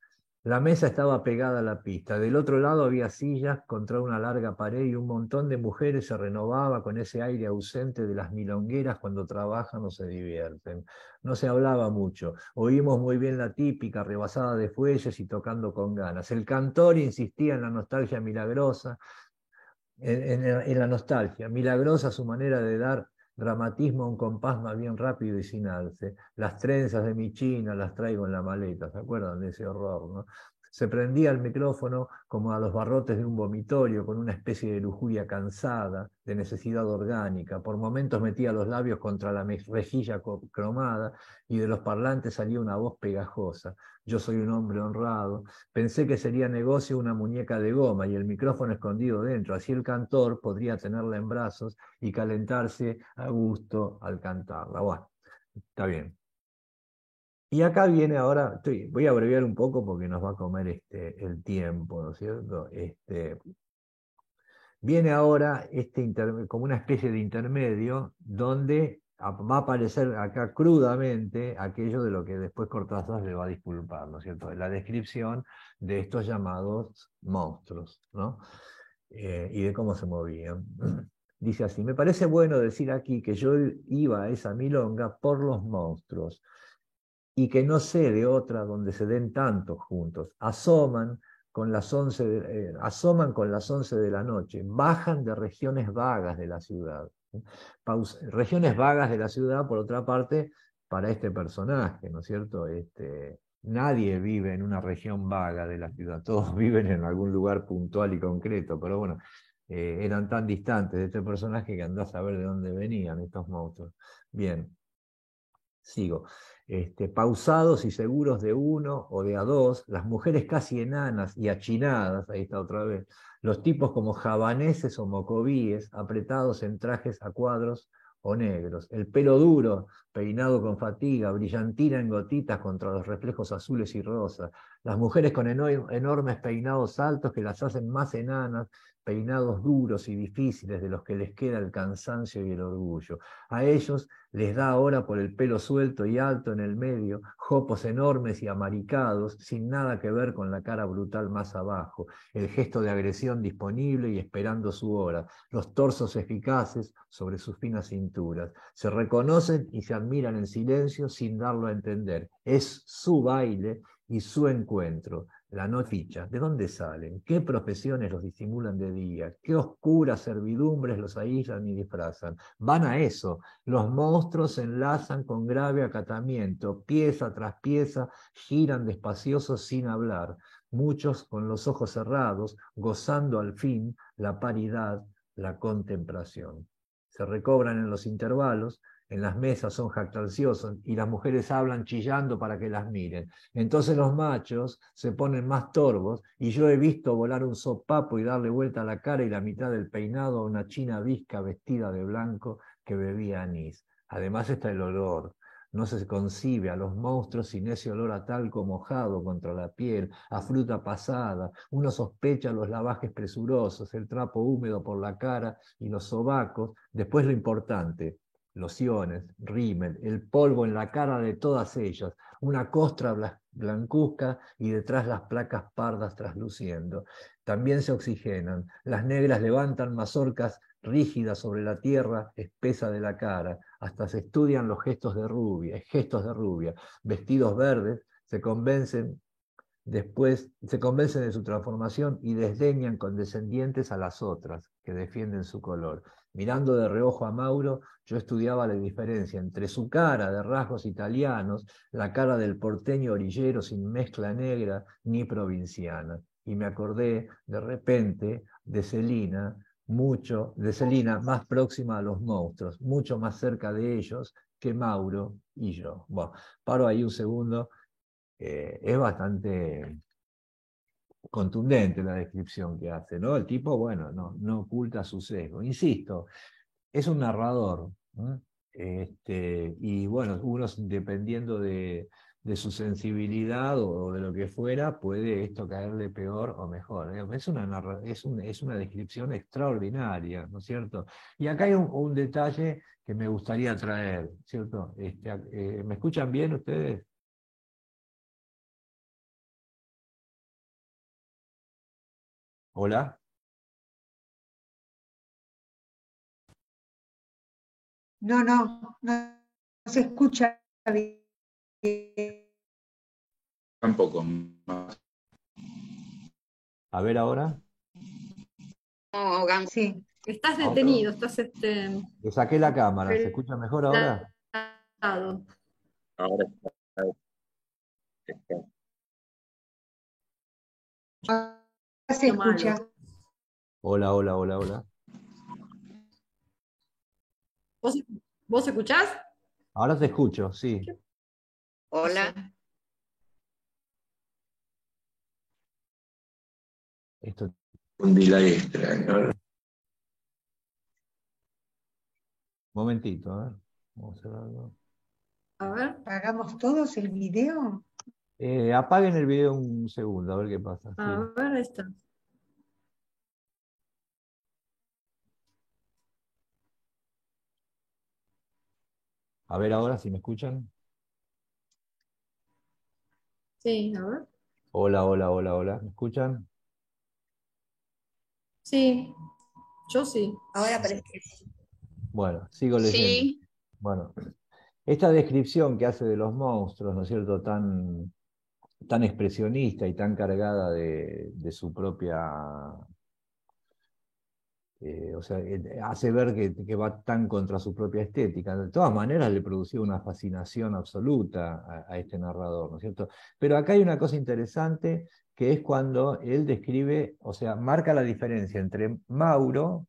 [0.46, 2.20] la mesa estaba pegada a la pista.
[2.20, 6.16] Del otro lado había sillas contra una larga pared y un montón de mujeres se
[6.16, 10.86] renovaba con ese aire ausente de las milongueras cuando trabajan o se divierten.
[11.24, 12.34] No se hablaba mucho.
[12.54, 16.30] Oímos muy bien la típica, rebasada de fuelles y tocando con ganas.
[16.30, 19.00] El cantor insistía en la nostalgia milagrosa,
[19.98, 25.38] en la nostalgia, milagrosa su manera de dar dramatismo a un compás más bien rápido
[25.38, 26.16] y sin alce.
[26.36, 30.08] Las trenzas de mi china las traigo en la maleta, ¿se acuerdan de ese horror?
[30.10, 30.26] ¿no?
[30.76, 34.80] Se prendía el micrófono como a los barrotes de un vomitorio, con una especie de
[34.82, 37.62] lujuria cansada, de necesidad orgánica.
[37.62, 40.20] Por momentos metía los labios contra la rejilla
[40.50, 41.14] cromada
[41.48, 43.74] y de los parlantes salía una voz pegajosa.
[44.04, 45.44] Yo soy un hombre honrado.
[45.72, 49.54] Pensé que sería negocio una muñeca de goma y el micrófono escondido dentro.
[49.54, 54.82] Así el cantor podría tenerla en brazos y calentarse a gusto al cantarla.
[54.82, 55.10] Bueno,
[55.54, 56.14] está bien.
[57.48, 58.60] Y acá viene ahora,
[58.90, 62.18] voy a abreviar un poco porque nos va a comer este, el tiempo, ¿no es
[62.18, 62.68] cierto?
[62.72, 63.38] Este,
[64.80, 66.12] viene ahora este
[66.48, 72.36] como una especie de intermedio donde va a aparecer acá crudamente aquello de lo que
[72.36, 74.52] después Cortázar le va a disculpar, ¿no es cierto?
[74.54, 75.44] La descripción
[75.78, 78.38] de estos llamados monstruos, ¿no?
[79.10, 80.64] Eh, y de cómo se movían.
[81.38, 83.54] Dice así, me parece bueno decir aquí que yo
[83.88, 86.42] iba a esa milonga por los monstruos,
[87.38, 90.30] y que no sé de otra donde se den tantos juntos.
[90.40, 91.20] Asoman
[91.52, 95.92] con las 11 de, eh, asoman con las 11 de la noche, bajan de regiones
[95.92, 97.08] vagas de la ciudad.
[98.30, 100.52] regiones vagas de la ciudad, por otra parte,
[100.88, 102.66] para este personaje, ¿no es cierto?
[102.68, 107.66] Este, nadie vive en una región vaga de la ciudad, todos viven en algún lugar
[107.66, 109.18] puntual y concreto, pero bueno,
[109.68, 113.46] eh, eran tan distantes de este personaje que andás a saber de dónde venían estos
[113.48, 113.92] monstruos.
[114.30, 114.74] Bien,
[115.82, 116.26] sigo.
[116.68, 121.48] Este, pausados y seguros de uno o de a dos, las mujeres casi enanas y
[121.48, 123.06] achinadas, ahí está otra vez,
[123.40, 127.88] los tipos como javaneses o mocovíes, apretados en trajes a cuadros
[128.20, 129.86] o negros, el pelo duro,
[130.16, 134.50] peinado con fatiga, brillantina en gotitas contra los reflejos azules y rosas,
[134.82, 138.68] las mujeres con enormes peinados altos que las hacen más enanas,
[139.04, 143.18] peinados duros y difíciles de los que les queda el cansancio y el orgullo.
[143.50, 147.84] A ellos les da ahora por el pelo suelto y alto en el medio, jopos
[147.84, 152.80] enormes y amaricados, sin nada que ver con la cara brutal más abajo, el gesto
[152.80, 158.52] de agresión disponible y esperando su hora, los torsos eficaces sobre sus finas cinturas.
[158.74, 162.30] Se reconocen y se admiran en silencio sin darlo a entender.
[162.44, 167.22] Es su baile y su encuentro la no ficha, ¿de dónde salen?
[167.22, 169.34] ¿Qué profesiones los disimulan de día?
[169.42, 172.36] ¿Qué oscuras servidumbres los aíslan y disfrazan?
[172.58, 173.38] Van a eso.
[173.64, 180.36] Los monstruos se enlazan con grave acatamiento, pieza tras pieza, giran despaciosos sin hablar,
[180.70, 185.04] muchos con los ojos cerrados, gozando al fin la paridad,
[185.36, 186.66] la contemplación.
[187.08, 192.38] Se recobran en los intervalos, en las mesas son jactanciosos y las mujeres hablan chillando
[192.38, 193.30] para que las miren.
[193.54, 198.24] Entonces los machos se ponen más torvos y yo he visto volar un sopapo y
[198.24, 201.92] darle vuelta a la cara y la mitad del peinado a una china visca vestida
[201.92, 203.84] de blanco que bebía anís.
[204.08, 205.36] Además está el olor.
[205.72, 210.10] No se concibe a los monstruos sin ese olor a talco mojado contra la piel,
[210.30, 211.50] a fruta pasada.
[211.70, 216.70] Uno sospecha los lavajes presurosos, el trapo húmedo por la cara y los sobacos.
[216.92, 218.20] Después lo importante,
[218.56, 225.06] lociones, rímel, el polvo en la cara de todas ellas, una costra blancuzca y detrás
[225.06, 227.04] las placas pardas trasluciendo.
[227.44, 233.58] También se oxigenan, las negras levantan mazorcas rígidas sobre la tierra espesa de la cara,
[233.80, 239.20] hasta se estudian los gestos de rubia, gestos de rubia, vestidos verdes, se convencen
[239.86, 245.60] después se convencen de su transformación y desdeñan condescendientes a las otras que defienden su
[245.60, 246.02] color.
[246.36, 251.66] Mirando de reojo a Mauro, yo estudiaba la diferencia entre su cara de rasgos italianos,
[251.92, 256.20] la cara del porteño orillero sin mezcla negra ni provinciana.
[256.44, 259.56] Y me acordé de repente de Celina,
[259.86, 265.36] mucho, de Celina más próxima a los monstruos, mucho más cerca de ellos que Mauro
[265.54, 266.04] y yo.
[266.08, 266.32] Bueno,
[266.62, 267.70] paro ahí un segundo.
[268.38, 269.96] Eh, es bastante
[271.30, 273.36] contundente la descripción que hace, ¿no?
[273.36, 275.62] El tipo, bueno, no, no oculta su sesgo.
[275.62, 276.26] Insisto,
[276.92, 277.90] es un narrador.
[278.72, 282.08] Este, y bueno, uno dependiendo de,
[282.54, 287.34] su sensibilidad o, de lo que fuera, puede esto caerle peor o mejor.
[287.34, 291.06] Es una, es, es una descripción extraordinaria, ¿no es cierto?
[291.38, 294.94] Y acá hay un, detalle que me gustaría traer, ¿cierto?
[294.96, 297.04] Este, eh, ¿Me escuchan bien ustedes?
[302.78, 303.18] Hola.
[308.20, 309.40] No, no, no,
[309.86, 310.60] se escucha
[310.92, 311.24] bien.
[313.80, 314.26] Tampoco.
[316.92, 317.58] A ver ahora.
[319.14, 320.04] No, sí.
[320.26, 322.02] Estás detenido, estás este.
[322.20, 324.30] Le saqué la cámara, ¿se escucha mejor ahora?
[325.00, 326.44] Ahora
[331.22, 331.65] está.
[332.14, 332.76] Se escucha.
[333.82, 334.84] Hola, hola, hola, hola.
[338.48, 339.16] ¿Vos, escuchás?
[339.74, 340.84] Ahora te escucho, sí.
[341.90, 342.52] Hola.
[347.20, 347.54] Esto...
[347.98, 349.32] Un delay extraño.
[352.74, 353.52] Momentito, a ver.
[353.94, 354.76] Vamos a hacer algo.
[355.58, 356.04] A ver.
[356.04, 357.84] ¿Pagamos todos el video?
[358.38, 360.92] Eh, apaguen el video un segundo, a ver qué pasa.
[360.98, 361.82] A ver, esto.
[369.48, 370.70] A ver ahora si me escuchan.
[373.58, 374.28] Sí, a ver.
[374.72, 375.78] Hola, hola, hola, hola.
[375.82, 376.46] ¿Me escuchan?
[378.62, 379.14] Sí,
[379.94, 380.34] yo sí.
[380.54, 381.44] Ahora parece que sí.
[382.12, 383.08] Bueno, sigo leyendo.
[383.08, 383.40] Sí.
[383.78, 384.12] Bueno,
[384.84, 388.12] esta descripción que hace de los monstruos, ¿no es cierto?, tan,
[388.88, 392.74] tan expresionista y tan cargada de, su propia
[394.80, 398.56] eh, o sea, eh, hace ver que, va tan contra su propia estética.
[398.56, 403.08] De todas maneras, le producía una fascinación absoluta a, este narrador, ¿no es cierto?
[403.38, 408.02] Pero acá hay una cosa interesante que es cuando él describe, o sea, marca la
[408.02, 409.86] diferencia entre Mauro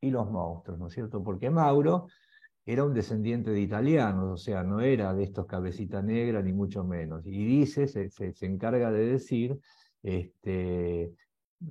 [0.00, 1.22] y los monstruos, ¿no es cierto?
[1.22, 2.08] Porque Mauro
[2.70, 6.84] era un descendiente de italianos, o sea, no era de estos cabecita negra, ni mucho
[6.84, 7.26] menos.
[7.26, 9.58] Y dice, se, se encarga de decir,
[10.02, 11.14] este,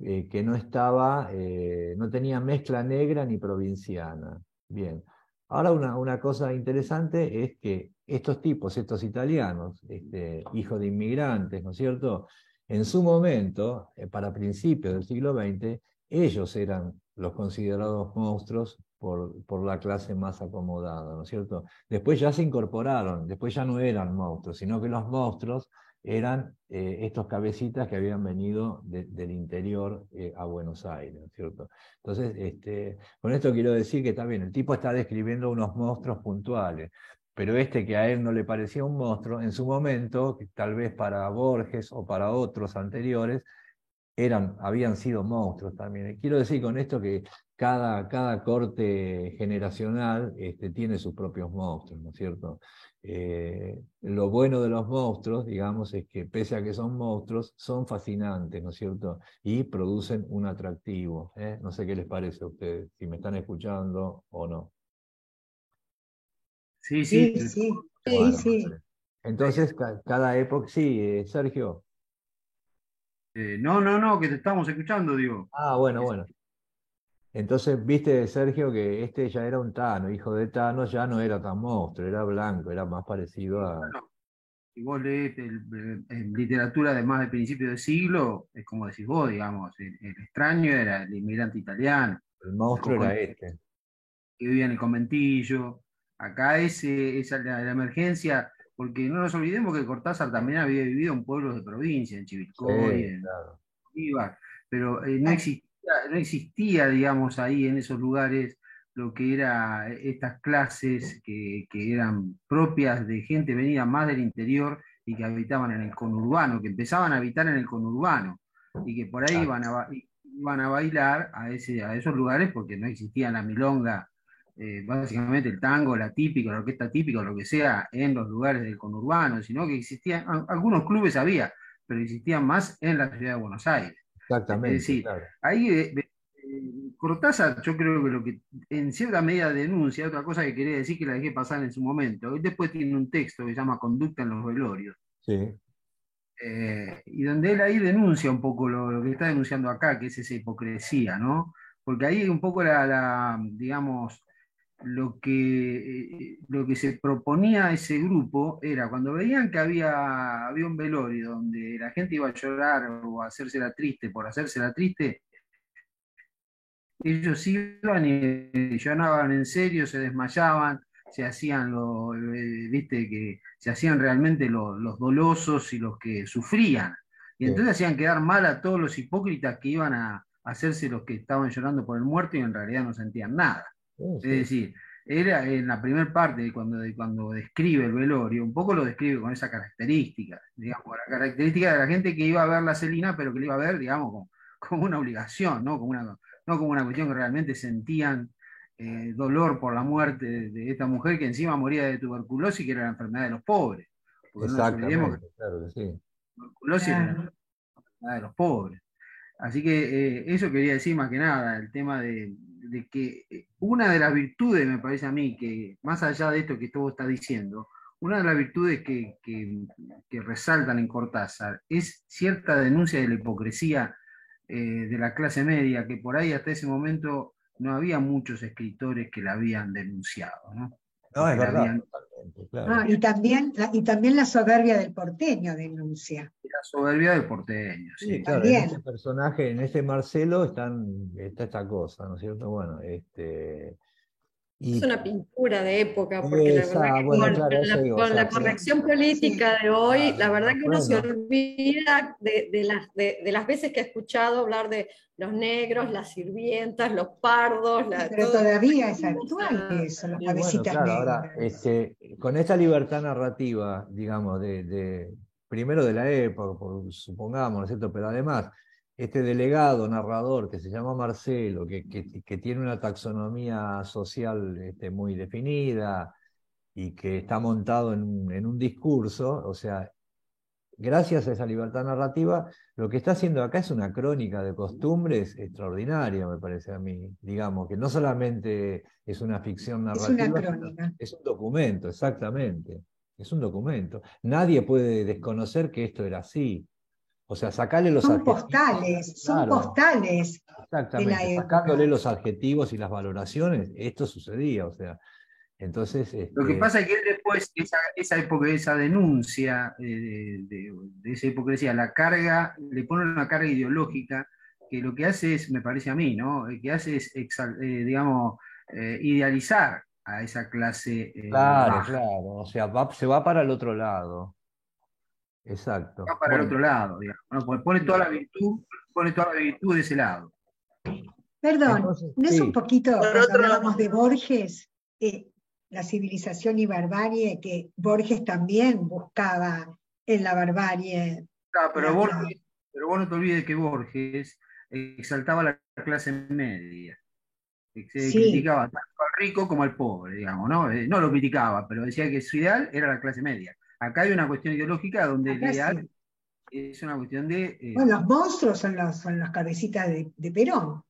[0.02, 4.42] eh, que no estaba, eh, no tenía mezcla negra ni provinciana.
[4.68, 5.04] Bien.
[5.46, 11.62] Ahora una, una, cosa interesante es que estos tipos, estos italianos, este, hijos de inmigrantes,
[11.62, 12.26] ¿no es cierto?
[12.66, 15.80] En su momento, eh, para principios del siglo XX,
[16.10, 21.64] ellos eran los considerados monstruos por, la clase más acomodada, ¿no es cierto?
[21.88, 25.70] Después ya se incorporaron, después ya no eran monstruos, sino que los monstruos
[26.02, 31.68] eran eh, estos cabecitas que habían venido del interior eh, a Buenos Aires, ¿cierto?
[31.96, 36.90] Entonces, este, con esto quiero decir que también el tipo está describiendo unos monstruos puntuales,
[37.34, 40.92] pero este que a él no le parecía un monstruo, en su momento, tal vez
[40.92, 43.42] para Borges o para otros anteriores,
[44.16, 46.18] eran, habían sido monstruos también.
[46.20, 47.22] Quiero decir con esto que
[47.58, 52.60] cada, cada corte generacional este, tiene sus propios monstruos, ¿no es cierto?
[53.02, 57.88] Eh, lo bueno de los monstruos, digamos, es que pese a que son monstruos, son
[57.88, 59.18] fascinantes, ¿no es cierto?
[59.42, 61.32] Y producen un atractivo.
[61.36, 61.58] ¿eh?
[61.60, 64.70] No sé qué les parece a ustedes, si me están escuchando o no.
[66.80, 67.72] Sí, sí, sí.
[68.36, 68.66] sí,
[69.24, 69.74] Entonces,
[70.04, 71.82] cada época, sí, eh, Sergio.
[73.34, 75.48] no, no, no, que te estamos escuchando, digo.
[75.52, 76.24] Ah, bueno, bueno.
[77.38, 81.40] Entonces, viste, Sergio, que este ya era un Tano, hijo de Tano, ya no era
[81.40, 83.88] tan monstruo, era blanco, era más parecido a.
[84.74, 85.36] si vos lees
[86.32, 91.04] literatura de más del principio del siglo, es como decís vos, digamos, el, extraño era
[91.04, 92.18] el inmigrante italiano.
[92.40, 93.60] El monstruo era este.
[94.36, 95.84] Que vivía en el conventillo.
[96.18, 101.24] Acá es, esa la, emergencia, porque no nos olvidemos que Cortázar también había vivido en
[101.24, 104.36] pueblos de provincia, en Chivilcoy, en claro.
[104.68, 105.67] pero eh, no existía
[106.10, 108.58] no existía, digamos, ahí en esos lugares
[108.94, 115.14] lo que era estas clases que, eran propias de gente venida más del interior y
[115.14, 118.40] que habitaban en el conurbano, que empezaban a habitar en el conurbano
[118.84, 119.88] y que por ahí iban a,
[120.24, 124.08] iban a bailar a, ese, a esos lugares porque no existía la milonga,
[124.56, 128.62] eh, básicamente el tango, la típica, la orquesta típica, lo que sea, en los lugares
[128.62, 131.52] del conurbano, sino que existían, algunos clubes había,
[131.86, 134.07] pero existían más en la ciudad de Buenos Aires.
[134.28, 134.76] Exactamente.
[134.76, 135.04] Es decir,
[135.40, 140.44] ahí eh, eh, Cortázar, yo creo que lo que en cierta medida denuncia, otra cosa
[140.44, 143.46] que quería decir que la dejé pasar en su momento, él después tiene un texto
[143.46, 144.96] que se llama Conducta en los velorios.
[145.20, 145.58] Sí.
[146.40, 150.18] Eh, y donde él ahí denuncia un poco lo, que está denunciando acá, que es
[150.18, 151.54] esa hipocresía, ¿no?
[151.82, 154.22] Porque ahí un poco la, digamos,
[154.84, 160.46] lo que, eh, lo que se proponía a ese grupo era cuando veían que había,
[160.46, 164.26] había un velorio donde la gente iba a llorar o a hacerse la triste por
[164.26, 165.22] hacerse la triste,
[167.00, 170.80] ellos iban y lloraban en serio, se desmayaban,
[171.12, 176.94] se hacían lo, eh, viste, que se hacían realmente los dolosos y los que sufrían.
[177.38, 181.14] Y entonces hacían quedar mal a todos los hipócritas que iban a, hacerse los que
[181.14, 183.66] estaban llorando por el muerto y en realidad no sentían nada.
[183.98, 188.84] Es decir, era en la primera parte, cuando, cuando describe el velorio, un poco lo
[188.84, 192.74] describe con esa característica, digamos, la característica de la gente que iba a ver la
[192.74, 195.78] Celina, pero que le iba a ver, digamos, como, una obligación, ¿no?
[195.78, 198.30] Como una, no como una cuestión que realmente sentían
[198.76, 202.82] eh, dolor por la muerte de, esta mujer que encima moría de tuberculosis, que era
[202.82, 203.88] la enfermedad de los pobres.
[204.34, 206.00] Exactamente, claro que sí.
[206.36, 208.82] Tuberculosis era la enfermedad de los pobres.
[209.38, 212.36] Así que eh, eso quería decir más que nada, el tema de,
[212.90, 216.58] que eh, una de las virtudes, me parece a mí, que más allá de esto
[216.58, 217.68] que todo está diciendo,
[218.00, 219.18] una de las virtudes que,
[220.10, 223.96] resaltan en Cortázar es cierta denuncia de la hipocresía
[224.46, 229.10] eh, de la clase media, que por ahí hasta ese momento no había muchos escritores
[229.10, 230.32] que la habían denunciado.
[231.14, 231.80] No, es verdad.
[232.52, 236.32] Ah, y, también, la, y también la soberbia del porteño denuncia.
[236.42, 238.22] La soberbia del porteño, sí.
[238.22, 242.48] claro, en ese personaje, en ese Marcelo, están, está esta cosa, ¿no es cierto?
[242.48, 243.76] Bueno, este,
[244.60, 246.94] es una pintura de época, porque la verdad
[247.82, 252.92] que con, la, corrección política de hoy, la verdad que uno se olvida de, las,
[252.94, 257.84] de, las veces que ha escuchado hablar de los negros, las sirvientas, los pardos.
[258.10, 265.08] Pero todavía es actual eso, las cabecitas Ahora, este, con esta libertad narrativa, digamos, de,
[265.46, 266.58] primero de la época,
[266.90, 267.92] supongamos, ¿no es cierto?
[267.92, 268.50] Pero además
[268.98, 271.84] este delegado, narrador, que se llama Marcelo, que,
[272.42, 276.12] tiene una taxonomía social este, muy definida
[276.74, 279.88] y que está montado en, un discurso, o sea,
[280.76, 285.38] gracias a esa libertad narrativa, lo que está haciendo acá es una crónica de costumbres
[285.38, 287.08] extraordinaria, me parece a mí.
[287.20, 290.92] Digamos, que no solamente es una ficción narrativa, es, una crónica.
[290.98, 292.82] es un documento, exactamente.
[293.16, 294.02] Es un documento.
[294.22, 296.66] Nadie puede desconocer que esto era así.
[297.30, 300.42] O sea, sacarle los son postales, son postales.
[300.62, 304.98] Exactamente, sacándole los adjetivos y las valoraciones, esto sucedía, o sea.
[305.60, 310.72] Entonces, Lo que este pasa es que después, esa, esa época, esa denuncia eh, de,
[311.04, 314.26] esa hipocresía, la carga, le pone una carga ideológica
[314.70, 316.48] que lo que hace es, me parece a mí, ¿no?
[316.48, 318.38] Eh, que hace es, eh, digamos,
[319.00, 321.12] idealizar a esa clase.
[321.28, 324.36] claro, claro, o sea, se va para el otro lado.
[325.48, 326.04] Exacto.
[326.04, 327.62] Va para el otro lado, digamos.
[327.64, 330.32] pone toda la virtud, pone toda la virtud de ese lado.
[331.40, 334.68] Perdón, ¿no es un poquito, cuando hablábamos de Borges,
[335.00, 335.30] eh,
[335.70, 341.26] la civilización y barbarie, que Borges también buscaba en la barbarie?
[341.54, 342.40] Ah, pero, Borges,
[342.72, 344.38] pero vos no te olvides que Borges
[344.68, 346.98] exaltaba la clase media.
[347.74, 350.70] Se criticaba tanto al rico como al pobre, digamos, ¿no?
[350.70, 353.56] Eh, no lo criticaba, pero decía que su ideal era la clase media.
[353.80, 355.88] Acá hay una cuestión ideológica donde el ideal
[356.50, 357.58] es una cuestión de.
[357.60, 360.82] Eh, bueno, los monstruos son, los, son las cabecitas de, Perón.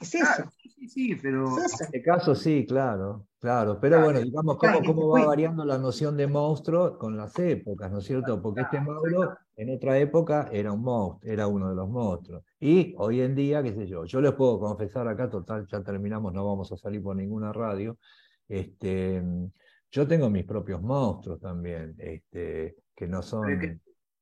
[0.00, 0.50] Es eso.
[0.58, 1.58] sí, sí, pero.
[1.58, 3.78] En este caso sí, claro, claro.
[3.80, 7.98] Pero bueno, digamos cómo, cómo va variando la noción de monstruo con las épocas, ¿no
[7.98, 8.40] es cierto?
[8.40, 12.42] Porque este Mauro en otra época era un monstruo, era uno de los monstruos.
[12.58, 16.32] Y hoy en día, qué sé yo, yo les puedo confesar acá, total, ya terminamos,
[16.32, 17.98] no vamos a salir por ninguna radio.
[18.48, 19.22] Este,
[19.92, 23.44] yo tengo mis propios monstruos también, este, que no son...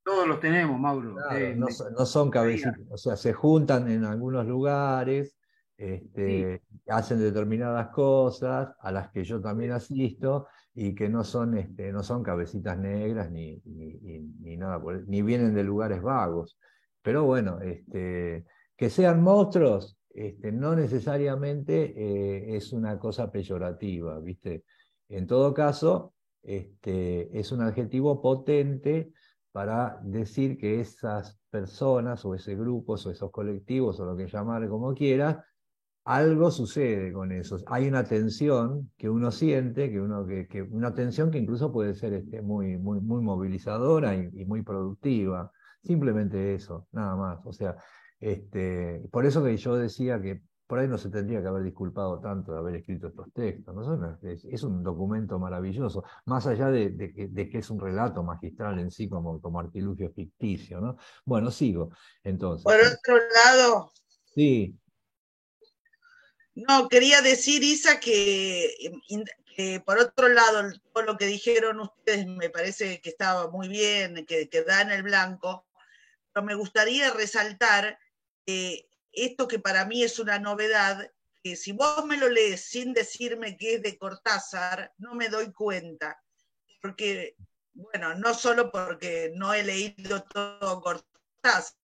[0.02, 1.16] todos los tenemos, Mauro.
[1.30, 1.68] Eh, no,
[2.04, 5.38] son cabecitas, o sea, se juntan en algunos lugares,
[5.78, 11.92] este, hacen determinadas cosas a las que yo también asisto y que no son, este,
[11.92, 16.58] no son cabecitas negras ni, ni, nada, ni vienen de lugares vagos.
[17.00, 18.44] Pero bueno, este,
[18.76, 24.64] que sean monstruos este, no necesariamente eh, es una cosa peyorativa, ¿viste?
[25.10, 29.12] En todo caso, este, es un adjetivo potente
[29.52, 34.68] para decir que esas personas o ese grupo o esos colectivos o lo que llamar
[34.68, 35.38] como quieras,
[36.04, 37.58] algo sucede con eso.
[37.66, 42.14] Hay una tensión que uno siente, que uno, que, una tensión que incluso puede ser
[42.14, 45.50] este, muy, muy, muy movilizadora y, muy productiva.
[45.82, 47.40] Simplemente eso, nada más.
[47.44, 47.76] O sea,
[48.20, 52.20] este, por eso que yo decía que por ahí no se tendría que haber disculpado
[52.20, 53.74] tanto de haber escrito estos textos.
[53.74, 54.18] ¿no?
[54.22, 59.40] Es, un documento maravilloso, más allá de, que, es un relato magistral en sí como,
[59.40, 60.80] como artilugio ficticio.
[60.80, 60.96] ¿no?
[61.24, 61.90] Bueno, sigo.
[62.22, 62.62] Entonces.
[62.62, 63.92] Por otro lado.
[64.32, 64.78] Sí.
[66.54, 68.72] No, quería decir, Isa, que,
[69.84, 74.48] por otro lado, todo lo que dijeron ustedes me parece que estaba muy bien, que,
[74.48, 75.66] que da en el blanco,
[76.32, 77.98] pero me gustaría resaltar
[79.12, 81.10] esto que para mí es una novedad,
[81.42, 85.52] que si vos me lo lees sin decirme que es de Cortázar, no me doy
[85.52, 86.22] cuenta.
[86.82, 87.36] Porque,
[87.72, 91.74] bueno, no solo porque no he leído todo Cortázar,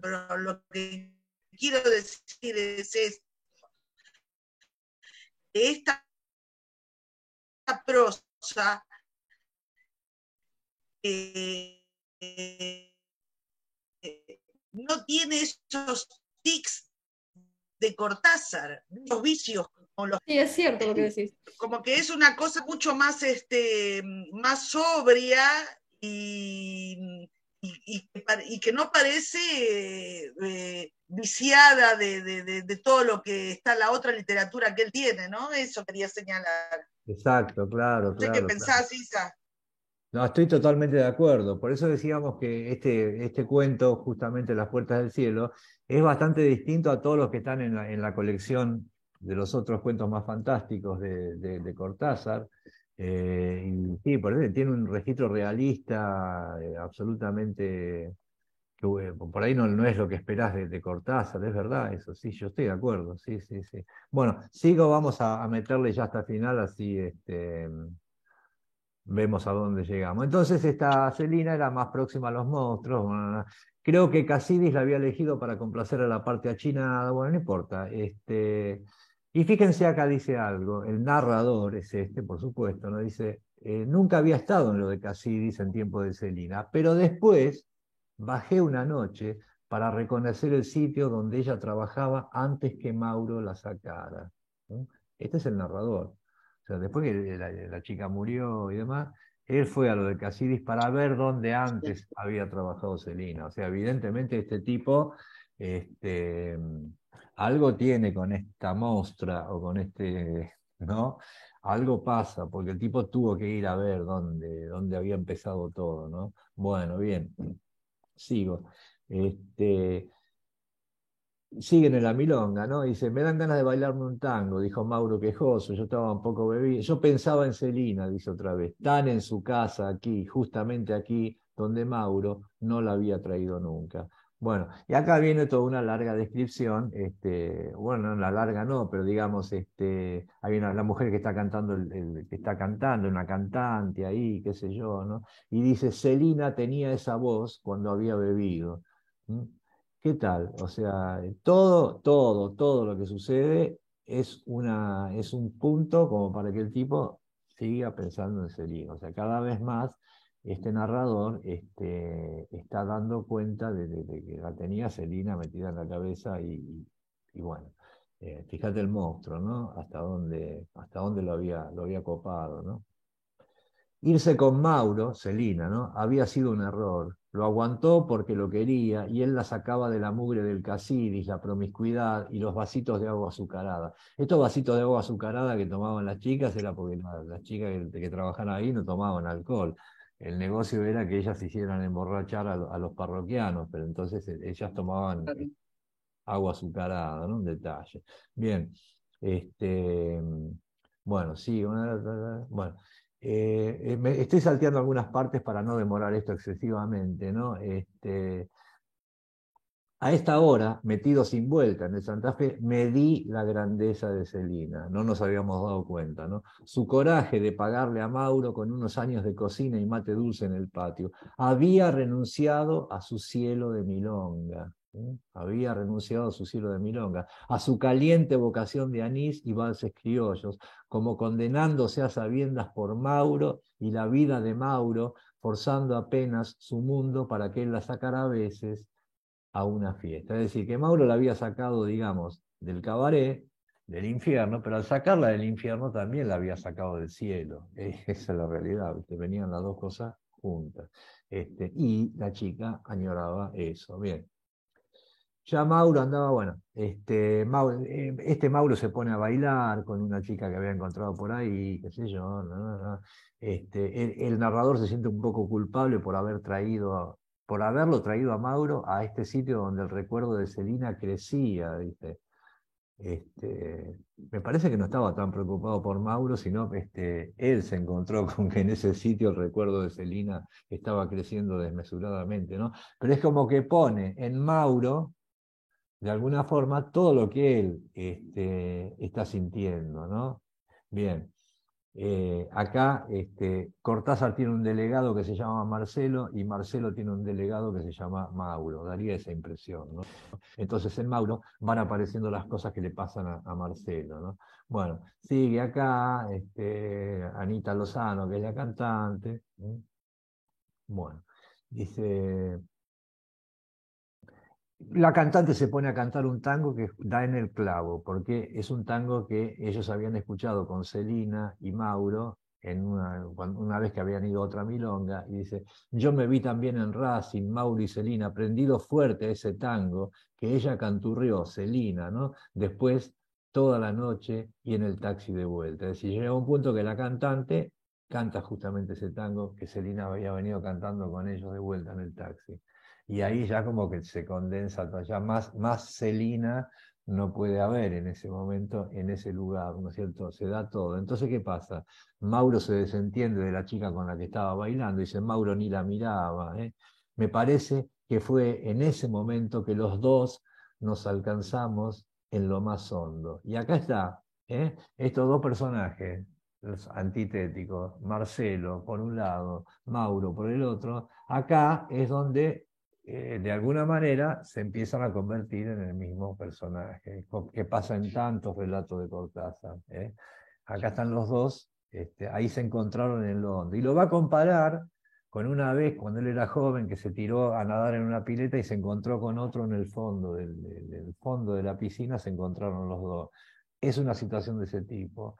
[0.00, 1.12] pero lo que
[1.58, 3.24] quiero decir es esto.
[5.52, 6.04] Esta
[7.86, 8.84] prosa
[11.02, 11.84] eh,
[14.72, 16.08] no tiene esos
[16.44, 16.90] tics
[17.80, 19.66] de Cortázar, los vicios.
[19.94, 21.34] Como los, sí, es cierto lo que decís.
[21.56, 24.02] Como que es una cosa mucho más, este,
[24.32, 25.44] más sobria
[26.00, 27.28] y,
[27.60, 34.82] y, que no parece eh, viciada de, todo lo que está la otra literatura que
[34.82, 35.52] él tiene, ¿no?
[35.52, 36.88] Eso quería señalar.
[37.06, 38.16] Exacto, claro.
[38.16, 39.34] qué pensás, Isa.
[40.14, 41.58] No, estoy totalmente de acuerdo.
[41.58, 45.50] Por eso decíamos que este, este cuento, justamente Las Puertas del Cielo,
[45.88, 49.56] es bastante distinto a todos los que están en la, en la colección de los
[49.56, 52.46] otros cuentos más fantásticos de, de, Cortázar.
[52.96, 58.14] Eh, y sí, por eso tiene un registro realista eh, absolutamente
[58.76, 62.30] que por ahí no, no, es lo que esperás de, Cortázar, es verdad, eso sí,
[62.30, 63.84] yo estoy de acuerdo, sí, sí, sí.
[64.12, 67.68] Bueno, sigo, vamos a, a meterle ya hasta el final, así este,
[69.04, 70.24] vemos a dónde llegamos.
[70.24, 73.44] Entonces esta Celina era más próxima a los monstruos.
[73.82, 77.88] creo que Casidis la había elegido para complacer a la parte achinada, bueno, no importa.
[77.90, 78.82] Este,
[79.32, 82.98] y fíjense acá dice algo, el narrador es este, por supuesto, ¿no?
[82.98, 87.66] Dice, eh, nunca había estado en lo de Casidis en tiempo de Celina, pero después
[88.16, 94.30] bajé una noche para reconocer el sitio donde ella trabajaba antes que Mauro la sacara.
[95.18, 96.14] Este es el narrador.
[96.64, 99.12] O sea, después que la, chica murió y demás,
[99.46, 103.46] él fue a lo de Casidis para ver dónde antes había trabajado Celina.
[103.46, 105.14] O sea, evidentemente este tipo
[105.58, 106.58] este,
[107.36, 111.18] algo tiene con esta mostra o con este, ¿no?
[111.62, 116.08] Algo pasa, porque el tipo tuvo que ir a ver dónde, dónde había empezado todo,
[116.08, 116.34] ¿no?
[116.56, 117.34] Bueno, bien,
[118.16, 118.64] sigo.
[119.08, 120.10] Este,
[121.60, 122.82] siguen en la milonga, ¿no?
[122.82, 126.48] Dice, me dan ganas de bailarme un tango, dijo Mauro quejoso, yo estaba un poco
[126.48, 131.38] bebido, yo pensaba en Celina, dice otra vez, tan en su casa aquí, justamente aquí,
[131.56, 134.08] donde Mauro no la había traído nunca.
[134.40, 139.50] Bueno, y acá viene toda una larga descripción, este, bueno, la larga no, pero digamos,
[139.52, 141.76] este, hay una, la mujer que está cantando,
[142.28, 145.22] que está cantando, una cantante ahí, qué sé yo, ¿no?
[145.48, 148.82] Y dice, Celina tenía esa voz cuando había bebido.
[150.04, 150.52] ¿Qué tal?
[150.60, 156.52] O sea, todo, todo, todo lo que sucede es, una, es un punto como para
[156.52, 157.22] que el tipo
[157.56, 158.92] siga pensando en Celina.
[158.92, 159.96] O sea, cada vez más
[160.42, 163.88] este narrador este, está dando cuenta de,
[164.26, 166.86] que la tenía Celina metida en la cabeza y,
[167.32, 167.72] bueno,
[168.20, 169.70] eh, fíjate el monstruo, ¿no?
[169.74, 172.84] Hasta dónde, hasta dónde lo, había, lo había copado, ¿no?
[174.02, 175.92] Irse con Mauro, Celina, ¿no?
[175.94, 177.16] Había sido un error.
[177.34, 181.40] Lo aguantó porque lo quería y él la sacaba de la mugre del casidis, la
[181.40, 183.92] promiscuidad y los vasitos de agua azucarada.
[184.16, 186.96] Estos vasitos de agua azucarada que tomaban las chicas era porque
[187.26, 189.74] las chicas que, trabajaban ahí no tomaban alcohol.
[190.20, 195.24] El negocio era que ellas hicieran emborrachar a, los parroquianos, pero entonces eh, ellas tomaban
[196.26, 197.34] agua azucarada, ¿no?
[197.34, 198.04] Un detalle.
[198.36, 198.72] Bien,
[199.20, 200.22] este,
[201.02, 202.76] bueno, sí, bueno.
[203.26, 207.56] Eh, eh, estoy salteando algunas partes para no demorar esto excesivamente, ¿no?
[207.56, 208.50] Este,
[210.00, 214.90] a esta hora, metido sin vuelta en el Santa Fe, medí la grandeza de Celina,
[214.90, 216.42] no nos habíamos dado cuenta, ¿no?
[216.64, 220.54] Su coraje de pagarle a Mauro con unos años de cocina y mate dulce en
[220.54, 221.10] el patio.
[221.38, 224.70] Había renunciado a su cielo de milonga,
[225.32, 229.92] había renunciado a su cielo de milonga, a su caliente vocación de anís y valses
[229.94, 230.58] criollos,
[230.88, 237.28] como condenándose a sabiendas por Mauro y la vida de Mauro, forzando apenas su mundo
[237.28, 238.86] para que él la sacara a veces
[239.52, 240.34] a una fiesta.
[240.34, 243.46] Es decir, que Mauro la había sacado, digamos, del cabaret,
[243.86, 247.68] del infierno, pero al sacarla del infierno también la había sacado del cielo.
[247.74, 250.90] Esa es la realidad, venían las dos cosas juntas.
[251.28, 253.98] Este, y la chica añoraba eso.
[253.98, 254.26] Bien.
[255.46, 260.22] Ya Mauro andaba, bueno, este Mauro, eh, este Mauro se pone a bailar con una
[260.22, 262.42] chica que había encontrado por ahí, qué sé yo.
[263.40, 268.38] Este, el, narrador se siente un poco culpable por haber traído, por haberlo traído a
[268.38, 272.20] Mauro a este sitio donde el recuerdo de Celina crecía, dice.
[272.98, 273.98] este,
[274.30, 278.48] me parece que no estaba tan preocupado por Mauro, sino este, él se encontró con
[278.48, 282.72] que en ese sitio el recuerdo de Celina estaba creciendo desmesuradamente, ¿no?
[282.98, 285.12] Pero es como que pone en Mauro,
[286.04, 290.42] de alguna forma, todo lo que él este, está sintiendo, ¿no?
[290.90, 291.32] Bien.
[291.94, 297.24] Eh, acá este, Cortázar tiene un delegado que se llama Marcelo y Marcelo tiene un
[297.24, 299.88] delegado que se llama Mauro, daría esa impresión.
[300.58, 304.36] Entonces en Mauro van apareciendo las cosas que le pasan a, Marcelo.
[304.68, 309.44] Bueno, sigue acá este, Anita Lozano, que es la cantante.
[310.86, 311.24] Bueno,
[311.70, 312.60] dice,
[314.92, 318.70] la cantante se pone a cantar un tango que da en el clavo, porque es
[318.70, 324.00] un tango que ellos habían escuchado con Celina y Mauro en una, una, vez que
[324.00, 327.88] habían ido a otra milonga, y dice, yo me vi también en Racing, Mauro y
[327.88, 332.32] Celina, prendido fuerte ese tango que ella canturrió, Celina, ¿no?
[332.54, 333.12] Después,
[333.52, 335.86] toda la noche y en el taxi de vuelta.
[335.86, 337.72] Es decir, llega un punto que la cantante
[338.08, 342.14] canta justamente ese tango que Celina había venido cantando con ellos de vuelta en el
[342.14, 342.60] taxi
[343.06, 346.70] y ahí ya como que se condensa, ya más, más Celina
[347.06, 350.32] no puede haber en ese momento, en ese lugar, ¿no es cierto?
[350.32, 350.98] Se da todo.
[350.98, 351.84] Entonces, ¿qué pasa?
[352.20, 355.82] Mauro se desentiende de la chica con la que estaba bailando, dice, Mauro ni la
[355.82, 356.58] miraba.
[356.58, 356.74] ¿eh?
[357.16, 360.42] Me parece que fue en ese momento que los dos
[360.80, 363.40] nos alcanzamos en lo más hondo.
[363.44, 364.74] Y acá está, ¿eh?
[364.96, 366.26] estos dos personajes,
[366.62, 372.66] los antitéticos, Marcelo por un lado, Mauro por el otro, acá es donde
[373.06, 378.10] eh, de alguna manera se empiezan a convertir en el mismo personaje, que pasa en
[378.10, 379.76] tantos relatos de Cortázar.
[379.90, 380.14] ¿eh?
[380.64, 383.80] Acá están los dos, este, ahí se encontraron en Londres.
[383.80, 384.84] Y lo va a comparar
[385.28, 388.56] con una vez cuando él era joven que se tiró a nadar en una pileta
[388.56, 392.30] y se encontró con otro en el fondo del, del fondo de la piscina, se
[392.30, 393.30] encontraron los dos.
[393.82, 395.36] Es una situación de ese tipo.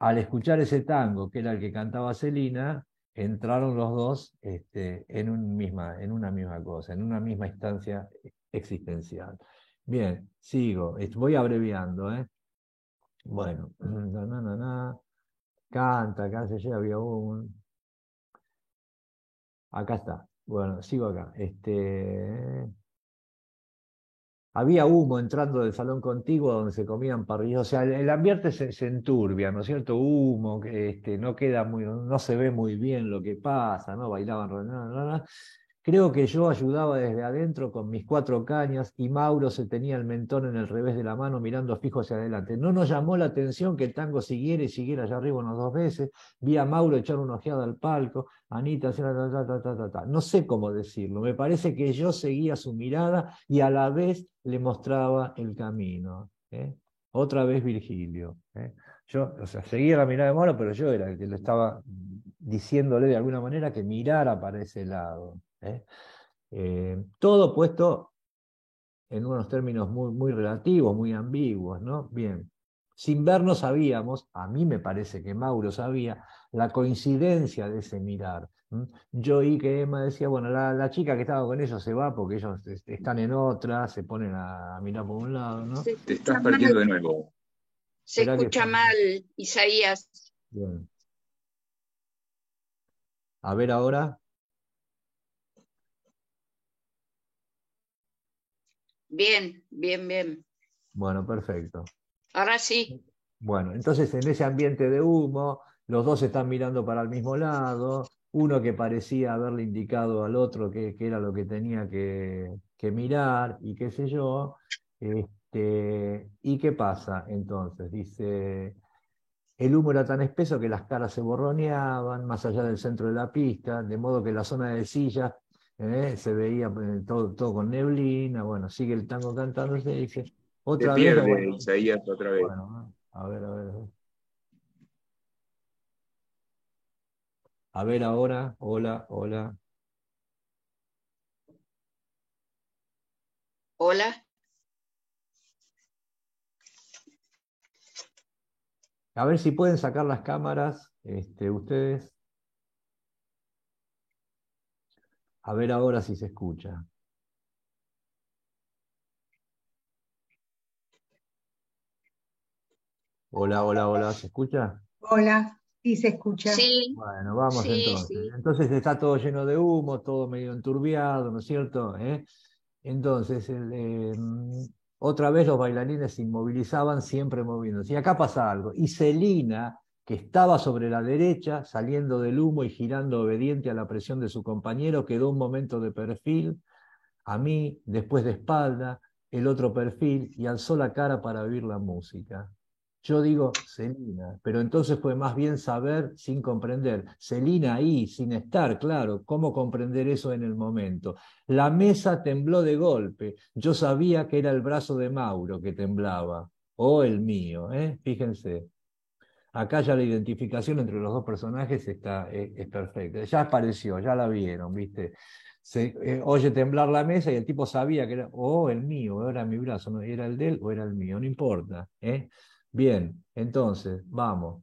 [0.00, 2.85] Al escuchar ese tango, que era el que cantaba Celina,
[3.16, 8.08] entraron los dos este, en, un misma, en una misma cosa, en una misma instancia
[8.52, 9.38] existencial.
[9.84, 12.12] Bien, sigo, voy abreviando.
[12.12, 12.26] ¿eh?
[13.24, 13.72] Bueno,
[15.70, 17.54] canta, acá se llega, había un...
[19.70, 20.28] Acá está.
[20.46, 21.32] Bueno, sigo acá.
[21.36, 22.68] Este,
[24.56, 28.86] había humo entrando del salón contiguo donde se comían parrillas, o sea, el, ambiente se,
[28.86, 29.96] enturbia, ¿no es cierto?
[29.96, 34.08] Humo, este, no queda muy, no se ve muy bien lo que pasa, ¿no?
[34.08, 35.22] Bailaban,
[35.86, 40.02] Creo que yo ayudaba desde adentro con mis cuatro cañas y Mauro se tenía el
[40.02, 42.56] mentón en el revés de la mano mirando fijo hacia adelante.
[42.56, 45.72] No nos llamó la atención que el tango siguiera y siguiera allá arriba unas dos
[45.72, 46.10] veces.
[46.40, 48.92] Vi a Mauro echar una ojeada al palco, Anita,
[50.08, 51.20] no sé cómo decirlo.
[51.20, 56.32] Me parece que yo seguía su mirada y a la vez le mostraba el camino.
[56.50, 56.74] ¿eh?
[57.12, 58.38] Otra vez Virgilio.
[58.56, 58.74] ¿eh?
[59.06, 61.80] Yo, o sea, seguía la mirada de Mauro, pero yo era el que le estaba
[62.40, 65.40] diciéndole de alguna manera que mirara para ese lado.
[65.60, 65.84] ¿Eh?
[66.50, 68.12] Eh, todo puesto
[69.10, 72.08] en unos términos muy, muy relativos, muy ambiguos, ¿no?
[72.10, 72.50] Bien.
[72.94, 78.48] Sin vernos sabíamos, a mí me parece que Mauro sabía, la coincidencia de ese mirar.
[79.12, 82.36] Yo oí que Emma decía, bueno, la, chica que estaba con ellos se va porque
[82.36, 85.82] ellos están en otra, se ponen a, mirar por un lado, ¿no?
[85.82, 87.32] Te estás perdiendo de nuevo.
[88.02, 88.94] Se escucha mal,
[89.36, 90.32] Isaías.
[90.50, 90.88] Bien.
[93.42, 94.18] A ver ahora.
[99.08, 100.44] Bien, bien, bien.
[100.92, 101.84] Bueno, perfecto.
[102.32, 103.04] Ahora sí.
[103.38, 108.06] Bueno, entonces en ese ambiente de humo, los dos están mirando para el mismo lado,
[108.32, 112.58] uno que parecía haberle indicado al otro que, era lo que tenía que,
[112.92, 114.56] mirar y qué sé yo.
[115.00, 117.90] Este, ¿Y qué pasa entonces?
[117.90, 118.74] Dice,
[119.58, 123.14] el humo era tan espeso que las caras se borroneaban más allá del centro de
[123.14, 125.32] la pista, de modo que la zona de sillas
[125.78, 126.16] ¿eh?
[126.16, 130.24] se veía eh, todo, todo con neblina, bueno, sigue el tango cantando, se dice,
[130.64, 131.02] otra vez.
[131.02, 132.42] Pierde, Isaías, otra vez.
[132.42, 133.74] Bueno, a ver, a ver.
[137.72, 139.56] A ver ahora, hola, hola.
[143.78, 144.24] Hola.
[149.14, 152.15] A ver si pueden sacar las cámaras, este, ustedes.
[155.48, 156.84] A ver ahora si se escucha.
[163.30, 164.82] Hola, hola, hola, ¿se escucha?
[164.98, 166.52] Hola, sí se escucha.
[166.52, 166.92] Sí.
[166.96, 168.32] Bueno, vamos entonces.
[168.34, 171.96] Entonces está todo lleno de humo, todo medio enturbiado, ¿no es cierto?
[171.96, 172.24] ¿Eh?
[172.82, 174.50] Entonces, em,
[174.98, 177.92] Otra vez los bailarines se inmovilizaban, siempre moviéndose.
[177.92, 178.72] Y acá pasa algo.
[178.74, 183.88] Y Celina, que estaba sobre la derecha, saliendo del humo y girando obediente a la
[183.88, 186.62] presión de su compañero, quedó un momento de perfil,
[187.24, 189.00] a mí, después de espalda,
[189.32, 192.48] el otro perfil, y alzó la cara para oír la música.
[193.02, 197.04] Yo digo Celina, pero entonces fue más bien saber sin comprender.
[197.18, 201.16] Celina ahí, sin estar, claro, ¿cómo comprender eso en el momento?
[201.48, 203.34] La mesa tembló de golpe.
[203.54, 207.98] Yo sabía que era el brazo de Mauro que temblaba, o el mío, ¿eh?
[208.02, 208.68] fíjense.
[209.56, 213.24] Acá ya la identificación entre los dos personajes está, eh, es, perfecta.
[213.24, 215.14] Ya apareció, ya la vieron, ¿viste?
[215.62, 219.28] Se, eh, oye temblar la mesa y el tipo sabía que era, o el mío,
[219.30, 221.88] era mi brazo, no, era el de él o era el mío, no importa.
[222.02, 222.28] ¿eh?
[222.70, 224.62] Bien, entonces, vamos.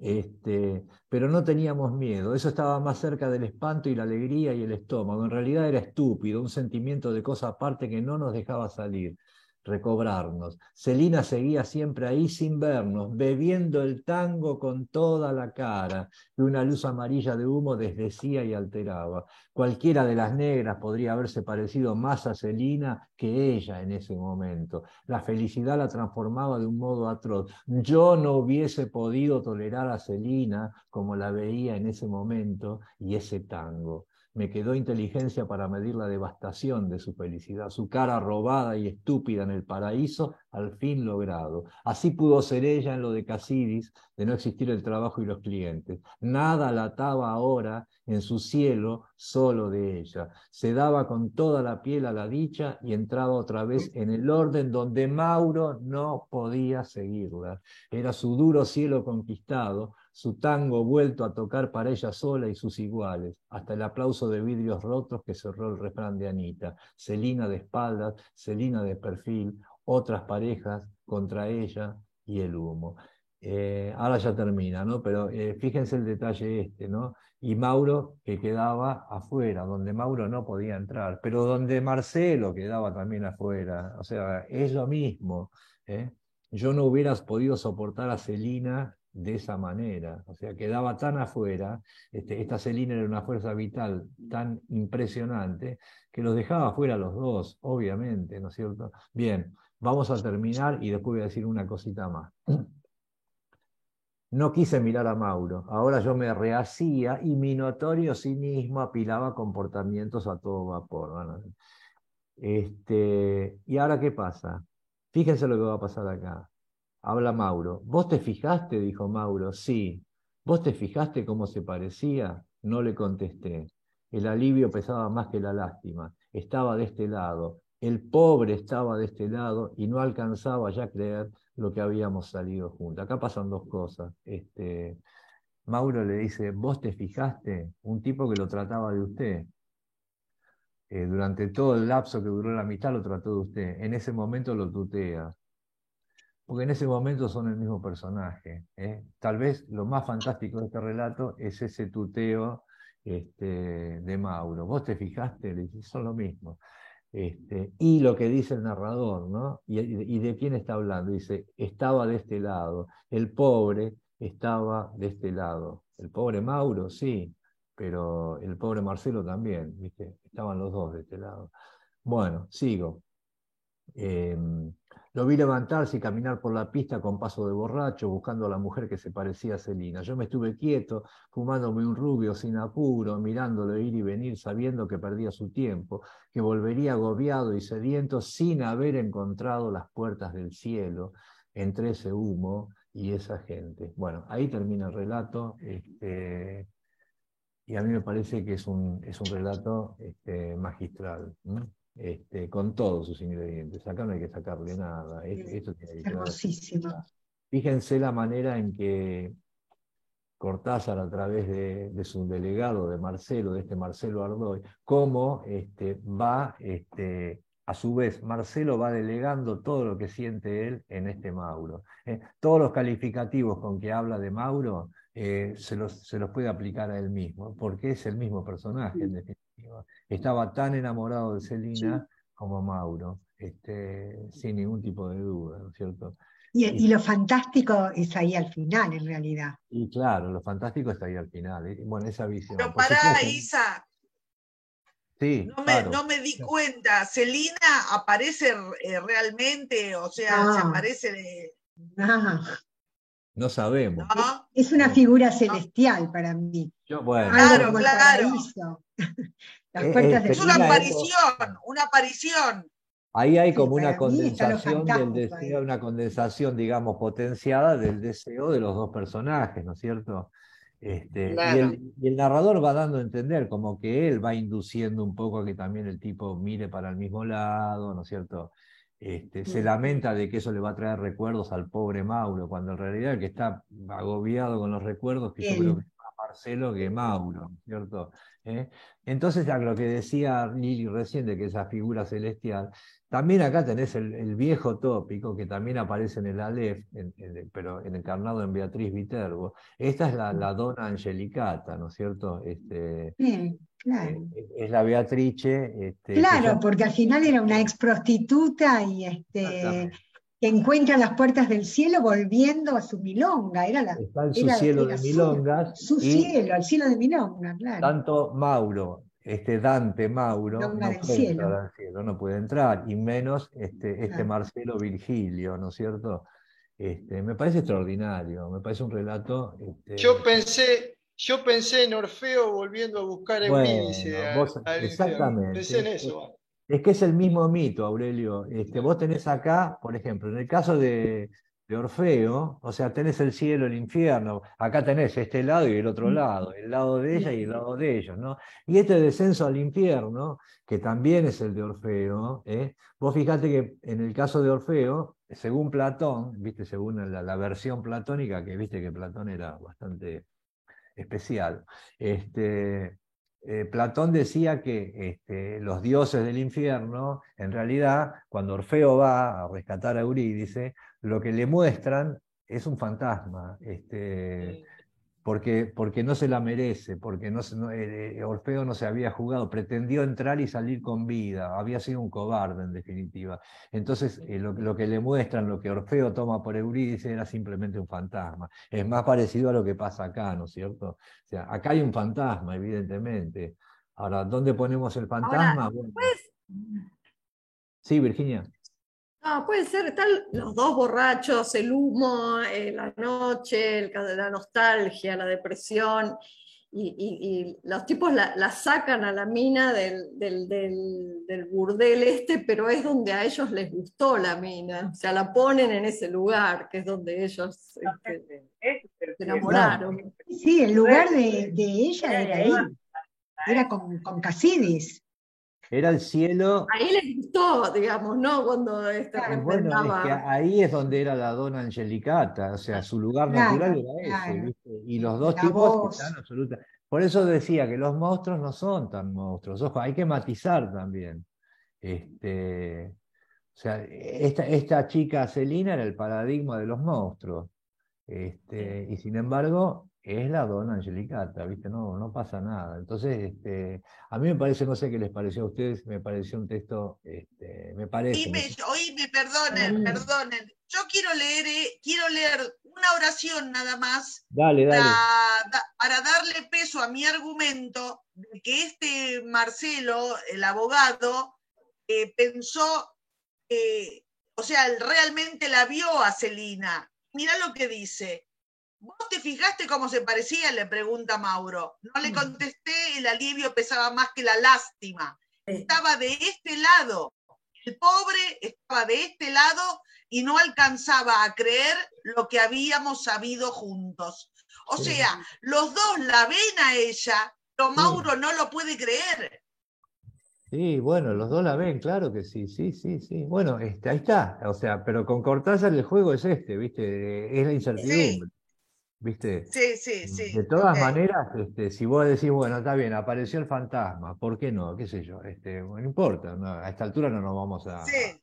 [0.00, 4.62] Este, pero no teníamos miedo, eso estaba más cerca del espanto y la alegría y
[4.62, 5.24] el estómago.
[5.24, 9.16] En realidad era estúpido, un sentimiento de cosa aparte que no nos dejaba salir
[9.64, 10.58] recobrarnos.
[10.74, 16.64] Celina seguía siempre ahí sin vernos, bebiendo el tango con toda la cara, que una
[16.64, 19.26] luz amarilla de humo desdecía y alteraba.
[19.52, 24.84] Cualquiera de las negras podría haberse parecido más a Celina que ella en ese momento.
[25.06, 27.52] La felicidad la transformaba de un modo atroz.
[27.66, 33.40] Yo no hubiese podido tolerar a Celina como la veía en ese momento y ese
[33.40, 38.86] tango me quedó inteligencia para medir la devastación de su felicidad, su cara robada y
[38.86, 41.64] estúpida en el paraíso, al fin logrado.
[41.84, 45.40] Así pudo ser ella en lo de Casidis, de no existir el trabajo y los
[45.40, 46.00] clientes.
[46.20, 50.28] Nada la ataba ahora en su cielo solo de ella.
[50.50, 54.28] Se daba con toda la piel a la dicha y entraba otra vez en el
[54.28, 57.60] orden donde Mauro no podía seguirla.
[57.90, 62.78] Era su duro cielo conquistado, su tango vuelto a tocar para ella sola y sus
[62.78, 67.56] iguales, hasta el aplauso de vidrios rotos que cerró el refrán de Anita, Celina de
[67.56, 72.96] espaldas, Celina de perfil, otras parejas contra ella y el humo.
[73.40, 75.02] Eh, ahora ya termina, ¿no?
[75.02, 77.14] Pero eh, fíjense el detalle este, ¿no?
[77.40, 83.24] Y Mauro que quedaba afuera, donde Mauro no podía entrar, pero donde Marcelo quedaba también
[83.24, 83.96] afuera.
[83.98, 85.50] O sea, es lo mismo.
[85.86, 86.10] ¿eh?
[86.50, 91.80] Yo no hubieras podido soportar a Celina de esa manera, o sea, quedaba tan afuera,
[92.12, 95.78] este, esta Celina era una fuerza vital tan impresionante
[96.12, 98.92] que los dejaba afuera los dos, obviamente, ¿no es cierto?
[99.12, 102.32] Bien, vamos a terminar y después voy a decir una cosita más.
[104.32, 110.28] No quise mirar a Mauro, ahora yo me rehacía y mi notorio cinismo apilaba comportamientos
[110.28, 111.42] a todo vapor.
[112.36, 114.64] Este, ¿Y ahora qué pasa?
[115.10, 116.48] Fíjense lo que va a pasar acá.
[117.02, 117.80] Habla Mauro.
[117.84, 118.78] ¿Vos te fijaste?
[118.78, 119.52] dijo Mauro.
[119.52, 120.04] Sí.
[120.44, 122.44] ¿Vos te fijaste cómo se parecía?
[122.62, 123.68] No le contesté.
[124.10, 126.12] El alivio pesaba más que la lástima.
[126.32, 127.60] Estaba de este lado.
[127.80, 132.28] El pobre estaba de este lado y no alcanzaba ya a creer lo que habíamos
[132.30, 133.04] salido juntos.
[133.04, 134.12] Acá pasan dos cosas.
[134.24, 134.98] Este,
[135.66, 137.72] Mauro le dice, ¿vos te fijaste?
[137.82, 139.46] Un tipo que lo trataba de usted.
[140.90, 143.80] Eh, durante todo el lapso que duró la amistad lo trató de usted.
[143.80, 145.34] En ese momento lo tutea
[146.50, 148.66] porque en ese momento son el mismo personaje.
[148.76, 149.04] ¿eh?
[149.20, 152.64] Tal vez lo más fantástico de este relato es ese tuteo
[153.04, 154.66] este, de Mauro.
[154.66, 156.58] Vos te fijaste, son lo mismo.
[157.12, 159.60] Este, y lo que dice el narrador, ¿no?
[159.68, 161.12] Y, y, de quién está hablando?
[161.12, 165.84] Dice, estaba de este lado, el pobre estaba de este lado.
[165.98, 167.32] El pobre Mauro, sí,
[167.76, 170.16] pero el pobre Marcelo también, ¿viste?
[170.24, 171.52] Estaban los dos de este lado.
[172.02, 173.04] Bueno, sigo.
[173.94, 174.72] Em,
[175.12, 178.58] lo vi levantarse y caminar por la pista con paso de borracho, buscando a la
[178.58, 180.02] mujer que se parecía a Celina.
[180.02, 184.98] Yo me estuve quieto, fumándome un rubio sin apuro, mirándolo ir y venir, sabiendo que
[184.98, 191.12] perdía su tiempo, que volvería agobiado y sediento sin haber encontrado las puertas del cielo
[191.54, 193.92] entre ese humo y esa gente.
[193.96, 195.56] Bueno, ahí termina el relato.
[195.60, 196.68] Este,
[197.66, 201.34] y a mí me parece que es un, es un relato este, magistral
[202.02, 203.86] este, con todos sus ingredientes.
[203.86, 205.24] Acá no hay que sacarle nada.
[205.26, 207.04] Esto tiene Hermosísimo.
[207.50, 209.34] Fíjense la manera en que
[210.38, 216.56] Cortázar, a través de, su delegado, de Marcelo, de este Marcelo Ardoy, cómo este, va,
[216.58, 221.84] este, a su vez, Marcelo va delegando todo lo que siente él en este Mauro.
[222.06, 222.20] ¿eh?
[222.40, 226.90] todos los calificativos con que habla de Mauro eh, se, los, se los puede aplicar
[226.90, 229.49] a él mismo, porque es el mismo personaje, en definitiva.
[230.08, 235.74] Estaba tan enamorado de Celina como Mauro, este, sin ningún tipo de duda, ¿no es
[235.76, 236.16] cierto?
[236.52, 239.54] Y, lo fantástico es ahí al final, en realidad.
[239.68, 241.76] Y claro, lo fantástico está ahí al final.
[241.84, 242.56] Bueno, esa visión.
[242.56, 243.86] Pero pará, Isa.
[245.20, 245.90] Sí, no, me, claro.
[245.90, 247.04] no me di cuenta.
[247.04, 247.54] ¿Celina
[247.92, 249.94] aparece eh, realmente?
[249.94, 250.70] O sea, se No.
[250.70, 251.52] aparece de.
[251.98, 252.40] Ah,
[253.40, 254.06] No sabemos.
[254.14, 254.48] ¿no?
[254.54, 256.70] es una figura celestial para mí.
[256.86, 258.28] Yo, bueno, Claro, claro.
[259.72, 262.66] Las Eh, eh, Es una aparición, una aparición.
[263.14, 265.28] Ahí hay Sí, como una condensación del ahí.
[265.28, 270.30] deseo, una condensación, digamos, potenciada del deseo de los dos personajes, ¿no es cierto?
[270.78, 275.02] Este, y, el, y el narrador va dando a entender como que él va induciendo
[275.02, 278.52] un poco a que también el tipo mire para el mismo lado, ¿no es cierto?
[279.00, 279.64] Este, se Mm.
[279.64, 283.14] lamenta de que eso le va a traer recuerdos al pobre Mauro, cuando en realidad
[283.14, 286.90] el que está agobiado con los recuerdos, que yo creo que es más Marcelo que
[286.90, 288.10] Mauro, ¿no es ¿cierto?
[288.44, 288.68] ¿Eh?
[289.06, 292.70] Entonces, a lo que decía Lili recién de que esa figura celestial,
[293.08, 297.50] también acá tenés el, el viejo tópico que también aparece en el Aleph, en- en-
[297.50, 299.54] pero en- encarnado en Beatriz Viterbo.
[299.78, 302.42] Esta es la, la dona Angelicata, ¿no es cierto?
[302.44, 303.14] Este,
[303.82, 304.26] claro.
[304.34, 305.72] eh, es la Beatrice.
[305.80, 309.90] Este, Claro, ya- porque al final era una ex prostituta y este,
[310.40, 313.66] que encuentra las puertas del cielo volviendo a su milonga.
[313.66, 316.88] Era, la, está en su era- cielo era de milongas su y cielo, el cielo
[316.88, 317.80] de milonga, claro.
[317.80, 321.30] tanto Mauro, este Dante Mauro, no puede cielo.
[321.30, 324.24] entrar al cielo, no puede entrar, y menos este, este Claro.
[324.24, 326.24] Marcelo Virgilio, ¿no es cierto?
[326.78, 329.58] Este, me parece extraordinario, me parece un relato.
[329.68, 334.86] este, Yo pensé, yo pensé en Orfeo volviendo a buscar a Bueno, Eurídice vos- infierno.
[334.86, 335.52] exactamente.
[335.54, 336.36] Pensé en eso.
[336.66, 338.46] Es que es el mismo mito, Aurelio.
[338.46, 341.28] Este, vos tenés acá, por ejemplo, en el caso de,
[341.68, 345.86] de Orfeo, o sea, tenés el cielo, el infierno, acá tenés este lado y el
[345.86, 348.36] otro lado, el lado de ella y el lado de ellos, ¿no?
[348.66, 352.76] Y este descenso al infierno, que también es el de Orfeo, ¿eh?
[352.98, 357.82] Vos fíjate que en el caso de Orfeo, según Platón, viste, según la, la versión
[357.82, 360.24] platónica, que viste que Platón era bastante
[361.00, 361.64] especial,
[361.98, 362.98] este,
[363.42, 369.48] eh, Platón decía que este, los dioses del infierno, en realidad, cuando Orfeo va a
[369.48, 374.64] rescatar a Eurídice, lo que le muestran es un fantasma, este,
[375.22, 378.86] porque, porque no se la merece, porque no, se- no- eh, eh, Orfeo no se
[378.86, 383.40] había jugado, pretendió entrar y salir con vida, había sido un cobarde en definitiva.
[383.70, 387.78] Entonces, eh, lo, lo que le muestran, lo que Orfeo toma por Eurídice era simplemente
[387.78, 388.48] un fantasma.
[388.70, 390.88] Es más parecido a lo que pasa acá, ¿no es cierto?
[390.90, 393.56] O sea, acá hay un fantasma, evidentemente.
[393.96, 395.68] Ahora, ¿dónde ponemos el fantasma?
[395.68, 395.92] Bueno,
[397.80, 398.42] sí, Virginia.
[399.22, 405.16] No, puede ser, están los dos borrachos, el humo, eh, la noche, el la nostalgia,
[405.16, 406.16] la depresión,
[406.72, 411.44] y, y- y los tipos la, la sacan a la mina del, del- del- del
[411.46, 415.70] burdel este, pero es donde a ellos les gustó la mina, o sea, la ponen
[415.72, 418.44] en ese lugar, que es donde ellos este,
[419.18, 420.14] se enamoraron.
[420.28, 422.52] Sí, el lugar de, de ella era ahí.
[423.46, 425.02] Era con, con Casidis.
[425.72, 426.66] Era el cielo.
[426.74, 428.44] Ahí les gustó, digamos, ¿no?
[428.44, 430.02] Cuando este Y bueno, es refrendaba.
[430.02, 433.92] que ahí es donde era la dona Angelicata, o sea, su lugar Claro, natural era
[434.00, 434.42] ese, claro.
[434.46, 434.70] ¿viste?
[434.86, 436.00] Y los dos La tipos voz.
[436.00, 436.58] están absoluta.
[436.88, 439.62] Por eso decía que los monstruos no son tan monstruos.
[439.62, 441.24] Ojo, hay que matizar también.
[441.80, 442.96] Este, o
[443.54, 447.48] sea, esta, esta chica Celina era el paradigma de los monstruos.
[448.08, 451.68] Este, y sin embargo, es la dona Angelicata, ¿viste?
[451.68, 452.78] No, no pasa nada.
[452.78, 456.38] Entonces, este, a mí me parece, no sé qué les pareció a ustedes, me pareció
[456.38, 458.20] un texto, este, me parece.
[458.68, 460.50] Oíme, perdonen, perdonen.
[460.68, 464.80] Yo quiero leer, eh, quiero leer una oración nada más Dale, dale.
[464.80, 471.34] para, da- para darle peso a mi argumento de que este Marcelo, el abogado,
[471.88, 472.94] eh, pensó,
[473.48, 474.04] eh,
[474.36, 476.90] o sea, realmente la vio a Celina.
[477.12, 478.26] Mirá lo que dice.
[478.80, 480.50] ¿Vos te fijaste cómo se parecía?
[480.52, 481.78] Le pregunta Mauro.
[481.82, 485.18] No le contesté, el alivio pesaba más que la lástima.
[485.44, 487.12] Estaba de este lado.
[487.66, 493.52] El pobre estaba de este lado y no alcanzaba a creer lo que habíamos sabido
[493.52, 494.32] juntos.
[494.68, 497.72] O sea, los dos la ven a ella, pero.
[497.72, 499.42] Mauro no lo puede creer.
[500.50, 503.24] Sí, bueno, los dos la ven, claro que sí, sí, sí, sí.
[503.24, 504.40] Bueno, este, ahí está.
[504.46, 507.40] O sea, pero con Cortázar el juego es este, ¿viste?
[507.40, 508.30] Es la incertidumbre,
[509.00, 509.44] ¿viste?
[509.46, 510.36] Sí, sí, sí.
[510.36, 514.52] De todas maneras, este, si vos decís, bueno, está bien, apareció el fantasma, ¿por qué
[514.52, 514.76] no?
[514.76, 515.22] ¿Qué sé yo?
[515.22, 518.20] Este, no importa, no, a esta altura no nos vamos a, Sí.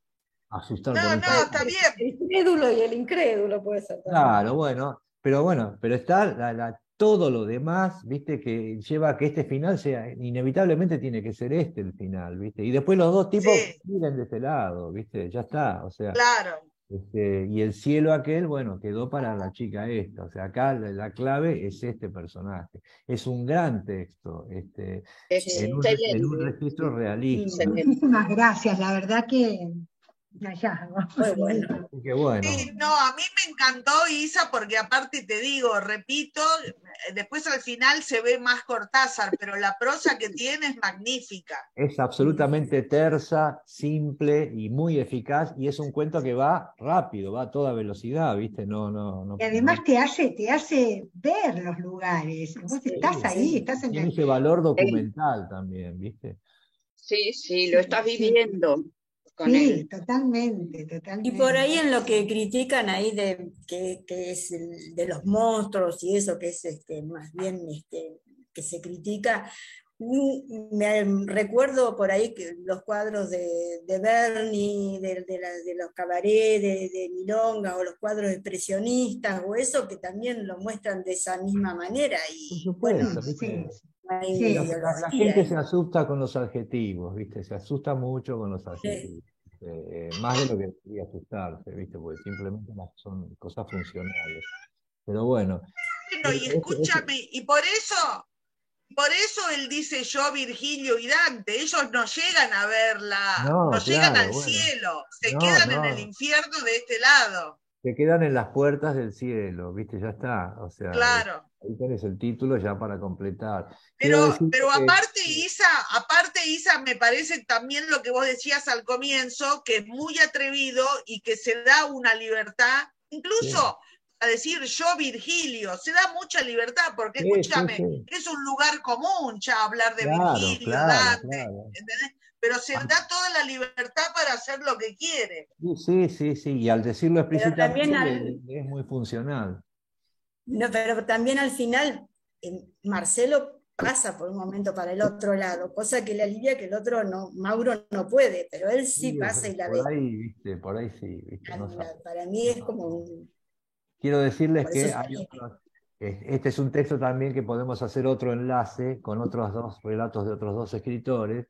[0.52, 1.78] a asustar No, con no, está bien.
[1.98, 3.98] El incrédulo y el incrédulo puede ser.
[4.04, 4.24] también.
[4.24, 9.18] Claro, bueno, pero bueno, pero está la- la- todo lo demás, viste, que lleva a
[9.18, 13.14] que este final sea, inevitablemente tiene que ser este el final, viste, y después los
[13.14, 13.80] dos tipos Sí.
[13.84, 16.58] miren de este lado, viste, ya está, o sea, Claro.
[16.90, 20.24] Este, y el cielo aquel, bueno, quedó para la chica esta.
[20.24, 22.80] O sea, acá la, clave es este personaje.
[23.06, 27.68] Es un gran texto, este, en, un, en, un, registro realista.
[27.68, 29.70] Muchísimas gracias, la verdad que
[30.40, 31.90] muy bueno.
[32.04, 32.50] Qué bueno.
[32.76, 36.42] no, a mí me encantó Isa porque aparte te digo, repito,
[37.14, 41.58] después al final se ve más Cortázar, pero la prosa que tiene es magnífica.
[41.76, 47.44] Es absolutamente tersa, simple y muy eficaz y es un cuento que va rápido, va
[47.44, 48.66] a toda velocidad, ¿viste?
[48.66, 49.38] No, no, no.
[49.40, 52.56] Y además te hace, te hace ver los lugares.
[52.62, 56.38] Vos estás ahí, estás en Tiene ese valor documental también, ¿viste?
[56.94, 58.84] Sí, sí, lo estás viviendo
[59.46, 61.30] sí, totalmente, totalmente.
[61.30, 66.16] Y por ahí en lo que critican ahí de que, es de los monstruos y
[66.16, 68.20] eso que es este, más bien este,
[68.54, 69.52] que se critica,
[70.00, 77.10] me recuerdo por ahí que los cuadros de, de Bernie, de, de, los cabarets de,
[77.14, 82.20] Milonga, o los cuadros expresionistas, o eso, que también lo muestran de esa misma manera.
[82.32, 83.10] Y, bueno,
[84.10, 87.44] la, gente se asusta con los adjetivos, ¿viste?
[87.44, 89.24] Se asusta mucho con los adjetivos.
[89.62, 91.98] Eh, más de lo que debería asustarse, ¿viste?
[91.98, 94.46] Porque simplemente son cosas funcionales.
[95.06, 95.62] Pero bueno.
[96.34, 98.28] y escúchame, y por eso,
[98.96, 104.16] por eso él dice yo, Virgilio y Dante, ellos no llegan a verla, no, llegan
[104.16, 107.60] al cielo, se quedan en el infierno de este lado.
[107.88, 109.98] Se quedan en las puertas del cielo, ¿viste?
[109.98, 110.56] Ya está.
[110.60, 111.46] O sea, claro.
[111.64, 113.70] Ahí tenés el título ya para completar.
[113.98, 119.64] Pero, pero aparte, Isa, aparte, Isa, me parece también lo que vos decías al comienzo,
[119.64, 123.78] que es muy atrevido y que se da una libertad, incluso
[124.20, 129.64] a decir yo, Virgilio, se da mucha libertad, porque escúchame, es un lugar común ya
[129.64, 131.48] hablar de Virgilio, Dante,
[132.40, 135.50] pero se da toda la libertad para hacer lo que quiere.
[135.76, 139.62] Sí, sí, sí, y al decirlo explícitamente es muy funcional.
[140.46, 142.08] No, pero también al final
[142.42, 146.66] eh, Marcelo pasa por un momento para el otro lado, cosa que le alivia que
[146.66, 149.78] el otro no, Mauro no puede, pero él sí, pasa y la ve.
[149.78, 151.22] Por ahí, viste, por ahí sí.
[152.04, 153.32] para, mí es como un...
[154.00, 154.94] Quiero decirles que
[156.00, 160.32] este es un texto también que podemos hacer otro enlace con otros dos relatos de
[160.32, 161.48] otros dos escritores,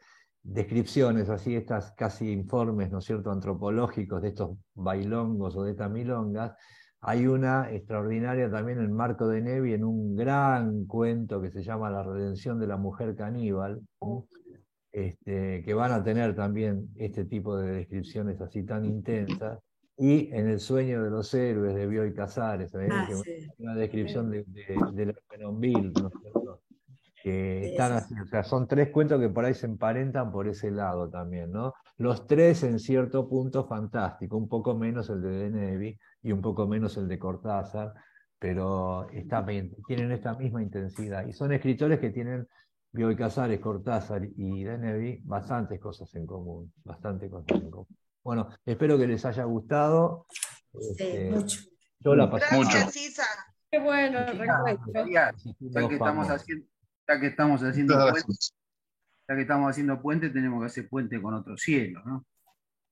[0.48, 5.92] descripciones así, estas casi informes, ¿no es cierto?, antropológicos de estos bailongos o de estas
[5.92, 6.54] milongas,
[7.02, 11.92] hay una extraordinaria también en Marco de Nevi, en un gran cuento que se llama
[11.92, 13.82] La redención de la mujer caníbal,
[14.92, 19.60] este, que van a tener también este tipo de descripciones así tan intensas.
[19.98, 23.08] Y en El sueño de los héroes de Bioy Casares, ah,
[23.58, 24.46] una descripción de,
[24.94, 26.10] de, la Penonville, ¿no
[27.28, 30.72] que están así, o sea, son tres cuentos que por ahí se emparentan por ese
[30.72, 31.74] lado también, ¿no?
[31.98, 36.42] Los tres en cierto punto fantástico, un poco menos el de De Nevi, y un
[36.42, 37.94] poco menos el de Cortázar,
[38.40, 41.28] pero está, tienen esta misma intensidad.
[41.28, 42.48] Y son escritores que tienen,
[42.94, 47.98] Bioy Casares, Cortázar y Denevi, bastantes cosas en común, bastante cosas en común.
[48.24, 50.28] Bueno, espero que les haya gustado.
[50.72, 51.60] Sí, este, mucho.
[52.00, 53.20] Yo la pasé Gracias,
[53.70, 54.18] Qué bueno,
[55.12, 56.66] ya, que estamos haciendo,
[57.08, 58.34] ya que estamos haciendo puente,
[59.28, 62.26] ya que estamos haciendo puente, tenemos que hacer puente con otro cielo, ¿no?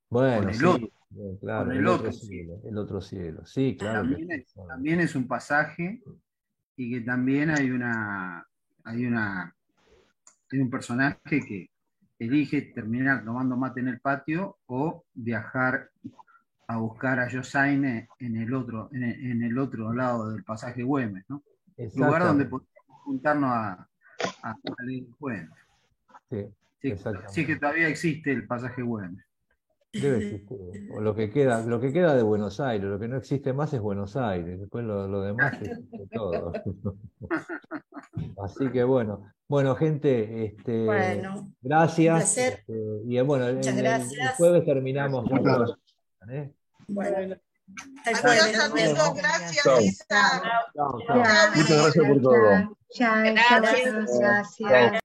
[0.09, 0.91] Bueno, sí
[1.39, 4.07] claro, el, otro, cielo, el otro cielo, sí, claro.
[4.67, 6.01] También, es, un pasaje
[6.75, 8.45] y que también hay una,
[8.83, 9.55] hay una,
[10.51, 11.69] hay un personaje que
[12.19, 15.89] elige terminar tomando mate en el patio o viajar
[16.67, 21.43] a buscar a Josaine en el otro, en el, otro lado del pasaje Güemes, ¿no?
[21.95, 22.71] Lugar donde podemos
[23.03, 23.87] juntarnos a,
[24.43, 25.49] a, leer el
[26.81, 26.93] Sí,
[27.29, 29.23] sí, que todavía existe el pasaje Güemes.
[29.93, 30.57] Debe existir.
[30.93, 33.73] O lo que queda, lo que queda de Buenos Aires, lo que no existe más
[33.73, 35.79] es Buenos Aires, después lo, demás es
[36.11, 36.51] todo.
[38.43, 40.85] Así que bueno, bueno, gente, este,
[41.61, 42.37] gracias.
[42.37, 42.73] Este,
[43.05, 43.61] y bueno, el,
[44.37, 45.29] jueves terminamos.
[46.29, 46.51] ¿eh?
[46.87, 47.35] Bueno.
[48.05, 50.07] Adiós, amigos, gracias,
[51.55, 52.77] Muchas gracias por todo.
[53.61, 54.59] Gracias.